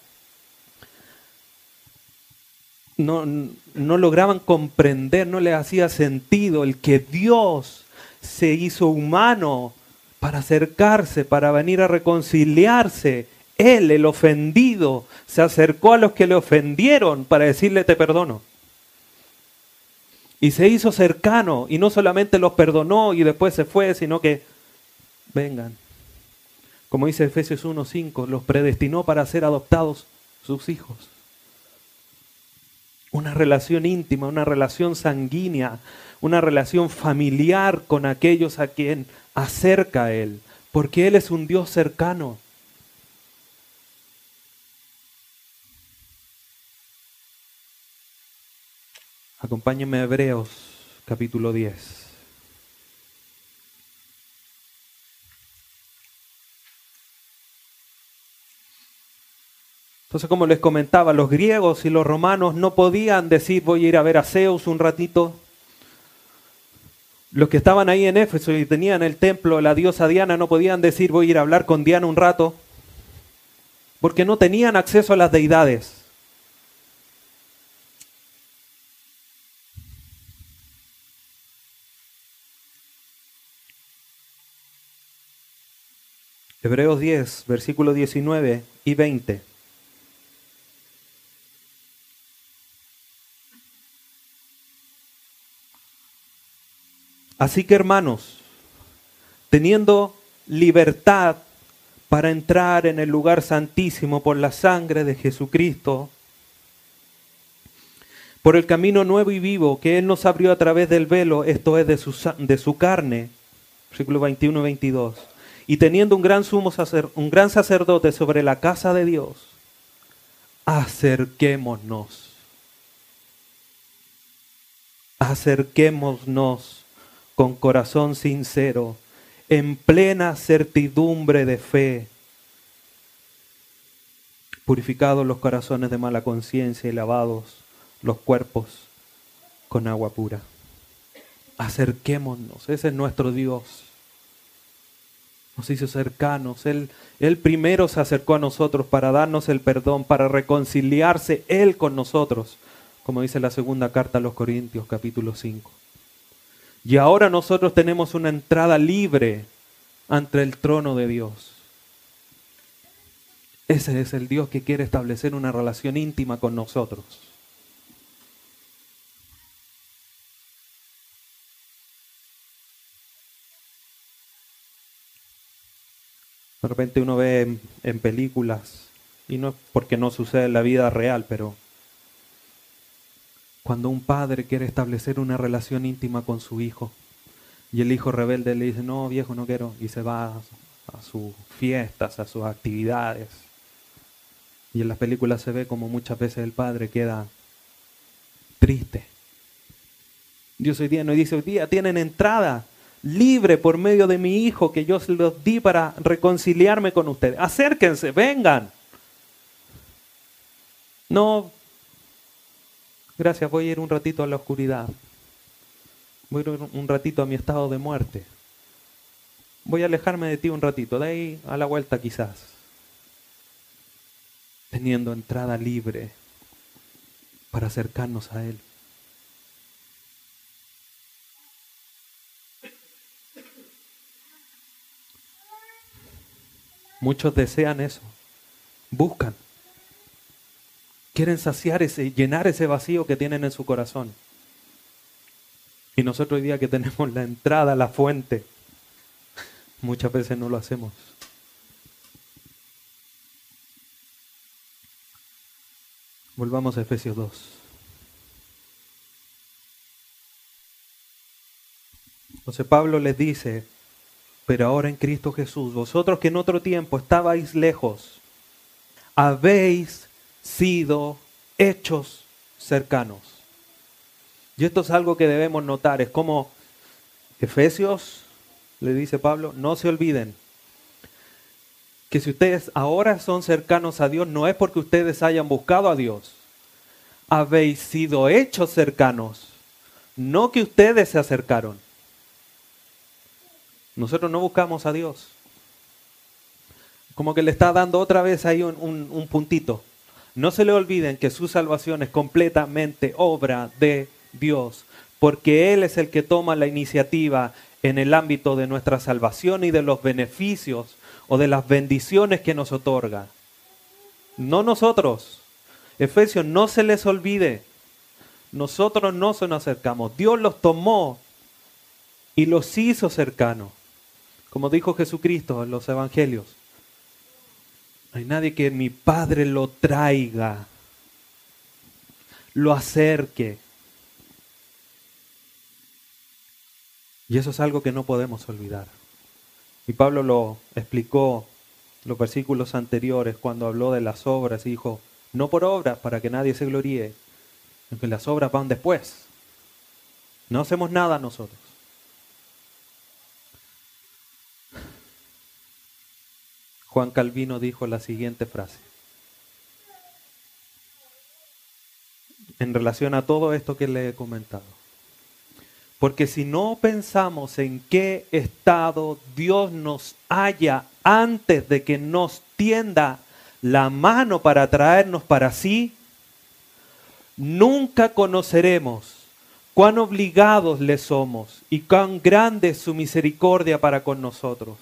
no, 2.96 3.26
no 3.74 3.98
lograban 3.98 4.38
comprender, 4.38 5.26
no 5.26 5.40
le 5.40 5.52
hacía 5.52 5.90
sentido 5.90 6.64
el 6.64 6.78
que 6.78 6.98
Dios 6.98 7.84
se 8.22 8.54
hizo 8.54 8.86
humano 8.86 9.74
para 10.20 10.38
acercarse, 10.38 11.26
para 11.26 11.52
venir 11.52 11.82
a 11.82 11.86
reconciliarse. 11.86 13.26
Él, 13.58 13.90
el 13.90 14.06
ofendido, 14.06 15.04
se 15.26 15.42
acercó 15.42 15.92
a 15.92 15.98
los 15.98 16.12
que 16.12 16.26
le 16.26 16.34
ofendieron 16.34 17.26
para 17.26 17.44
decirle 17.44 17.84
te 17.84 17.94
perdono. 17.94 18.40
Y 20.40 20.52
se 20.52 20.68
hizo 20.68 20.92
cercano 20.92 21.66
y 21.68 21.76
no 21.76 21.90
solamente 21.90 22.38
los 22.38 22.54
perdonó 22.54 23.12
y 23.12 23.22
después 23.22 23.52
se 23.52 23.66
fue, 23.66 23.94
sino 23.94 24.22
que 24.22 24.42
vengan. 25.34 25.76
Como 26.92 27.06
dice 27.06 27.24
Efesios 27.24 27.64
1.5, 27.64 28.26
los 28.26 28.42
predestinó 28.42 29.02
para 29.04 29.24
ser 29.24 29.46
adoptados 29.46 30.04
sus 30.44 30.68
hijos. 30.68 31.08
Una 33.12 33.32
relación 33.32 33.86
íntima, 33.86 34.26
una 34.26 34.44
relación 34.44 34.94
sanguínea, 34.94 35.78
una 36.20 36.42
relación 36.42 36.90
familiar 36.90 37.84
con 37.86 38.04
aquellos 38.04 38.58
a 38.58 38.68
quien 38.68 39.06
acerca 39.32 40.04
a 40.04 40.12
Él, 40.12 40.42
porque 40.70 41.06
Él 41.06 41.14
es 41.14 41.30
un 41.30 41.46
Dios 41.46 41.70
cercano. 41.70 42.36
Acompáñenme 49.38 49.96
a 49.96 50.02
Hebreos 50.02 50.50
capítulo 51.06 51.54
10. 51.54 52.01
Entonces, 60.12 60.28
como 60.28 60.46
les 60.46 60.58
comentaba, 60.58 61.14
los 61.14 61.30
griegos 61.30 61.86
y 61.86 61.88
los 61.88 62.06
romanos 62.06 62.54
no 62.54 62.74
podían 62.74 63.30
decir 63.30 63.62
voy 63.62 63.86
a 63.86 63.88
ir 63.88 63.96
a 63.96 64.02
ver 64.02 64.18
a 64.18 64.22
Zeus 64.22 64.66
un 64.66 64.78
ratito, 64.78 65.34
los 67.30 67.48
que 67.48 67.56
estaban 67.56 67.88
ahí 67.88 68.04
en 68.04 68.18
Éfeso 68.18 68.52
y 68.52 68.66
tenían 68.66 69.02
el 69.02 69.16
templo, 69.16 69.62
la 69.62 69.74
diosa 69.74 70.08
Diana, 70.08 70.36
no 70.36 70.48
podían 70.48 70.82
decir 70.82 71.12
voy 71.12 71.28
a 71.28 71.30
ir 71.30 71.38
a 71.38 71.40
hablar 71.40 71.64
con 71.64 71.82
Diana 71.82 72.06
un 72.06 72.16
rato, 72.16 72.54
porque 74.02 74.26
no 74.26 74.36
tenían 74.36 74.76
acceso 74.76 75.14
a 75.14 75.16
las 75.16 75.32
deidades. 75.32 76.04
Hebreos 86.62 87.00
10, 87.00 87.44
versículos 87.48 87.94
19 87.94 88.62
y 88.84 88.94
20. 88.94 89.51
Así 97.42 97.64
que 97.64 97.74
hermanos, 97.74 98.38
teniendo 99.50 100.14
libertad 100.46 101.38
para 102.08 102.30
entrar 102.30 102.86
en 102.86 103.00
el 103.00 103.08
lugar 103.08 103.42
santísimo 103.42 104.22
por 104.22 104.36
la 104.36 104.52
sangre 104.52 105.02
de 105.02 105.16
Jesucristo, 105.16 106.08
por 108.42 108.54
el 108.54 108.64
camino 108.64 109.02
nuevo 109.02 109.32
y 109.32 109.40
vivo 109.40 109.80
que 109.80 109.98
Él 109.98 110.06
nos 110.06 110.24
abrió 110.24 110.52
a 110.52 110.56
través 110.56 110.88
del 110.88 111.06
velo, 111.06 111.42
esto 111.42 111.78
es 111.78 111.86
de 111.88 111.96
su, 111.96 112.14
de 112.38 112.58
su 112.58 112.78
carne, 112.78 113.28
versículo 113.90 114.20
21 114.20 114.60
y 114.60 114.62
22, 114.62 115.16
y 115.66 115.78
teniendo 115.78 116.14
un 116.14 116.22
gran, 116.22 116.44
sumo 116.44 116.72
un 117.16 117.28
gran 117.28 117.50
sacerdote 117.50 118.12
sobre 118.12 118.44
la 118.44 118.60
casa 118.60 118.94
de 118.94 119.04
Dios, 119.04 119.48
acerquémonos, 120.64 122.34
acerquémonos 125.18 126.81
con 127.34 127.54
corazón 127.54 128.14
sincero, 128.14 128.96
en 129.48 129.76
plena 129.76 130.36
certidumbre 130.36 131.44
de 131.44 131.58
fe, 131.58 132.08
purificados 134.64 135.26
los 135.26 135.38
corazones 135.38 135.90
de 135.90 135.98
mala 135.98 136.22
conciencia 136.22 136.88
y 136.88 136.92
lavados 136.92 137.56
los 138.00 138.18
cuerpos 138.18 138.66
con 139.68 139.88
agua 139.88 140.10
pura. 140.10 140.40
Acerquémonos, 141.58 142.68
ese 142.68 142.88
es 142.88 142.94
nuestro 142.94 143.32
Dios. 143.32 143.84
Nos 145.56 145.68
hizo 145.70 145.86
cercanos. 145.86 146.64
Él, 146.66 146.88
él 147.20 147.36
primero 147.36 147.88
se 147.88 148.00
acercó 148.00 148.34
a 148.34 148.38
nosotros 148.38 148.86
para 148.86 149.12
darnos 149.12 149.48
el 149.48 149.60
perdón, 149.60 150.04
para 150.04 150.28
reconciliarse 150.28 151.44
Él 151.48 151.76
con 151.76 151.94
nosotros, 151.94 152.56
como 153.02 153.20
dice 153.20 153.40
la 153.40 153.50
segunda 153.50 153.92
carta 153.92 154.18
a 154.18 154.20
los 154.20 154.32
Corintios 154.32 154.86
capítulo 154.86 155.34
5. 155.34 155.70
Y 156.84 156.96
ahora 156.96 157.30
nosotros 157.30 157.74
tenemos 157.74 158.14
una 158.14 158.28
entrada 158.28 158.78
libre 158.78 159.44
ante 160.08 160.42
el 160.42 160.56
trono 160.56 160.96
de 160.96 161.06
Dios. 161.06 161.52
Ese 163.68 164.00
es 164.00 164.12
el 164.12 164.28
Dios 164.28 164.48
que 164.48 164.62
quiere 164.62 164.84
establecer 164.84 165.34
una 165.34 165.52
relación 165.52 165.96
íntima 165.96 166.38
con 166.38 166.54
nosotros. 166.54 167.04
De 176.60 176.68
repente 176.68 177.00
uno 177.00 177.16
ve 177.16 177.58
en, 177.82 177.98
películas, 177.98 178.88
y 179.26 179.36
no 179.36 179.48
es 179.48 179.54
porque 179.72 179.96
no 179.96 180.12
sucede 180.12 180.44
en 180.44 180.52
la 180.52 180.62
vida 180.62 180.90
real, 180.90 181.26
pero 181.28 181.56
cuando 183.62 183.88
un 183.88 184.00
padre 184.00 184.44
quiere 184.44 184.64
establecer 184.64 185.20
una 185.20 185.36
relación 185.36 185.86
íntima 185.86 186.22
con 186.22 186.40
su 186.40 186.60
hijo 186.60 186.90
y 187.72 187.80
el 187.80 187.92
hijo 187.92 188.12
rebelde 188.12 188.54
le 188.54 188.66
dice, 188.66 188.82
no, 188.82 189.08
viejo, 189.08 189.34
no 189.34 189.46
quiero, 189.46 189.74
y 189.80 189.88
se 189.88 190.02
va 190.02 190.26
a, 190.92 191.02
sus 191.02 191.32
fiestas, 191.58 192.18
a 192.20 192.26
sus 192.26 192.44
actividades. 192.44 193.28
Y 194.74 194.82
en 194.82 194.88
las 194.88 194.98
películas 194.98 195.40
se 195.40 195.52
ve 195.52 195.66
como 195.66 195.88
muchas 195.88 196.18
veces 196.18 196.38
el 196.44 196.52
padre 196.52 196.90
queda 196.90 197.26
triste. 198.58 199.06
Dios 200.58 200.78
hoy 200.80 200.88
día 200.88 201.02
nos 201.02 201.16
dice, 201.16 201.34
hoy 201.34 201.42
día 201.42 201.66
tienen 201.66 201.96
entrada 201.96 202.66
libre 203.02 203.56
por 203.56 203.78
medio 203.78 204.06
de 204.06 204.18
mi 204.18 204.44
hijo 204.44 204.70
que 204.70 204.84
yo 204.84 205.00
se 205.00 205.12
los 205.12 205.42
di 205.42 205.60
para 205.60 205.94
reconciliarme 205.98 206.92
con 206.92 207.08
ustedes. 207.08 207.38
Acérquense, 207.38 208.12
vengan. 208.12 208.70
No 211.08 211.50
Gracias, 213.22 213.48
voy 213.52 213.68
a 213.68 213.70
ir 213.70 213.78
un 213.78 213.88
ratito 213.88 214.24
a 214.24 214.26
la 214.26 214.34
oscuridad. 214.34 214.88
Voy 216.28 216.42
a 216.44 216.50
ir 216.50 216.60
un 216.72 216.88
ratito 216.88 217.22
a 217.22 217.26
mi 217.26 217.36
estado 217.36 217.68
de 217.68 217.78
muerte. 217.78 218.24
Voy 219.62 219.84
a 219.84 219.86
alejarme 219.86 220.26
de 220.26 220.38
ti 220.38 220.48
un 220.48 220.60
ratito, 220.60 220.98
de 220.98 221.06
ahí 221.06 221.40
a 221.46 221.56
la 221.56 221.66
vuelta 221.66 222.00
quizás. 222.00 222.46
Teniendo 224.70 225.12
entrada 225.12 225.56
libre 225.56 226.10
para 227.52 227.68
acercarnos 227.68 228.32
a 228.32 228.44
Él. 228.44 228.58
Muchos 236.98 237.32
desean 237.36 237.80
eso, 237.80 238.00
buscan, 238.90 239.36
quieren 241.12 241.38
saciar 241.38 241.82
ese, 241.82 242.12
llenar 242.12 242.46
ese 242.46 242.66
vacío 242.66 243.06
que 243.06 243.16
tienen 243.16 243.44
en 243.44 243.50
su 243.50 243.64
corazón. 243.64 244.14
Y 245.94 246.02
nosotros 246.02 246.38
hoy 246.38 246.42
día 246.42 246.58
que 246.58 246.68
tenemos 246.68 247.12
la 247.12 247.22
entrada, 247.22 247.76
la 247.76 247.88
fuente, 247.88 248.44
muchas 249.82 250.10
veces 250.10 250.38
no 250.38 250.48
lo 250.48 250.56
hacemos. 250.56 250.92
Volvamos 256.34 256.78
a 256.78 256.80
Efesios 256.80 257.14
2. 257.14 257.30
Entonces 262.34 262.66
Pablo 262.66 262.98
les 262.98 263.16
dice, 263.16 263.64
pero 264.46 264.66
ahora 264.66 264.88
en 264.88 264.96
Cristo 264.96 265.30
Jesús, 265.30 265.74
vosotros 265.74 266.18
que 266.18 266.28
en 266.28 266.36
otro 266.36 266.62
tiempo 266.62 266.98
estabais 266.98 267.54
lejos, 267.54 268.20
habéis 269.14 270.08
sido 270.42 271.18
hechos 271.58 272.24
cercanos. 272.58 273.20
Y 274.56 274.64
esto 274.64 274.82
es 274.82 274.90
algo 274.90 275.16
que 275.16 275.26
debemos 275.26 275.64
notar, 275.64 276.02
es 276.02 276.10
como 276.10 276.50
Efesios, 277.40 278.22
le 278.80 278.94
dice 278.94 279.18
Pablo, 279.18 279.52
no 279.56 279.76
se 279.76 279.88
olviden 279.88 280.34
que 282.12 282.20
si 282.20 282.28
ustedes 282.28 282.70
ahora 282.74 283.18
son 283.18 283.42
cercanos 283.42 284.02
a 284.02 284.08
Dios, 284.10 284.28
no 284.28 284.46
es 284.46 284.54
porque 284.54 284.80
ustedes 284.80 285.22
hayan 285.22 285.48
buscado 285.48 285.88
a 285.88 285.96
Dios, 285.96 286.32
habéis 287.26 287.78
sido 287.78 288.28
hechos 288.28 288.70
cercanos, 288.70 289.48
no 290.14 290.52
que 290.52 290.60
ustedes 290.60 291.08
se 291.08 291.18
acercaron. 291.18 291.78
Nosotros 293.96 294.30
no 294.30 294.40
buscamos 294.40 294.84
a 294.84 294.92
Dios. 294.92 295.28
Como 297.14 297.32
que 297.32 297.40
le 297.40 297.50
está 297.50 297.72
dando 297.72 297.98
otra 297.98 298.20
vez 298.20 298.44
ahí 298.44 298.62
un, 298.62 299.28
puntito. 299.30 299.82
No 300.34 300.50
se 300.50 300.64
le 300.64 300.72
olviden 300.72 301.16
que 301.16 301.30
su 301.30 301.48
salvación 301.48 302.02
es 302.02 302.08
completamente 302.08 303.14
obra 303.16 303.70
de 303.78 304.08
Dios, 304.32 304.84
porque 305.18 305.72
Él 305.72 305.82
es 305.82 305.98
el 305.98 306.08
que 306.08 306.22
toma 306.22 306.56
la 306.56 306.66
iniciativa 306.66 307.52
en 307.82 307.98
el 307.98 308.14
ámbito 308.14 308.56
de 308.56 308.66
nuestra 308.66 309.00
salvación 309.00 309.64
y 309.64 309.70
de 309.70 309.82
los 309.82 310.02
beneficios 310.02 310.96
o 311.28 311.38
de 311.38 311.48
las 311.48 311.68
bendiciones 311.68 312.40
que 312.40 312.54
nos 312.54 312.72
otorga. 312.72 313.26
No 314.36 314.62
nosotros. 314.62 315.40
Efesios, 315.98 316.44
no 316.44 316.68
se 316.68 316.82
les 316.82 317.04
olvide. 317.06 317.62
Nosotros 318.50 319.12
no 319.12 319.34
se 319.34 319.48
nos 319.48 319.62
acercamos. 319.62 320.16
Dios 320.16 320.40
los 320.40 320.60
tomó 320.60 321.18
y 322.34 322.46
los 322.46 322.76
hizo 322.78 323.10
cercanos. 323.10 323.70
Como 324.50 324.70
dijo 324.70 324.94
Jesucristo 324.94 325.62
en 325.62 325.70
los 325.70 325.88
evangelios, 325.88 326.46
no 328.12 328.18
hay 328.18 328.24
nadie 328.24 328.54
que 328.54 328.70
mi 328.70 328.90
Padre 328.90 329.46
lo 329.46 329.68
traiga, 329.68 330.66
lo 332.52 332.72
acerque. 332.72 333.58
Y 337.28 337.38
eso 337.38 337.50
es 337.50 337.60
algo 337.60 337.82
que 337.82 337.92
no 337.92 338.02
podemos 338.02 338.46
olvidar. 338.50 338.86
Y 339.86 339.94
Pablo 339.94 340.22
lo 340.22 340.58
explicó 340.74 341.46
en 342.04 342.10
los 342.10 342.18
versículos 342.18 342.74
anteriores 342.74 343.36
cuando 343.36 343.66
habló 343.66 343.92
de 343.92 344.02
las 344.02 344.26
obras 344.26 344.66
y 344.66 344.70
dijo, 344.70 345.00
no 345.32 345.48
por 345.48 345.64
obras 345.64 345.98
para 345.98 346.20
que 346.20 346.28
nadie 346.28 346.52
se 346.52 346.66
gloríe, 346.66 347.14
que 347.98 348.06
las 348.06 348.28
obras 348.28 348.52
van 348.52 348.68
después. 348.68 349.24
No 350.50 350.60
hacemos 350.60 350.90
nada 350.90 351.18
nosotros. 351.18 351.61
Juan 356.92 357.10
Calvino 357.10 357.58
dijo 357.58 357.86
la 357.86 358.00
siguiente 358.00 358.44
frase. 358.44 358.76
En 362.58 362.74
relación 362.74 363.14
a 363.14 363.22
todo 363.22 363.54
esto 363.54 363.78
que 363.78 363.88
le 363.88 364.10
he 364.10 364.14
comentado. 364.14 364.62
Porque 365.98 366.26
si 366.26 366.44
no 366.44 366.78
pensamos 366.82 367.58
en 367.58 367.80
qué 367.88 368.26
estado 368.30 369.18
Dios 369.34 369.72
nos 369.72 370.16
haya 370.28 370.84
antes 371.02 371.66
de 371.66 371.82
que 371.82 371.96
nos 371.96 372.42
tienda 372.56 373.20
la 373.62 373.88
mano 373.88 374.42
para 374.42 374.68
traernos 374.68 375.22
para 375.22 375.50
sí, 375.50 375.94
nunca 377.38 378.10
conoceremos 378.10 379.14
cuán 379.72 379.96
obligados 379.96 380.78
le 380.78 380.98
somos 380.98 381.62
y 381.70 381.80
cuán 381.80 382.20
grande 382.20 382.68
es 382.68 382.78
su 382.78 382.92
misericordia 382.92 383.80
para 383.80 384.04
con 384.04 384.20
nosotros. 384.20 384.76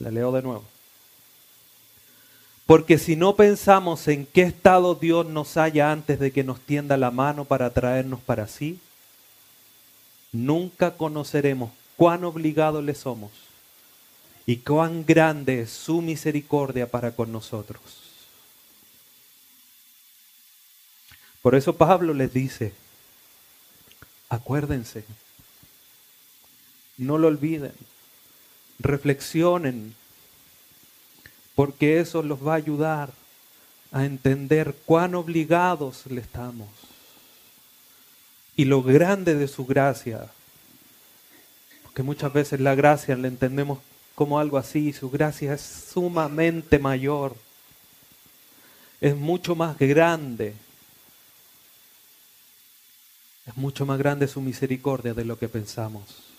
La 0.00 0.10
leo 0.10 0.32
de 0.32 0.42
nuevo. 0.42 0.64
Porque 2.66 2.98
si 2.98 3.16
no 3.16 3.36
pensamos 3.36 4.08
en 4.08 4.26
qué 4.26 4.42
estado 4.42 4.94
Dios 4.94 5.26
nos 5.26 5.56
haya 5.56 5.92
antes 5.92 6.18
de 6.18 6.32
que 6.32 6.44
nos 6.44 6.60
tienda 6.60 6.96
la 6.96 7.10
mano 7.10 7.44
para 7.44 7.72
traernos 7.72 8.20
para 8.20 8.46
sí, 8.46 8.80
nunca 10.32 10.96
conoceremos 10.96 11.70
cuán 11.96 12.24
obligados 12.24 12.82
le 12.82 12.94
somos 12.94 13.30
y 14.46 14.58
cuán 14.58 15.04
grande 15.04 15.62
es 15.62 15.70
su 15.70 16.00
misericordia 16.00 16.90
para 16.90 17.12
con 17.12 17.30
nosotros. 17.30 17.80
Por 21.42 21.54
eso 21.54 21.76
Pablo 21.76 22.14
les 22.14 22.32
dice, 22.32 22.72
acuérdense, 24.28 25.04
no 26.98 27.18
lo 27.18 27.28
olviden, 27.28 27.72
reflexionen, 28.80 29.94
porque 31.54 32.00
eso 32.00 32.22
los 32.22 32.44
va 32.46 32.54
a 32.54 32.56
ayudar 32.56 33.10
a 33.92 34.04
entender 34.04 34.74
cuán 34.86 35.14
obligados 35.14 36.06
le 36.06 36.20
estamos 36.20 36.68
y 38.56 38.66
lo 38.66 38.82
grande 38.82 39.34
de 39.34 39.48
su 39.48 39.64
gracia. 39.64 40.30
Porque 41.82 42.02
muchas 42.02 42.32
veces 42.32 42.60
la 42.60 42.74
gracia 42.74 43.16
la 43.16 43.28
entendemos 43.28 43.78
como 44.14 44.38
algo 44.38 44.58
así, 44.58 44.92
su 44.92 45.10
gracia 45.10 45.54
es 45.54 45.62
sumamente 45.62 46.78
mayor, 46.78 47.34
es 49.00 49.16
mucho 49.16 49.54
más 49.54 49.78
grande, 49.78 50.54
es 53.46 53.56
mucho 53.56 53.86
más 53.86 53.98
grande 53.98 54.28
su 54.28 54.40
misericordia 54.42 55.14
de 55.14 55.24
lo 55.24 55.38
que 55.38 55.48
pensamos. 55.48 56.29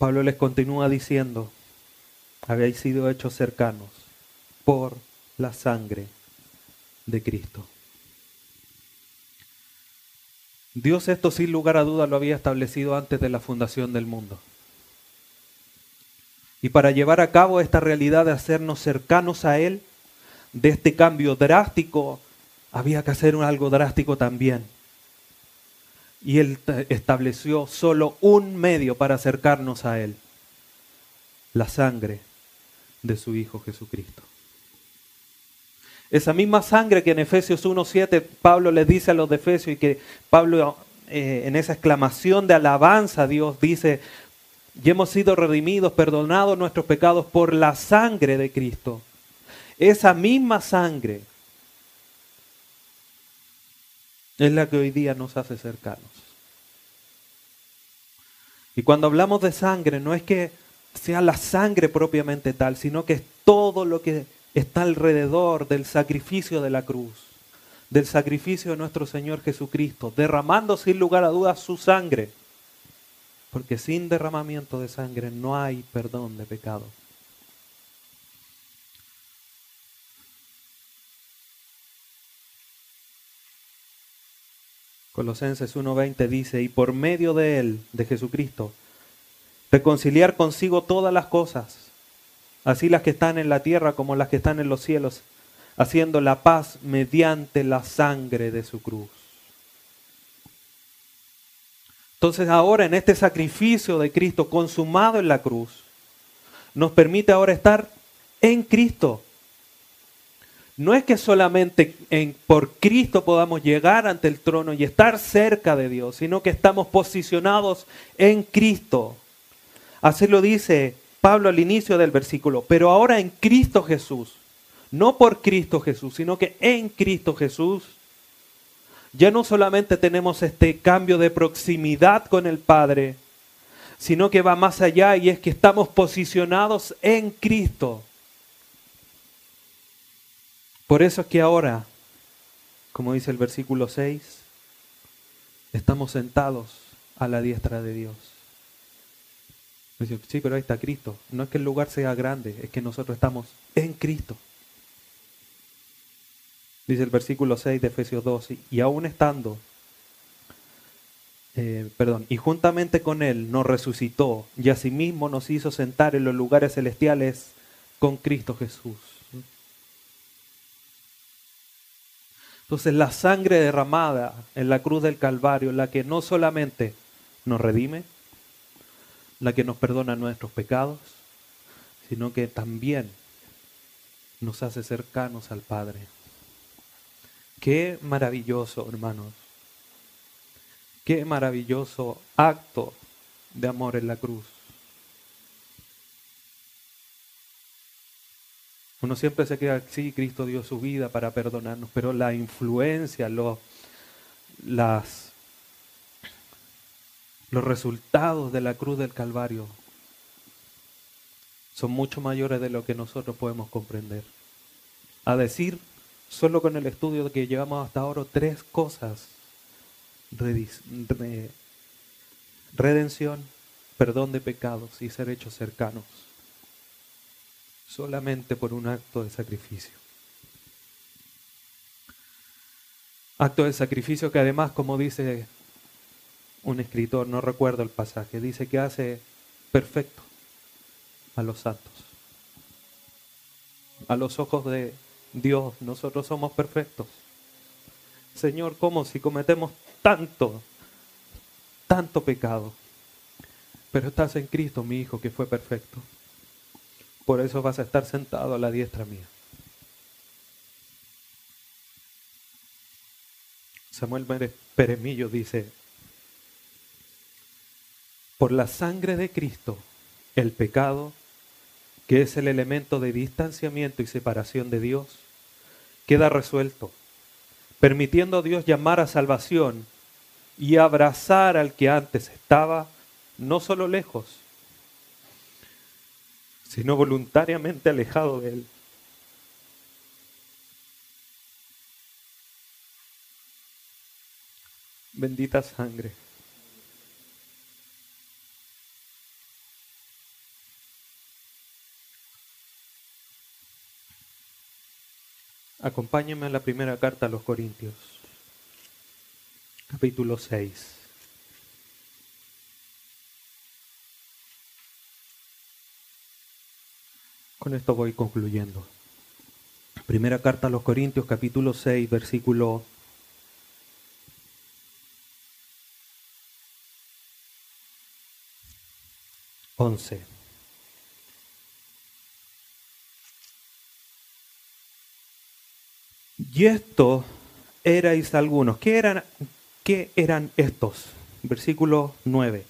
Pablo 0.00 0.22
les 0.22 0.36
continúa 0.36 0.88
diciendo, 0.88 1.52
habéis 2.48 2.78
sido 2.78 3.10
hechos 3.10 3.34
cercanos 3.34 3.90
por 4.64 4.96
la 5.36 5.52
sangre 5.52 6.06
de 7.04 7.22
Cristo. 7.22 7.66
Dios 10.72 11.06
esto 11.08 11.30
sin 11.30 11.52
lugar 11.52 11.76
a 11.76 11.84
duda 11.84 12.06
lo 12.06 12.16
había 12.16 12.34
establecido 12.34 12.96
antes 12.96 13.20
de 13.20 13.28
la 13.28 13.40
fundación 13.40 13.92
del 13.92 14.06
mundo. 14.06 14.40
Y 16.62 16.70
para 16.70 16.92
llevar 16.92 17.20
a 17.20 17.30
cabo 17.30 17.60
esta 17.60 17.78
realidad 17.78 18.24
de 18.24 18.32
hacernos 18.32 18.80
cercanos 18.80 19.44
a 19.44 19.58
Él, 19.58 19.82
de 20.54 20.70
este 20.70 20.96
cambio 20.96 21.36
drástico, 21.36 22.20
había 22.72 23.02
que 23.02 23.10
hacer 23.10 23.34
algo 23.34 23.68
drástico 23.68 24.16
también 24.16 24.64
y 26.22 26.38
Él 26.38 26.58
estableció 26.88 27.66
solo 27.66 28.16
un 28.20 28.56
medio 28.56 28.94
para 28.94 29.14
acercarnos 29.14 29.84
a 29.84 30.00
Él, 30.00 30.16
la 31.54 31.68
sangre 31.68 32.20
de 33.02 33.16
su 33.16 33.34
Hijo 33.34 33.60
Jesucristo. 33.60 34.22
Esa 36.10 36.32
misma 36.32 36.60
sangre 36.62 37.02
que 37.02 37.12
en 37.12 37.20
Efesios 37.20 37.64
1.7 37.64 38.22
Pablo 38.42 38.72
le 38.72 38.84
dice 38.84 39.12
a 39.12 39.14
los 39.14 39.28
de 39.28 39.36
Efesios 39.36 39.74
y 39.74 39.78
que 39.78 40.00
Pablo 40.28 40.76
eh, 41.08 41.44
en 41.46 41.56
esa 41.56 41.72
exclamación 41.72 42.46
de 42.46 42.54
alabanza 42.54 43.22
a 43.22 43.26
Dios 43.26 43.60
dice, 43.60 44.00
y 44.82 44.90
hemos 44.90 45.10
sido 45.10 45.36
redimidos, 45.36 45.92
perdonados 45.92 46.58
nuestros 46.58 46.86
pecados 46.86 47.26
por 47.26 47.54
la 47.54 47.74
sangre 47.74 48.36
de 48.36 48.50
Cristo. 48.50 49.00
Esa 49.78 50.14
misma 50.14 50.60
sangre 50.60 51.22
es 54.46 54.52
la 54.52 54.68
que 54.68 54.78
hoy 54.78 54.90
día 54.90 55.14
nos 55.14 55.36
hace 55.36 55.58
cercanos. 55.58 56.00
Y 58.74 58.82
cuando 58.82 59.06
hablamos 59.06 59.42
de 59.42 59.52
sangre, 59.52 60.00
no 60.00 60.14
es 60.14 60.22
que 60.22 60.50
sea 60.94 61.20
la 61.20 61.36
sangre 61.36 61.90
propiamente 61.90 62.54
tal, 62.54 62.76
sino 62.76 63.04
que 63.04 63.12
es 63.14 63.22
todo 63.44 63.84
lo 63.84 64.00
que 64.00 64.24
está 64.54 64.82
alrededor 64.82 65.68
del 65.68 65.84
sacrificio 65.84 66.62
de 66.62 66.70
la 66.70 66.82
cruz, 66.82 67.12
del 67.90 68.06
sacrificio 68.06 68.70
de 68.70 68.78
nuestro 68.78 69.04
Señor 69.04 69.42
Jesucristo, 69.42 70.12
derramando 70.16 70.78
sin 70.78 70.98
lugar 70.98 71.24
a 71.24 71.28
dudas 71.28 71.60
su 71.60 71.76
sangre, 71.76 72.30
porque 73.50 73.76
sin 73.76 74.08
derramamiento 74.08 74.80
de 74.80 74.88
sangre 74.88 75.30
no 75.30 75.60
hay 75.60 75.84
perdón 75.92 76.38
de 76.38 76.46
pecado. 76.46 76.86
Colosenses 85.12 85.74
1.20 85.74 86.28
dice, 86.28 86.62
y 86.62 86.68
por 86.68 86.92
medio 86.92 87.34
de 87.34 87.58
Él, 87.58 87.80
de 87.92 88.04
Jesucristo, 88.04 88.72
reconciliar 89.70 90.36
consigo 90.36 90.82
todas 90.82 91.12
las 91.12 91.26
cosas, 91.26 91.90
así 92.64 92.88
las 92.88 93.02
que 93.02 93.10
están 93.10 93.38
en 93.38 93.48
la 93.48 93.62
tierra 93.62 93.94
como 93.94 94.16
las 94.16 94.28
que 94.28 94.36
están 94.36 94.60
en 94.60 94.68
los 94.68 94.82
cielos, 94.82 95.22
haciendo 95.76 96.20
la 96.20 96.42
paz 96.42 96.78
mediante 96.82 97.64
la 97.64 97.82
sangre 97.82 98.50
de 98.50 98.62
su 98.62 98.82
cruz. 98.82 99.08
Entonces 102.14 102.48
ahora 102.48 102.84
en 102.84 102.94
este 102.94 103.14
sacrificio 103.14 103.98
de 103.98 104.12
Cristo 104.12 104.50
consumado 104.50 105.18
en 105.18 105.28
la 105.28 105.40
cruz, 105.40 105.84
nos 106.74 106.92
permite 106.92 107.32
ahora 107.32 107.52
estar 107.52 107.90
en 108.40 108.62
Cristo. 108.62 109.22
No 110.80 110.94
es 110.94 111.04
que 111.04 111.18
solamente 111.18 111.94
en, 112.08 112.34
por 112.46 112.70
Cristo 112.70 113.22
podamos 113.22 113.62
llegar 113.62 114.06
ante 114.06 114.28
el 114.28 114.40
trono 114.40 114.72
y 114.72 114.82
estar 114.82 115.18
cerca 115.18 115.76
de 115.76 115.90
Dios, 115.90 116.16
sino 116.16 116.42
que 116.42 116.48
estamos 116.48 116.86
posicionados 116.86 117.86
en 118.16 118.42
Cristo. 118.42 119.14
Así 120.00 120.26
lo 120.26 120.40
dice 120.40 120.94
Pablo 121.20 121.50
al 121.50 121.58
inicio 121.58 121.98
del 121.98 122.10
versículo, 122.10 122.64
pero 122.66 122.88
ahora 122.88 123.20
en 123.20 123.28
Cristo 123.28 123.82
Jesús, 123.82 124.36
no 124.90 125.18
por 125.18 125.42
Cristo 125.42 125.80
Jesús, 125.80 126.14
sino 126.14 126.38
que 126.38 126.56
en 126.60 126.88
Cristo 126.88 127.34
Jesús, 127.34 127.82
ya 129.12 129.30
no 129.30 129.44
solamente 129.44 129.98
tenemos 129.98 130.42
este 130.42 130.78
cambio 130.78 131.18
de 131.18 131.28
proximidad 131.28 132.24
con 132.24 132.46
el 132.46 132.56
Padre, 132.56 133.16
sino 133.98 134.30
que 134.30 134.40
va 134.40 134.56
más 134.56 134.80
allá 134.80 135.14
y 135.18 135.28
es 135.28 135.40
que 135.40 135.50
estamos 135.50 135.88
posicionados 135.88 136.96
en 137.02 137.28
Cristo. 137.32 138.02
Por 140.90 141.04
eso 141.04 141.20
es 141.20 141.28
que 141.28 141.40
ahora, 141.40 141.86
como 142.90 143.12
dice 143.12 143.30
el 143.30 143.36
versículo 143.36 143.86
6, 143.86 144.38
estamos 145.72 146.10
sentados 146.10 146.80
a 147.16 147.28
la 147.28 147.40
diestra 147.40 147.80
de 147.80 147.94
Dios. 147.94 148.16
Sí, 150.26 150.40
pero 150.40 150.56
ahí 150.56 150.60
está 150.60 150.78
Cristo. 150.78 151.16
No 151.30 151.44
es 151.44 151.48
que 151.48 151.58
el 151.58 151.64
lugar 151.64 151.88
sea 151.88 152.16
grande, 152.16 152.56
es 152.60 152.70
que 152.70 152.82
nosotros 152.82 153.14
estamos 153.14 153.46
en 153.76 153.92
Cristo. 153.92 154.36
Dice 156.88 157.04
el 157.04 157.10
versículo 157.10 157.56
6 157.56 157.80
de 157.80 157.86
Efesios 157.86 158.24
2, 158.24 158.48
y 158.72 158.80
aún 158.80 159.06
estando, 159.06 159.58
eh, 161.54 161.88
perdón, 161.96 162.26
y 162.28 162.36
juntamente 162.36 163.00
con 163.00 163.22
Él 163.22 163.52
nos 163.52 163.64
resucitó 163.64 164.44
y 164.56 164.70
asimismo 164.70 165.28
nos 165.28 165.50
hizo 165.50 165.70
sentar 165.70 166.16
en 166.16 166.24
los 166.24 166.34
lugares 166.34 166.74
celestiales 166.74 167.52
con 168.00 168.16
Cristo 168.16 168.56
Jesús. 168.56 169.19
Entonces 172.70 172.94
la 172.94 173.10
sangre 173.10 173.58
derramada 173.58 174.32
en 174.54 174.68
la 174.68 174.80
cruz 174.80 175.02
del 175.02 175.18
Calvario, 175.18 175.72
la 175.72 175.90
que 175.90 176.04
no 176.04 176.22
solamente 176.22 176.94
nos 177.44 177.60
redime, 177.60 178.04
la 179.40 179.52
que 179.52 179.64
nos 179.64 179.76
perdona 179.76 180.14
nuestros 180.14 180.52
pecados, 180.52 181.00
sino 182.08 182.32
que 182.32 182.46
también 182.46 183.10
nos 184.38 184.62
hace 184.62 184.84
cercanos 184.84 185.50
al 185.50 185.62
Padre. 185.62 185.98
Qué 187.58 187.98
maravilloso, 188.02 188.88
hermanos. 188.88 189.32
Qué 191.02 191.24
maravilloso 191.24 192.22
acto 192.36 192.94
de 193.52 193.66
amor 193.66 193.96
en 193.96 194.06
la 194.06 194.14
cruz. 194.14 194.44
Uno 199.02 199.16
siempre 199.16 199.46
se 199.46 199.58
queda, 199.58 199.80
sí, 199.88 200.12
Cristo 200.12 200.44
dio 200.44 200.62
su 200.62 200.78
vida 200.78 201.08
para 201.08 201.30
perdonarnos, 201.32 201.88
pero 201.94 202.12
la 202.12 202.34
influencia, 202.34 203.30
los, 203.30 203.58
los 207.50 207.64
resultados 207.64 208.52
de 208.52 208.60
la 208.60 208.74
cruz 208.74 208.98
del 208.98 209.14
Calvario 209.14 209.66
son 211.74 211.92
mucho 211.92 212.20
mayores 212.20 212.60
de 212.60 212.68
lo 212.68 212.84
que 212.84 212.94
nosotros 212.94 213.34
podemos 213.36 213.70
comprender. 213.70 214.22
A 215.24 215.36
decir, 215.36 215.78
solo 216.28 216.60
con 216.60 216.76
el 216.76 216.84
estudio 216.86 217.32
que 217.32 217.46
llevamos 217.46 217.86
hasta 217.86 218.00
ahora, 218.00 218.26
tres 218.30 218.62
cosas. 218.62 219.28
Redención, 222.76 223.42
perdón 223.96 224.32
de 224.32 224.42
pecados 224.42 225.00
y 225.00 225.08
ser 225.08 225.30
hechos 225.30 225.54
cercanos 225.54 226.04
solamente 227.90 228.54
por 228.54 228.72
un 228.72 228.86
acto 228.86 229.24
de 229.24 229.30
sacrificio. 229.30 229.92
Acto 233.38 233.64
de 233.64 233.72
sacrificio 233.72 234.30
que 234.30 234.38
además, 234.38 234.70
como 234.70 234.96
dice 234.96 235.46
un 236.62 236.78
escritor, 236.78 237.26
no 237.26 237.40
recuerdo 237.40 237.82
el 237.82 237.88
pasaje, 237.88 238.40
dice 238.40 238.68
que 238.68 238.78
hace 238.78 239.20
perfecto 239.72 240.22
a 241.36 241.42
los 241.42 241.60
santos. 241.60 241.92
A 244.08 244.16
los 244.16 244.38
ojos 244.38 244.66
de 244.66 244.94
Dios, 245.32 245.74
nosotros 245.80 246.26
somos 246.26 246.52
perfectos. 246.52 247.06
Señor, 248.34 248.76
¿cómo 248.78 249.04
si 249.04 249.18
cometemos 249.18 249.72
tanto, 250.00 250.62
tanto 251.88 252.22
pecado? 252.22 252.72
Pero 253.90 254.08
estás 254.08 254.36
en 254.36 254.46
Cristo, 254.46 254.84
mi 254.84 255.00
Hijo, 255.00 255.20
que 255.20 255.30
fue 255.30 255.46
perfecto. 255.46 256.00
Por 257.30 257.40
eso 257.40 257.62
vas 257.62 257.78
a 257.78 257.82
estar 257.82 258.04
sentado 258.04 258.56
a 258.56 258.58
la 258.58 258.72
diestra 258.72 259.04
mía. 259.04 259.24
Samuel 263.92 264.26
Peremillo 264.74 265.28
dice, 265.28 265.70
por 268.36 268.50
la 268.50 268.66
sangre 268.66 269.14
de 269.14 269.30
Cristo, 269.30 269.78
el 270.34 270.50
pecado, 270.50 271.12
que 272.08 272.22
es 272.22 272.36
el 272.36 272.48
elemento 272.48 272.98
de 272.98 273.12
distanciamiento 273.12 274.02
y 274.02 274.08
separación 274.08 274.68
de 274.68 274.80
Dios, 274.80 275.06
queda 276.06 276.30
resuelto, 276.30 276.90
permitiendo 277.78 278.38
a 278.38 278.42
Dios 278.42 278.64
llamar 278.64 278.98
a 278.98 279.06
salvación 279.06 279.86
y 280.58 280.78
abrazar 280.78 281.56
al 281.56 281.74
que 281.74 281.90
antes 281.90 282.28
estaba 282.28 282.88
no 283.38 283.60
solo 283.60 283.86
lejos, 283.86 284.40
sino 286.70 286.94
voluntariamente 286.94 287.90
alejado 287.90 288.40
de 288.40 288.50
Él. 288.50 288.66
Bendita 295.12 295.62
sangre. 295.62 296.12
Acompáñenme 305.80 306.46
a 306.46 306.50
la 306.50 306.60
primera 306.60 306.96
carta 306.98 307.26
a 307.26 307.28
los 307.28 307.42
Corintios, 307.42 307.94
capítulo 309.88 310.38
6. 310.38 310.99
Con 317.60 317.74
esto 317.74 317.94
voy 317.94 318.14
concluyendo. 318.14 318.86
Primera 320.06 320.38
carta 320.38 320.68
a 320.68 320.70
los 320.70 320.80
Corintios 320.80 321.26
capítulo 321.26 321.74
6 321.74 322.08
versículo 322.08 322.82
once. 329.76 330.22
Y 336.38 336.64
esto 336.64 337.26
erais 337.84 338.34
algunos. 338.34 338.78
¿Qué 338.78 338.96
eran, 338.96 339.22
qué 339.84 340.10
eran 340.16 340.50
estos? 340.56 341.10
Versículo 341.42 342.14
9. 342.24 342.69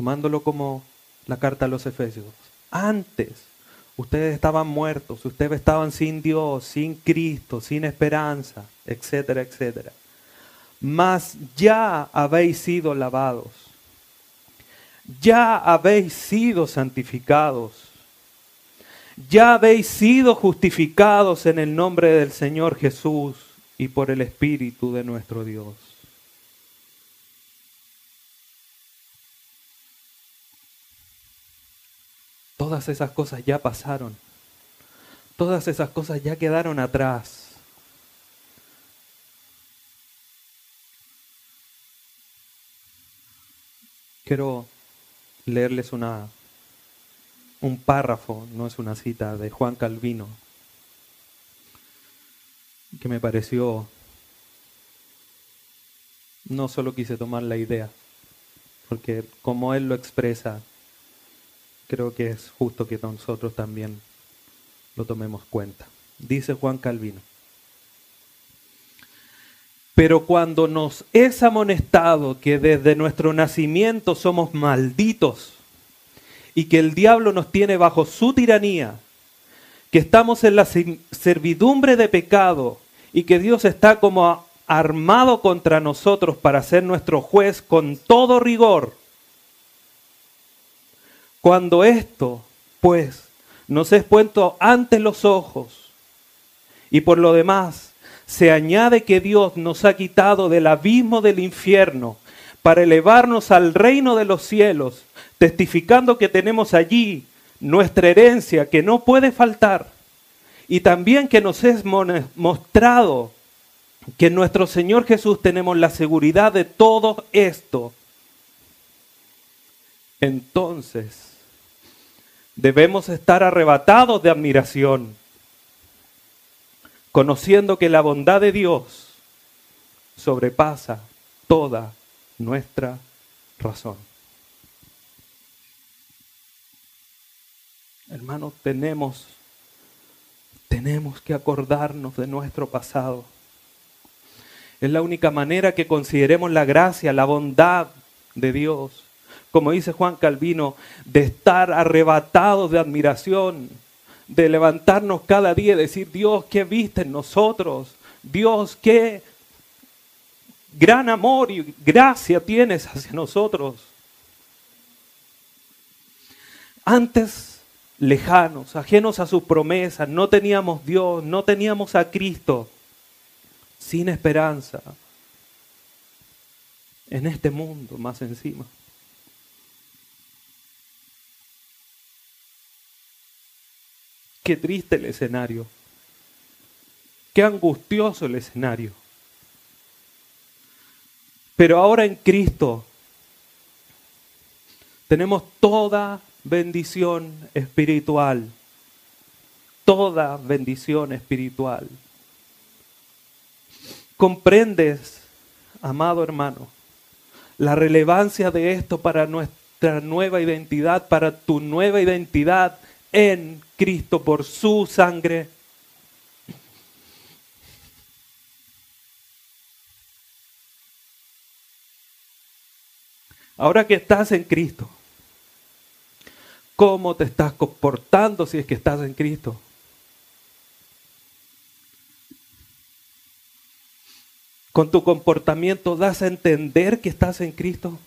tomándolo 0.00 0.40
como 0.42 0.82
la 1.26 1.36
carta 1.36 1.66
a 1.66 1.68
los 1.68 1.84
Efesios. 1.84 2.24
Antes, 2.70 3.44
ustedes 3.98 4.34
estaban 4.34 4.66
muertos, 4.66 5.22
ustedes 5.26 5.52
estaban 5.52 5.92
sin 5.92 6.22
Dios, 6.22 6.64
sin 6.64 6.94
Cristo, 6.94 7.60
sin 7.60 7.84
esperanza, 7.84 8.64
etcétera, 8.86 9.42
etcétera. 9.42 9.92
mas 10.80 11.36
ya 11.54 12.08
habéis 12.14 12.56
sido 12.56 12.94
lavados, 12.94 13.48
ya 15.20 15.58
habéis 15.58 16.14
sido 16.14 16.66
santificados, 16.66 17.72
ya 19.28 19.52
habéis 19.52 19.86
sido 19.86 20.34
justificados 20.34 21.44
en 21.44 21.58
el 21.58 21.76
nombre 21.76 22.08
del 22.10 22.32
Señor 22.32 22.78
Jesús 22.78 23.36
y 23.76 23.88
por 23.88 24.10
el 24.10 24.22
Espíritu 24.22 24.94
de 24.94 25.04
nuestro 25.04 25.44
Dios. 25.44 25.74
Todas 32.60 32.90
esas 32.90 33.10
cosas 33.12 33.42
ya 33.42 33.58
pasaron. 33.58 34.14
Todas 35.38 35.66
esas 35.66 35.88
cosas 35.88 36.22
ya 36.22 36.36
quedaron 36.36 36.78
atrás. 36.78 37.52
Quiero 44.26 44.68
leerles 45.46 45.94
una, 45.94 46.28
un 47.62 47.78
párrafo, 47.78 48.46
no 48.52 48.66
es 48.66 48.78
una 48.78 48.94
cita, 48.94 49.38
de 49.38 49.48
Juan 49.48 49.74
Calvino, 49.74 50.28
que 53.00 53.08
me 53.08 53.20
pareció, 53.20 53.88
no 56.44 56.68
solo 56.68 56.94
quise 56.94 57.16
tomar 57.16 57.42
la 57.42 57.56
idea, 57.56 57.88
porque 58.90 59.24
como 59.40 59.72
él 59.72 59.88
lo 59.88 59.94
expresa, 59.94 60.60
creo 61.90 62.14
que 62.14 62.28
es 62.28 62.52
justo 62.56 62.86
que 62.86 63.00
nosotros 63.02 63.52
también 63.56 64.00
lo 64.94 65.04
tomemos 65.04 65.42
cuenta. 65.50 65.86
Dice 66.20 66.54
Juan 66.54 66.78
Calvino. 66.78 67.20
Pero 69.96 70.24
cuando 70.24 70.68
nos 70.68 71.04
es 71.12 71.42
amonestado 71.42 72.38
que 72.40 72.60
desde 72.60 72.94
nuestro 72.94 73.32
nacimiento 73.32 74.14
somos 74.14 74.54
malditos 74.54 75.54
y 76.54 76.66
que 76.66 76.78
el 76.78 76.94
diablo 76.94 77.32
nos 77.32 77.50
tiene 77.50 77.76
bajo 77.76 78.06
su 78.06 78.34
tiranía, 78.34 78.94
que 79.90 79.98
estamos 79.98 80.44
en 80.44 80.54
la 80.54 80.66
servidumbre 80.66 81.96
de 81.96 82.08
pecado 82.08 82.78
y 83.12 83.24
que 83.24 83.40
Dios 83.40 83.64
está 83.64 83.98
como 83.98 84.46
armado 84.68 85.40
contra 85.40 85.80
nosotros 85.80 86.36
para 86.36 86.62
ser 86.62 86.84
nuestro 86.84 87.20
juez 87.20 87.60
con 87.60 87.96
todo 87.96 88.38
rigor, 88.38 88.94
cuando 91.40 91.84
esto, 91.84 92.42
pues, 92.80 93.24
nos 93.68 93.92
es 93.92 94.04
puesto 94.04 94.56
ante 94.60 94.98
los 94.98 95.24
ojos 95.24 95.92
y 96.90 97.02
por 97.02 97.18
lo 97.18 97.32
demás 97.32 97.92
se 98.26 98.50
añade 98.50 99.04
que 99.04 99.20
Dios 99.20 99.56
nos 99.56 99.84
ha 99.84 99.96
quitado 99.96 100.48
del 100.48 100.66
abismo 100.66 101.20
del 101.20 101.38
infierno 101.38 102.16
para 102.62 102.82
elevarnos 102.82 103.50
al 103.50 103.74
reino 103.74 104.16
de 104.16 104.24
los 104.24 104.42
cielos, 104.42 105.04
testificando 105.38 106.18
que 106.18 106.28
tenemos 106.28 106.74
allí 106.74 107.24
nuestra 107.58 108.08
herencia 108.08 108.68
que 108.68 108.82
no 108.82 109.04
puede 109.04 109.32
faltar 109.32 109.88
y 110.68 110.80
también 110.80 111.26
que 111.28 111.40
nos 111.40 111.64
es 111.64 111.84
mostrado 111.84 113.32
que 114.16 114.26
en 114.26 114.34
nuestro 114.34 114.66
Señor 114.66 115.04
Jesús 115.04 115.42
tenemos 115.42 115.76
la 115.76 115.90
seguridad 115.90 116.52
de 116.52 116.64
todo 116.64 117.24
esto. 117.32 117.92
Entonces, 120.20 121.29
Debemos 122.60 123.08
estar 123.08 123.42
arrebatados 123.42 124.22
de 124.22 124.28
admiración, 124.28 125.16
conociendo 127.10 127.78
que 127.78 127.88
la 127.88 128.02
bondad 128.02 128.38
de 128.42 128.52
Dios 128.52 129.08
sobrepasa 130.14 131.00
toda 131.48 131.94
nuestra 132.36 132.98
razón. 133.58 133.96
Hermanos, 138.10 138.52
tenemos 138.62 139.26
tenemos 140.68 141.22
que 141.22 141.32
acordarnos 141.32 142.14
de 142.18 142.26
nuestro 142.26 142.68
pasado. 142.68 143.24
Es 144.82 144.90
la 144.90 145.00
única 145.00 145.30
manera 145.30 145.74
que 145.74 145.86
consideremos 145.86 146.50
la 146.50 146.66
gracia, 146.66 147.14
la 147.14 147.24
bondad 147.24 147.86
de 148.34 148.52
Dios 148.52 149.09
como 149.50 149.72
dice 149.72 149.92
Juan 149.92 150.16
Calvino, 150.16 150.76
de 151.04 151.20
estar 151.20 151.72
arrebatados 151.72 152.70
de 152.70 152.78
admiración, 152.78 153.68
de 154.28 154.48
levantarnos 154.48 155.22
cada 155.22 155.54
día 155.54 155.74
y 155.74 155.76
decir, 155.76 156.10
Dios, 156.12 156.44
¿qué 156.46 156.64
viste 156.64 157.02
en 157.02 157.12
nosotros? 157.12 157.94
Dios, 158.22 158.76
qué 158.80 159.22
gran 160.72 161.08
amor 161.08 161.50
y 161.50 161.74
gracia 161.84 162.40
tienes 162.40 162.86
hacia 162.86 163.12
nosotros. 163.12 163.76
Antes 166.84 167.60
lejanos, 167.98 168.76
ajenos 168.76 169.18
a 169.18 169.26
sus 169.26 169.42
promesas, 169.42 170.08
no 170.08 170.28
teníamos 170.28 170.84
Dios, 170.86 171.22
no 171.24 171.44
teníamos 171.44 171.94
a 171.94 172.10
Cristo, 172.10 172.68
sin 173.78 174.08
esperanza 174.08 174.80
en 177.10 177.26
este 177.26 177.50
mundo 177.50 177.98
más 177.98 178.22
encima. 178.22 178.64
Qué 184.42 184.56
triste 184.56 184.96
el 184.96 185.04
escenario. 185.04 185.66
Qué 187.32 187.42
angustioso 187.42 188.26
el 188.26 188.34
escenario. 188.34 188.92
Pero 191.56 191.78
ahora 191.78 192.04
en 192.04 192.14
Cristo 192.16 192.84
tenemos 195.08 195.42
toda 195.60 196.20
bendición 196.44 197.34
espiritual. 197.52 198.48
Toda 199.84 200.36
bendición 200.36 201.12
espiritual. 201.12 201.88
¿Comprendes, 204.16 205.20
amado 205.82 206.22
hermano, 206.22 206.68
la 207.58 207.74
relevancia 207.74 208.50
de 208.50 208.72
esto 208.72 209.00
para 209.00 209.26
nuestra 209.26 210.00
nueva 210.00 210.40
identidad, 210.40 211.08
para 211.08 211.38
tu 211.40 211.60
nueva 211.60 212.00
identidad 212.00 212.78
en 213.12 213.60
Cristo 213.80 214.22
por 214.22 214.44
su 214.44 214.86
sangre. 214.86 215.48
Ahora 223.56 223.86
que 223.86 223.94
estás 223.94 224.32
en 224.32 224.44
Cristo, 224.44 224.86
¿cómo 226.76 227.16
te 227.16 227.24
estás 227.24 227.54
comportando 227.54 228.46
si 228.46 228.58
es 228.58 228.66
que 228.66 228.74
estás 228.74 229.00
en 229.00 229.14
Cristo? 229.14 229.58
Con 234.72 234.90
tu 234.90 235.02
comportamiento 235.02 235.96
das 235.96 236.20
a 236.20 236.26
entender 236.26 237.00
que 237.00 237.08
estás 237.08 237.40
en 237.40 237.52
Cristo. 237.52 237.98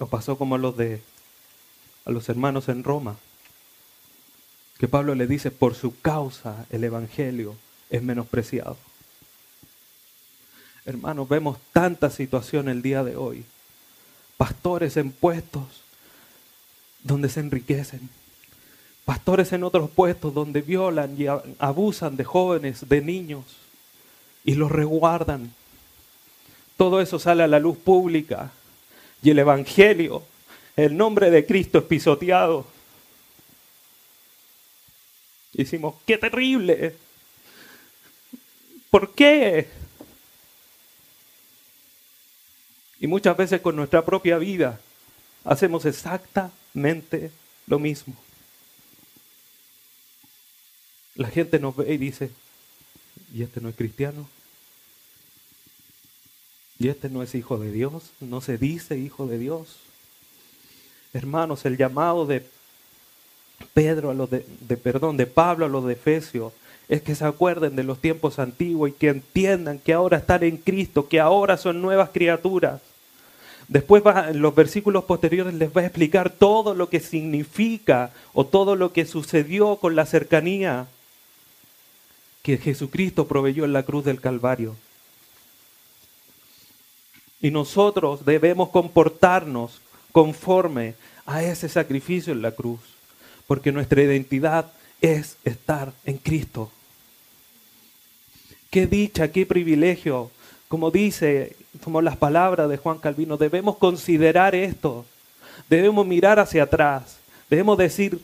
Nos 0.00 0.08
pasó 0.08 0.36
como 0.36 0.56
a 0.56 0.58
los 0.58 0.76
de 0.76 1.02
a 2.06 2.10
los 2.10 2.28
hermanos 2.30 2.68
en 2.70 2.82
Roma, 2.82 3.16
que 4.78 4.88
Pablo 4.88 5.14
le 5.14 5.26
dice, 5.26 5.50
por 5.50 5.74
su 5.74 6.00
causa 6.00 6.66
el 6.70 6.82
Evangelio 6.82 7.54
es 7.90 8.02
menospreciado. 8.02 8.78
Hermanos, 10.86 11.28
vemos 11.28 11.58
tanta 11.74 12.08
situación 12.08 12.70
el 12.70 12.80
día 12.80 13.04
de 13.04 13.16
hoy. 13.16 13.44
Pastores 14.38 14.96
en 14.96 15.12
puestos 15.12 15.82
donde 17.02 17.28
se 17.28 17.40
enriquecen. 17.40 18.08
Pastores 19.04 19.52
en 19.52 19.62
otros 19.62 19.90
puestos 19.90 20.32
donde 20.32 20.62
violan 20.62 21.14
y 21.20 21.26
abusan 21.58 22.16
de 22.16 22.24
jóvenes, 22.24 22.88
de 22.88 23.02
niños 23.02 23.44
y 24.44 24.54
los 24.54 24.72
reguardan. 24.72 25.52
Todo 26.78 27.02
eso 27.02 27.18
sale 27.18 27.42
a 27.42 27.48
la 27.48 27.60
luz 27.60 27.76
pública 27.76 28.50
y 29.22 29.30
el 29.30 29.38
Evangelio, 29.38 30.24
el 30.76 30.96
nombre 30.96 31.30
de 31.30 31.44
Cristo 31.44 31.78
es 31.78 31.84
pisoteado. 31.84 32.66
Y 35.52 35.64
qué 36.06 36.16
terrible. 36.16 36.94
¿Por 38.88 39.14
qué? 39.14 39.68
Y 43.00 43.06
muchas 43.06 43.36
veces 43.36 43.60
con 43.60 43.76
nuestra 43.76 44.04
propia 44.04 44.38
vida 44.38 44.80
hacemos 45.44 45.84
exactamente 45.84 47.30
lo 47.66 47.78
mismo. 47.78 48.14
La 51.14 51.28
gente 51.28 51.58
nos 51.58 51.76
ve 51.76 51.92
y 51.94 51.98
dice, 51.98 52.30
¿y 53.34 53.42
este 53.42 53.60
no 53.60 53.68
es 53.68 53.76
cristiano? 53.76 54.28
Y 56.80 56.88
este 56.88 57.10
no 57.10 57.22
es 57.22 57.34
hijo 57.34 57.58
de 57.58 57.70
Dios, 57.70 58.10
no 58.20 58.40
se 58.40 58.56
dice 58.56 58.98
hijo 58.98 59.26
de 59.26 59.38
Dios. 59.38 59.76
Hermanos, 61.12 61.66
el 61.66 61.76
llamado 61.76 62.24
de 62.24 62.46
Pedro 63.74 64.10
a 64.10 64.14
los 64.14 64.30
de, 64.30 64.40
perdón, 64.82 65.18
de 65.18 65.26
Pablo 65.26 65.66
a 65.66 65.68
los 65.68 65.84
de 65.84 65.92
Efesios 65.92 66.54
es 66.88 67.02
que 67.02 67.14
se 67.14 67.26
acuerden 67.26 67.76
de 67.76 67.84
los 67.84 67.98
tiempos 67.98 68.38
antiguos 68.38 68.88
y 68.88 68.92
que 68.94 69.08
entiendan 69.08 69.78
que 69.78 69.92
ahora 69.92 70.16
están 70.16 70.42
en 70.42 70.56
Cristo, 70.56 71.06
que 71.06 71.20
ahora 71.20 71.58
son 71.58 71.82
nuevas 71.82 72.08
criaturas. 72.14 72.80
Después 73.68 74.02
va, 74.04 74.30
en 74.30 74.40
los 74.40 74.54
versículos 74.54 75.04
posteriores 75.04 75.52
les 75.52 75.76
va 75.76 75.82
a 75.82 75.86
explicar 75.86 76.30
todo 76.30 76.74
lo 76.74 76.88
que 76.88 77.00
significa 77.00 78.10
o 78.32 78.46
todo 78.46 78.74
lo 78.74 78.94
que 78.94 79.04
sucedió 79.04 79.76
con 79.76 79.94
la 79.96 80.06
cercanía 80.06 80.86
que 82.42 82.56
Jesucristo 82.56 83.28
proveyó 83.28 83.66
en 83.66 83.74
la 83.74 83.82
cruz 83.82 84.06
del 84.06 84.20
Calvario. 84.20 84.76
Y 87.40 87.50
nosotros 87.50 88.24
debemos 88.24 88.68
comportarnos 88.68 89.80
conforme 90.12 90.94
a 91.26 91.42
ese 91.42 91.68
sacrificio 91.68 92.32
en 92.32 92.42
la 92.42 92.52
cruz, 92.52 92.80
porque 93.46 93.72
nuestra 93.72 94.02
identidad 94.02 94.72
es 95.00 95.36
estar 95.44 95.92
en 96.04 96.18
Cristo. 96.18 96.70
Qué 98.70 98.86
dicha, 98.86 99.32
qué 99.32 99.46
privilegio. 99.46 100.30
Como 100.68 100.90
dice, 100.90 101.56
como 101.82 102.02
las 102.02 102.16
palabras 102.16 102.68
de 102.68 102.76
Juan 102.76 102.98
Calvino, 102.98 103.36
debemos 103.36 103.76
considerar 103.76 104.54
esto. 104.54 105.04
Debemos 105.68 106.06
mirar 106.06 106.38
hacia 106.38 106.64
atrás. 106.64 107.18
Debemos 107.48 107.78
decir, 107.78 108.20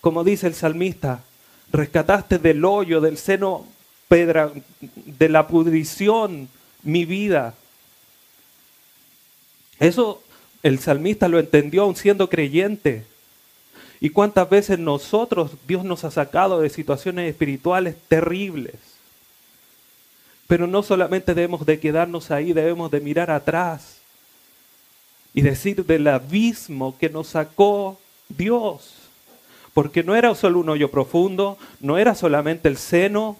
como 0.00 0.24
dice 0.24 0.46
el 0.46 0.54
salmista, 0.54 1.22
rescataste 1.72 2.38
del 2.38 2.64
hoyo, 2.64 3.00
del 3.00 3.16
seno 3.16 3.66
pedra, 4.08 4.50
de 4.80 5.28
la 5.28 5.46
pudrición 5.46 6.48
mi 6.82 7.04
vida. 7.06 7.54
Eso 9.78 10.22
el 10.62 10.78
salmista 10.78 11.28
lo 11.28 11.38
entendió 11.38 11.82
aún 11.82 11.96
siendo 11.96 12.28
creyente. 12.28 13.04
¿Y 14.00 14.10
cuántas 14.10 14.48
veces 14.50 14.78
nosotros, 14.78 15.52
Dios 15.66 15.84
nos 15.84 16.04
ha 16.04 16.10
sacado 16.10 16.60
de 16.60 16.70
situaciones 16.70 17.30
espirituales 17.30 17.96
terribles? 18.08 18.74
Pero 20.46 20.66
no 20.66 20.82
solamente 20.82 21.34
debemos 21.34 21.64
de 21.64 21.80
quedarnos 21.80 22.30
ahí, 22.30 22.52
debemos 22.52 22.90
de 22.90 23.00
mirar 23.00 23.30
atrás 23.30 23.98
y 25.32 25.42
decir 25.42 25.84
del 25.84 26.06
abismo 26.06 26.96
que 26.98 27.10
nos 27.10 27.28
sacó 27.28 27.98
Dios. 28.28 28.94
Porque 29.72 30.04
no 30.04 30.14
era 30.14 30.34
solo 30.34 30.60
un 30.60 30.68
hoyo 30.68 30.90
profundo, 30.90 31.58
no 31.80 31.98
era 31.98 32.14
solamente 32.14 32.68
el 32.68 32.76
seno, 32.76 33.36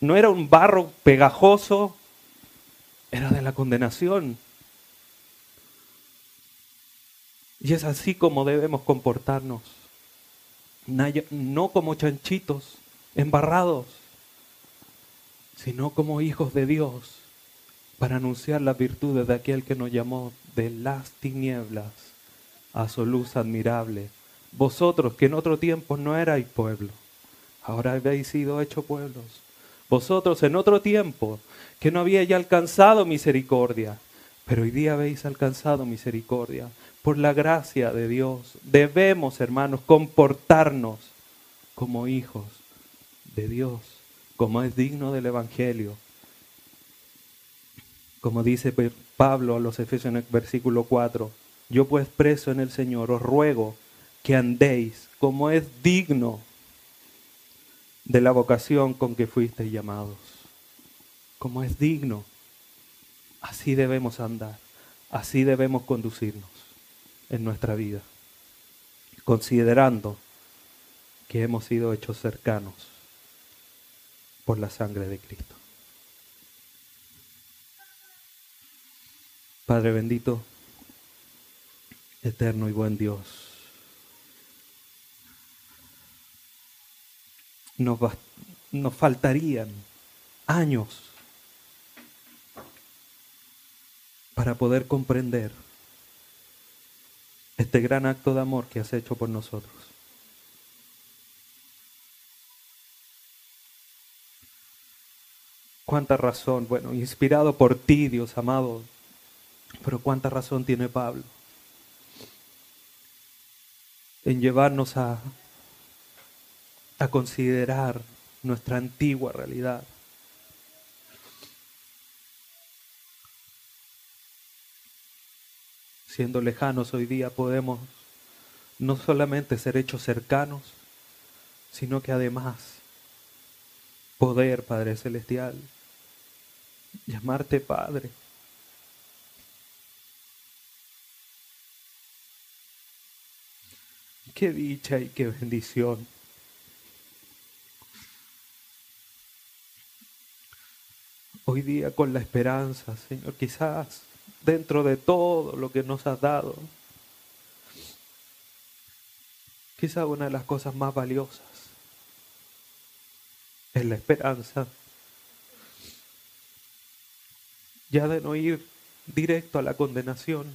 no 0.00 0.16
era 0.16 0.28
un 0.28 0.48
barro 0.48 0.90
pegajoso, 1.02 1.96
era 3.12 3.30
de 3.30 3.42
la 3.42 3.52
condenación. 3.52 4.36
Y 7.66 7.72
es 7.72 7.82
así 7.82 8.14
como 8.14 8.44
debemos 8.44 8.82
comportarnos, 8.82 9.60
no 10.86 11.68
como 11.70 11.96
chanchitos 11.96 12.76
embarrados, 13.16 13.86
sino 15.56 15.90
como 15.90 16.20
hijos 16.20 16.54
de 16.54 16.64
Dios, 16.64 17.16
para 17.98 18.18
anunciar 18.18 18.60
las 18.60 18.78
virtudes 18.78 19.26
de 19.26 19.34
aquel 19.34 19.64
que 19.64 19.74
nos 19.74 19.90
llamó 19.90 20.32
de 20.54 20.70
las 20.70 21.10
tinieblas 21.10 21.90
a 22.72 22.88
su 22.88 23.04
luz 23.04 23.34
admirable. 23.34 24.10
Vosotros 24.52 25.14
que 25.14 25.26
en 25.26 25.34
otro 25.34 25.58
tiempo 25.58 25.96
no 25.96 26.16
erais 26.16 26.46
pueblo, 26.46 26.90
ahora 27.64 27.94
habéis 27.94 28.28
sido 28.28 28.60
hechos 28.60 28.84
pueblos. 28.84 29.24
Vosotros 29.90 30.40
en 30.44 30.54
otro 30.54 30.82
tiempo 30.82 31.40
que 31.80 31.90
no 31.90 31.98
habíais 31.98 32.30
alcanzado 32.30 33.04
misericordia, 33.04 33.98
pero 34.46 34.62
hoy 34.62 34.70
día 34.70 34.94
habéis 34.94 35.26
alcanzado 35.26 35.84
misericordia. 35.84 36.70
Por 37.02 37.18
la 37.18 37.32
gracia 37.32 37.92
de 37.92 38.08
Dios 38.08 38.52
debemos, 38.62 39.40
hermanos, 39.40 39.80
comportarnos 39.84 40.98
como 41.74 42.08
hijos 42.08 42.44
de 43.34 43.48
Dios 43.48 43.80
como 44.36 44.62
es 44.62 44.76
digno 44.76 45.12
del 45.12 45.26
Evangelio. 45.26 45.96
Como 48.20 48.42
dice 48.42 48.72
Pablo 49.16 49.56
a 49.56 49.60
los 49.60 49.78
Efesios 49.78 50.06
en 50.06 50.16
el 50.16 50.24
versículo 50.28 50.84
4, 50.84 51.30
yo 51.68 51.86
pues 51.86 52.06
preso 52.08 52.50
en 52.50 52.60
el 52.60 52.70
Señor 52.70 53.10
os 53.10 53.22
ruego 53.22 53.76
que 54.22 54.36
andéis 54.36 55.08
como 55.18 55.50
es 55.50 55.64
digno 55.82 56.40
de 58.04 58.20
la 58.20 58.30
vocación 58.30 58.94
con 58.94 59.14
que 59.14 59.26
fuisteis 59.26 59.72
llamados. 59.72 60.16
Como 61.38 61.62
es 61.62 61.78
digno. 61.78 62.24
Así 63.46 63.76
debemos 63.76 64.18
andar, 64.18 64.58
así 65.08 65.44
debemos 65.44 65.84
conducirnos 65.84 66.50
en 67.30 67.44
nuestra 67.44 67.76
vida, 67.76 68.00
considerando 69.22 70.18
que 71.28 71.44
hemos 71.44 71.64
sido 71.64 71.92
hechos 71.92 72.20
cercanos 72.20 72.74
por 74.44 74.58
la 74.58 74.68
sangre 74.68 75.06
de 75.06 75.20
Cristo. 75.20 75.54
Padre 79.64 79.92
bendito, 79.92 80.42
eterno 82.24 82.68
y 82.68 82.72
buen 82.72 82.98
Dios, 82.98 83.28
nos, 87.78 88.00
nos 88.72 88.94
faltarían 88.94 89.68
años 90.48 91.15
para 94.36 94.54
poder 94.54 94.86
comprender 94.86 95.50
este 97.56 97.80
gran 97.80 98.04
acto 98.04 98.34
de 98.34 98.42
amor 98.42 98.66
que 98.66 98.80
has 98.80 98.92
hecho 98.92 99.14
por 99.14 99.30
nosotros. 99.30 99.72
Cuánta 105.86 106.18
razón, 106.18 106.68
bueno, 106.68 106.92
inspirado 106.92 107.56
por 107.56 107.76
ti, 107.76 108.08
Dios 108.08 108.36
amado, 108.36 108.82
pero 109.82 110.00
cuánta 110.00 110.28
razón 110.28 110.66
tiene 110.66 110.90
Pablo 110.90 111.22
en 114.26 114.42
llevarnos 114.42 114.98
a, 114.98 115.18
a 116.98 117.08
considerar 117.08 118.02
nuestra 118.42 118.76
antigua 118.76 119.32
realidad. 119.32 119.82
Siendo 126.16 126.40
lejanos 126.40 126.94
hoy 126.94 127.04
día 127.04 127.28
podemos 127.28 127.78
no 128.78 128.96
solamente 128.96 129.58
ser 129.58 129.76
hechos 129.76 130.02
cercanos, 130.02 130.62
sino 131.70 132.00
que 132.00 132.10
además 132.10 132.56
poder, 134.16 134.64
Padre 134.64 134.96
Celestial, 134.96 135.60
llamarte 137.04 137.60
Padre. 137.60 138.08
Qué 144.32 144.52
dicha 144.52 144.98
y 144.98 145.10
qué 145.10 145.26
bendición. 145.26 146.06
Hoy 151.44 151.60
día 151.60 151.94
con 151.94 152.14
la 152.14 152.20
esperanza, 152.20 152.96
Señor, 152.96 153.34
quizás 153.34 154.05
dentro 154.46 154.82
de 154.82 154.96
todo 154.96 155.56
lo 155.56 155.70
que 155.70 155.82
nos 155.82 156.06
has 156.06 156.20
dado, 156.20 156.54
quizás 159.78 160.06
una 160.06 160.26
de 160.26 160.30
las 160.30 160.44
cosas 160.44 160.74
más 160.74 160.94
valiosas 160.94 161.42
es 163.74 163.84
la 163.84 163.96
esperanza 163.96 164.66
ya 167.90 168.08
de 168.08 168.20
no 168.20 168.34
ir 168.34 168.66
directo 169.06 169.58
a 169.58 169.62
la 169.62 169.74
condenación, 169.74 170.54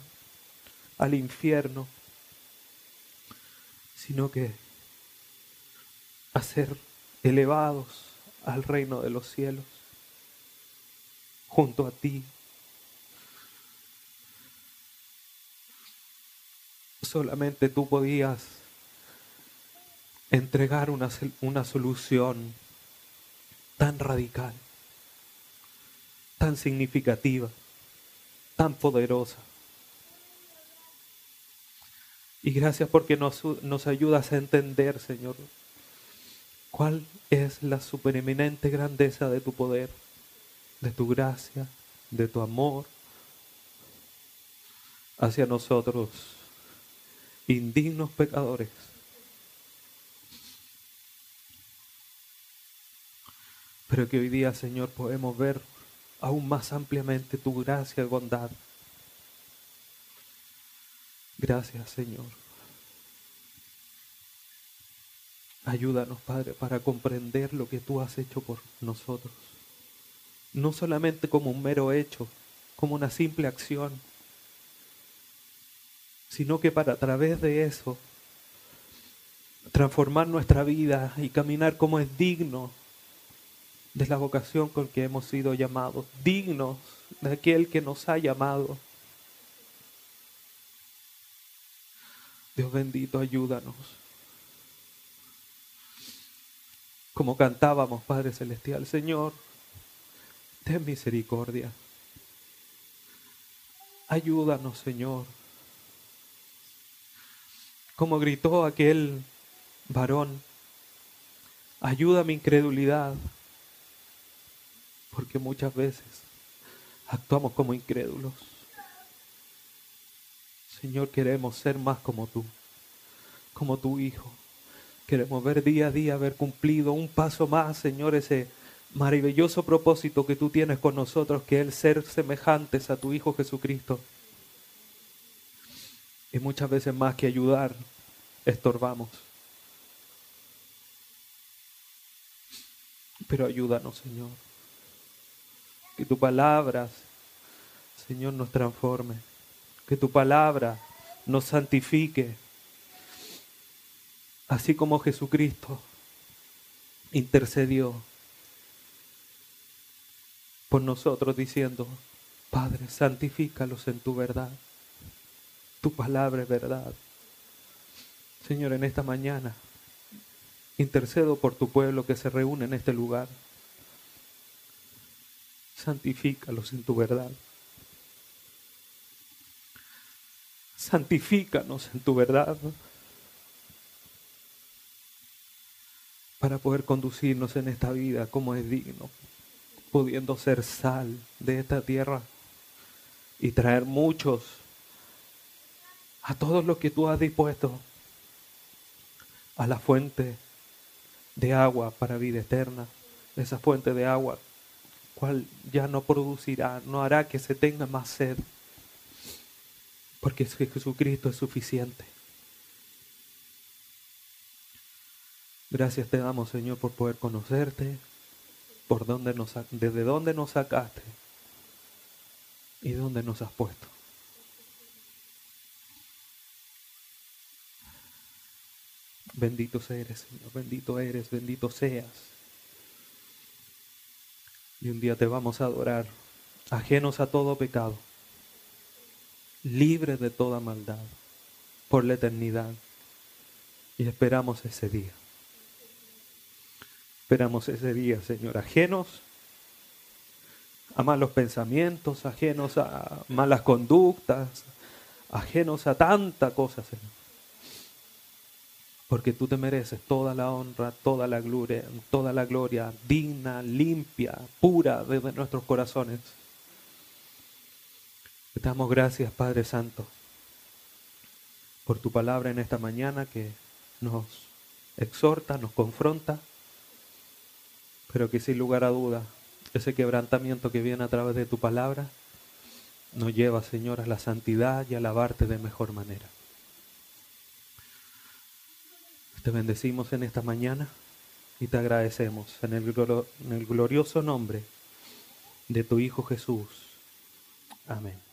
al 0.98 1.14
infierno, 1.14 1.88
sino 3.96 4.32
que 4.32 4.54
a 6.34 6.42
ser 6.42 6.76
elevados 7.24 7.88
al 8.46 8.64
reino 8.64 9.02
de 9.02 9.10
los 9.10 9.30
cielos, 9.30 9.66
junto 11.48 11.88
a 11.88 11.92
ti. 11.92 12.24
Solamente 17.02 17.70
tú 17.70 17.88
podías 17.88 18.44
entregar 20.30 20.90
una, 20.90 21.10
una 21.42 21.64
solución 21.64 22.54
tan 23.78 24.00
radical 24.00 24.54
tan 26.42 26.58
significativa, 26.58 27.50
tan 28.56 28.74
poderosa. 28.74 29.38
Y 32.42 32.50
gracias 32.50 32.90
porque 32.90 33.16
nos, 33.16 33.44
nos 33.62 33.86
ayudas 33.86 34.32
a 34.32 34.38
entender, 34.38 34.98
Señor, 34.98 35.36
cuál 36.72 37.06
es 37.30 37.62
la 37.62 37.80
supereminente 37.80 38.72
grandeza 38.72 39.30
de 39.30 39.40
tu 39.40 39.54
poder, 39.54 39.92
de 40.80 40.90
tu 40.90 41.08
gracia, 41.08 41.68
de 42.10 42.28
tu 42.28 42.42
amor 42.42 42.86
hacia 45.20 45.46
nosotros, 45.46 46.10
indignos 47.54 48.10
pecadores. 48.12 48.70
Pero 53.88 54.08
que 54.08 54.20
hoy 54.20 54.30
día, 54.30 54.54
Señor, 54.54 54.90
podemos 54.90 55.38
ver 55.38 55.62
aún 56.22 56.48
más 56.48 56.72
ampliamente 56.72 57.38
tu 57.38 57.54
gracia 57.62 58.04
y 58.04 58.08
bondad. 58.08 58.52
Gracias, 61.38 61.90
Señor. 61.90 62.26
Ayúdanos, 65.66 66.22
Padre, 66.22 66.54
para 66.54 66.80
comprender 66.80 67.54
lo 67.54 67.68
que 67.68 67.80
tú 67.80 68.02
has 68.02 68.18
hecho 68.18 68.42
por 68.42 68.60
nosotros. 68.80 69.34
No 70.54 70.74
solamente 70.74 71.30
como 71.30 71.52
un 71.52 71.62
mero 71.62 71.92
hecho, 71.92 72.28
como 72.76 72.96
una 72.96 73.10
simple 73.10 73.48
acción, 73.48 74.00
sino 76.32 76.62
que 76.62 76.72
para 76.72 76.94
a 76.94 76.96
través 76.96 77.42
de 77.42 77.66
eso 77.66 77.98
transformar 79.74 80.28
nuestra 80.28 80.64
vida 80.64 81.14
y 81.18 81.30
caminar 81.30 81.76
como 81.76 82.00
es 82.00 82.18
digno 82.18 82.72
de 83.94 84.08
la 84.08 84.16
vocación 84.16 84.70
con 84.70 84.88
que 84.88 85.04
hemos 85.04 85.26
sido 85.26 85.54
llamados, 85.54 86.06
dignos 86.24 86.78
de 87.20 87.34
aquel 87.34 87.68
que 87.68 87.82
nos 87.82 88.08
ha 88.08 88.18
llamado. 88.18 88.78
Dios 92.56 92.72
bendito, 92.72 93.20
ayúdanos. 93.20 93.76
Como 97.14 97.36
cantábamos, 97.36 98.04
Padre 98.04 98.32
Celestial, 98.32 98.88
Señor, 98.88 99.34
ten 100.64 100.84
misericordia. 100.86 101.70
Ayúdanos, 104.08 104.78
Señor. 104.78 105.26
Como 108.02 108.18
gritó 108.18 108.66
aquel 108.66 109.22
varón, 109.88 110.42
ayuda 111.80 112.24
mi 112.24 112.34
incredulidad, 112.34 113.14
porque 115.12 115.38
muchas 115.38 115.72
veces 115.76 116.24
actuamos 117.06 117.52
como 117.52 117.76
incrédulos. 117.76 118.34
Señor, 120.82 121.10
queremos 121.10 121.56
ser 121.58 121.78
más 121.78 122.00
como 122.00 122.26
tú, 122.26 122.44
como 123.54 123.78
tu 123.78 124.00
Hijo. 124.00 124.34
Queremos 125.06 125.44
ver 125.44 125.64
día 125.64 125.86
a 125.86 125.92
día 125.92 126.16
haber 126.16 126.36
cumplido 126.36 126.94
un 126.94 127.08
paso 127.08 127.46
más, 127.46 127.78
Señor, 127.78 128.16
ese 128.16 128.48
maravilloso 128.96 129.62
propósito 129.62 130.26
que 130.26 130.36
tú 130.36 130.50
tienes 130.50 130.80
con 130.80 130.96
nosotros, 130.96 131.44
que 131.44 131.62
es 131.62 131.68
el 131.68 131.72
ser 131.72 132.04
semejantes 132.04 132.90
a 132.90 132.98
tu 132.98 133.14
Hijo 133.14 133.36
Jesucristo. 133.36 134.00
Y 136.32 136.40
muchas 136.40 136.70
veces 136.70 136.94
más 136.94 137.16
que 137.16 137.28
ayudar, 137.28 137.76
estorbamos. 138.46 139.10
Pero 143.28 143.46
ayúdanos, 143.46 143.98
Señor. 143.98 144.30
Que 145.98 146.06
tu 146.06 146.18
palabra, 146.18 146.90
Señor, 148.08 148.34
nos 148.34 148.52
transforme. 148.52 149.16
Que 149.88 149.98
tu 149.98 150.10
palabra 150.10 150.80
nos 151.26 151.46
santifique. 151.46 152.36
Así 154.48 154.76
como 154.76 155.00
Jesucristo 155.00 155.82
intercedió 157.12 157.94
por 160.70 160.82
nosotros 160.82 161.36
diciendo, 161.36 161.88
Padre, 162.50 162.88
santifícalos 162.90 163.88
en 163.88 164.00
tu 164.00 164.16
verdad. 164.16 164.52
Tu 165.82 165.92
palabra 165.92 166.44
es 166.44 166.48
verdad. 166.48 166.94
Señor, 168.48 168.74
en 168.74 168.84
esta 168.84 169.02
mañana 169.02 169.56
intercedo 170.78 171.36
por 171.36 171.56
tu 171.56 171.70
pueblo 171.70 172.06
que 172.06 172.16
se 172.16 172.30
reúne 172.30 172.66
en 172.66 172.74
este 172.74 172.94
lugar. 172.94 173.28
Santifícalos 175.76 176.74
en 176.74 176.84
tu 176.84 176.96
verdad. 176.96 177.32
Santifícanos 180.78 181.90
en 181.94 182.00
tu 182.00 182.14
verdad. 182.14 182.58
Para 186.40 186.58
poder 186.58 186.86
conducirnos 186.86 187.56
en 187.56 187.68
esta 187.68 187.92
vida 187.92 188.28
como 188.28 188.56
es 188.56 188.70
digno, 188.70 189.10
pudiendo 189.92 190.38
ser 190.38 190.64
sal 190.64 191.18
de 191.40 191.60
esta 191.60 191.82
tierra 191.82 192.22
y 193.40 193.52
traer 193.52 193.86
muchos 193.86 194.44
a 196.24 196.36
todos 196.36 196.64
los 196.66 196.78
que 196.78 196.90
tú 196.90 197.08
has 197.08 197.20
dispuesto 197.20 197.80
a 199.56 199.68
la 199.68 199.80
fuente 199.80 200.36
de 201.36 201.54
agua 201.54 201.92
para 201.92 202.18
vida 202.18 202.40
eterna, 202.40 202.88
esa 203.36 203.60
fuente 203.60 203.94
de 203.94 204.06
agua, 204.06 204.38
cual 205.16 205.46
ya 205.72 205.88
no 205.88 206.02
producirá, 206.02 206.82
no 206.86 207.04
hará 207.04 207.28
que 207.28 207.40
se 207.40 207.56
tenga 207.56 207.86
más 207.86 208.10
sed, 208.10 208.38
porque 210.20 210.46
Jesucristo 210.46 211.30
es 211.30 211.36
suficiente. 211.36 212.06
Gracias 215.70 216.10
te 216.10 216.18
damos, 216.18 216.50
Señor, 216.50 216.78
por 216.78 216.92
poder 216.92 217.16
conocerte, 217.18 217.98
por 218.88 219.06
dónde 219.06 219.34
nos, 219.34 219.54
desde 219.72 220.04
dónde 220.04 220.34
nos 220.34 220.52
sacaste 220.52 221.02
y 222.82 222.92
dónde 222.92 223.24
nos 223.24 223.42
has 223.42 223.52
puesto. 223.52 223.91
Bendito 229.42 229.82
eres, 229.90 230.28
Señor, 230.30 230.54
bendito 230.54 231.00
eres, 231.00 231.32
bendito 231.32 231.72
seas. 231.72 232.06
Y 234.80 234.90
un 234.90 235.00
día 235.00 235.16
te 235.16 235.26
vamos 235.26 235.62
a 235.62 235.66
adorar, 235.66 236.06
ajenos 236.70 237.20
a 237.20 237.26
todo 237.26 237.56
pecado, 237.56 237.98
libres 239.64 240.20
de 240.20 240.30
toda 240.30 240.60
maldad, 240.60 241.04
por 241.90 242.06
la 242.06 242.14
eternidad. 242.14 242.72
Y 243.98 244.08
esperamos 244.08 244.64
ese 244.64 244.90
día. 244.90 245.12
Esperamos 247.24 247.68
ese 247.68 247.96
día, 247.96 248.22
Señor, 248.22 248.60
ajenos 248.60 249.08
a 250.94 251.02
malos 251.02 251.32
pensamientos, 251.32 252.28
ajenos 252.28 252.78
a 252.78 253.24
malas 253.28 253.64
conductas, 253.64 254.66
ajenos 255.32 255.88
a 255.88 255.96
tanta 255.96 256.52
cosa, 256.52 256.84
Señor 256.84 257.21
porque 259.12 259.34
tú 259.34 259.46
te 259.46 259.58
mereces 259.58 260.00
toda 260.08 260.34
la 260.34 260.52
honra, 260.52 260.94
toda 261.04 261.28
la 261.28 261.42
gloria, 261.42 261.84
toda 262.10 262.32
la 262.32 262.46
gloria 262.46 262.94
digna, 263.10 263.62
limpia, 263.62 264.40
pura 264.62 265.04
desde 265.04 265.34
nuestros 265.34 265.64
corazones. 265.64 266.22
Te 268.54 268.62
damos 268.62 268.90
gracias, 268.90 269.30
Padre 269.34 269.66
Santo, 269.66 270.08
por 271.84 272.00
tu 272.00 272.10
palabra 272.10 272.52
en 272.52 272.60
esta 272.60 272.78
mañana 272.78 273.26
que 273.26 273.52
nos 274.00 274.24
exhorta, 274.96 275.58
nos 275.58 275.74
confronta, 275.74 276.40
pero 278.14 278.30
que 278.30 278.40
sin 278.40 278.58
lugar 278.58 278.86
a 278.86 278.92
duda, 278.92 279.26
ese 279.74 279.94
quebrantamiento 279.94 280.72
que 280.72 280.82
viene 280.82 281.04
a 281.04 281.10
través 281.10 281.36
de 281.36 281.46
tu 281.46 281.58
palabra 281.58 282.08
nos 283.12 283.36
lleva, 283.36 283.62
Señor, 283.62 284.00
a 284.00 284.06
la 284.06 284.20
santidad 284.20 284.86
y 284.90 284.96
a 284.96 285.00
alabarte 285.00 285.48
de 285.48 285.58
mejor 285.58 285.92
manera. 285.92 286.30
Te 289.44 289.50
bendecimos 289.50 290.14
en 290.14 290.22
esta 290.22 290.44
mañana 290.44 290.88
y 291.60 291.68
te 291.68 291.78
agradecemos 291.78 292.58
en 292.62 292.74
el, 292.74 293.66
glorioso 293.66 294.22
nombre 294.22 294.64
de 295.68 295.84
tu 295.84 296.00
Hijo 296.00 296.22
Jesús. 296.24 296.68
Amén. 297.88 298.31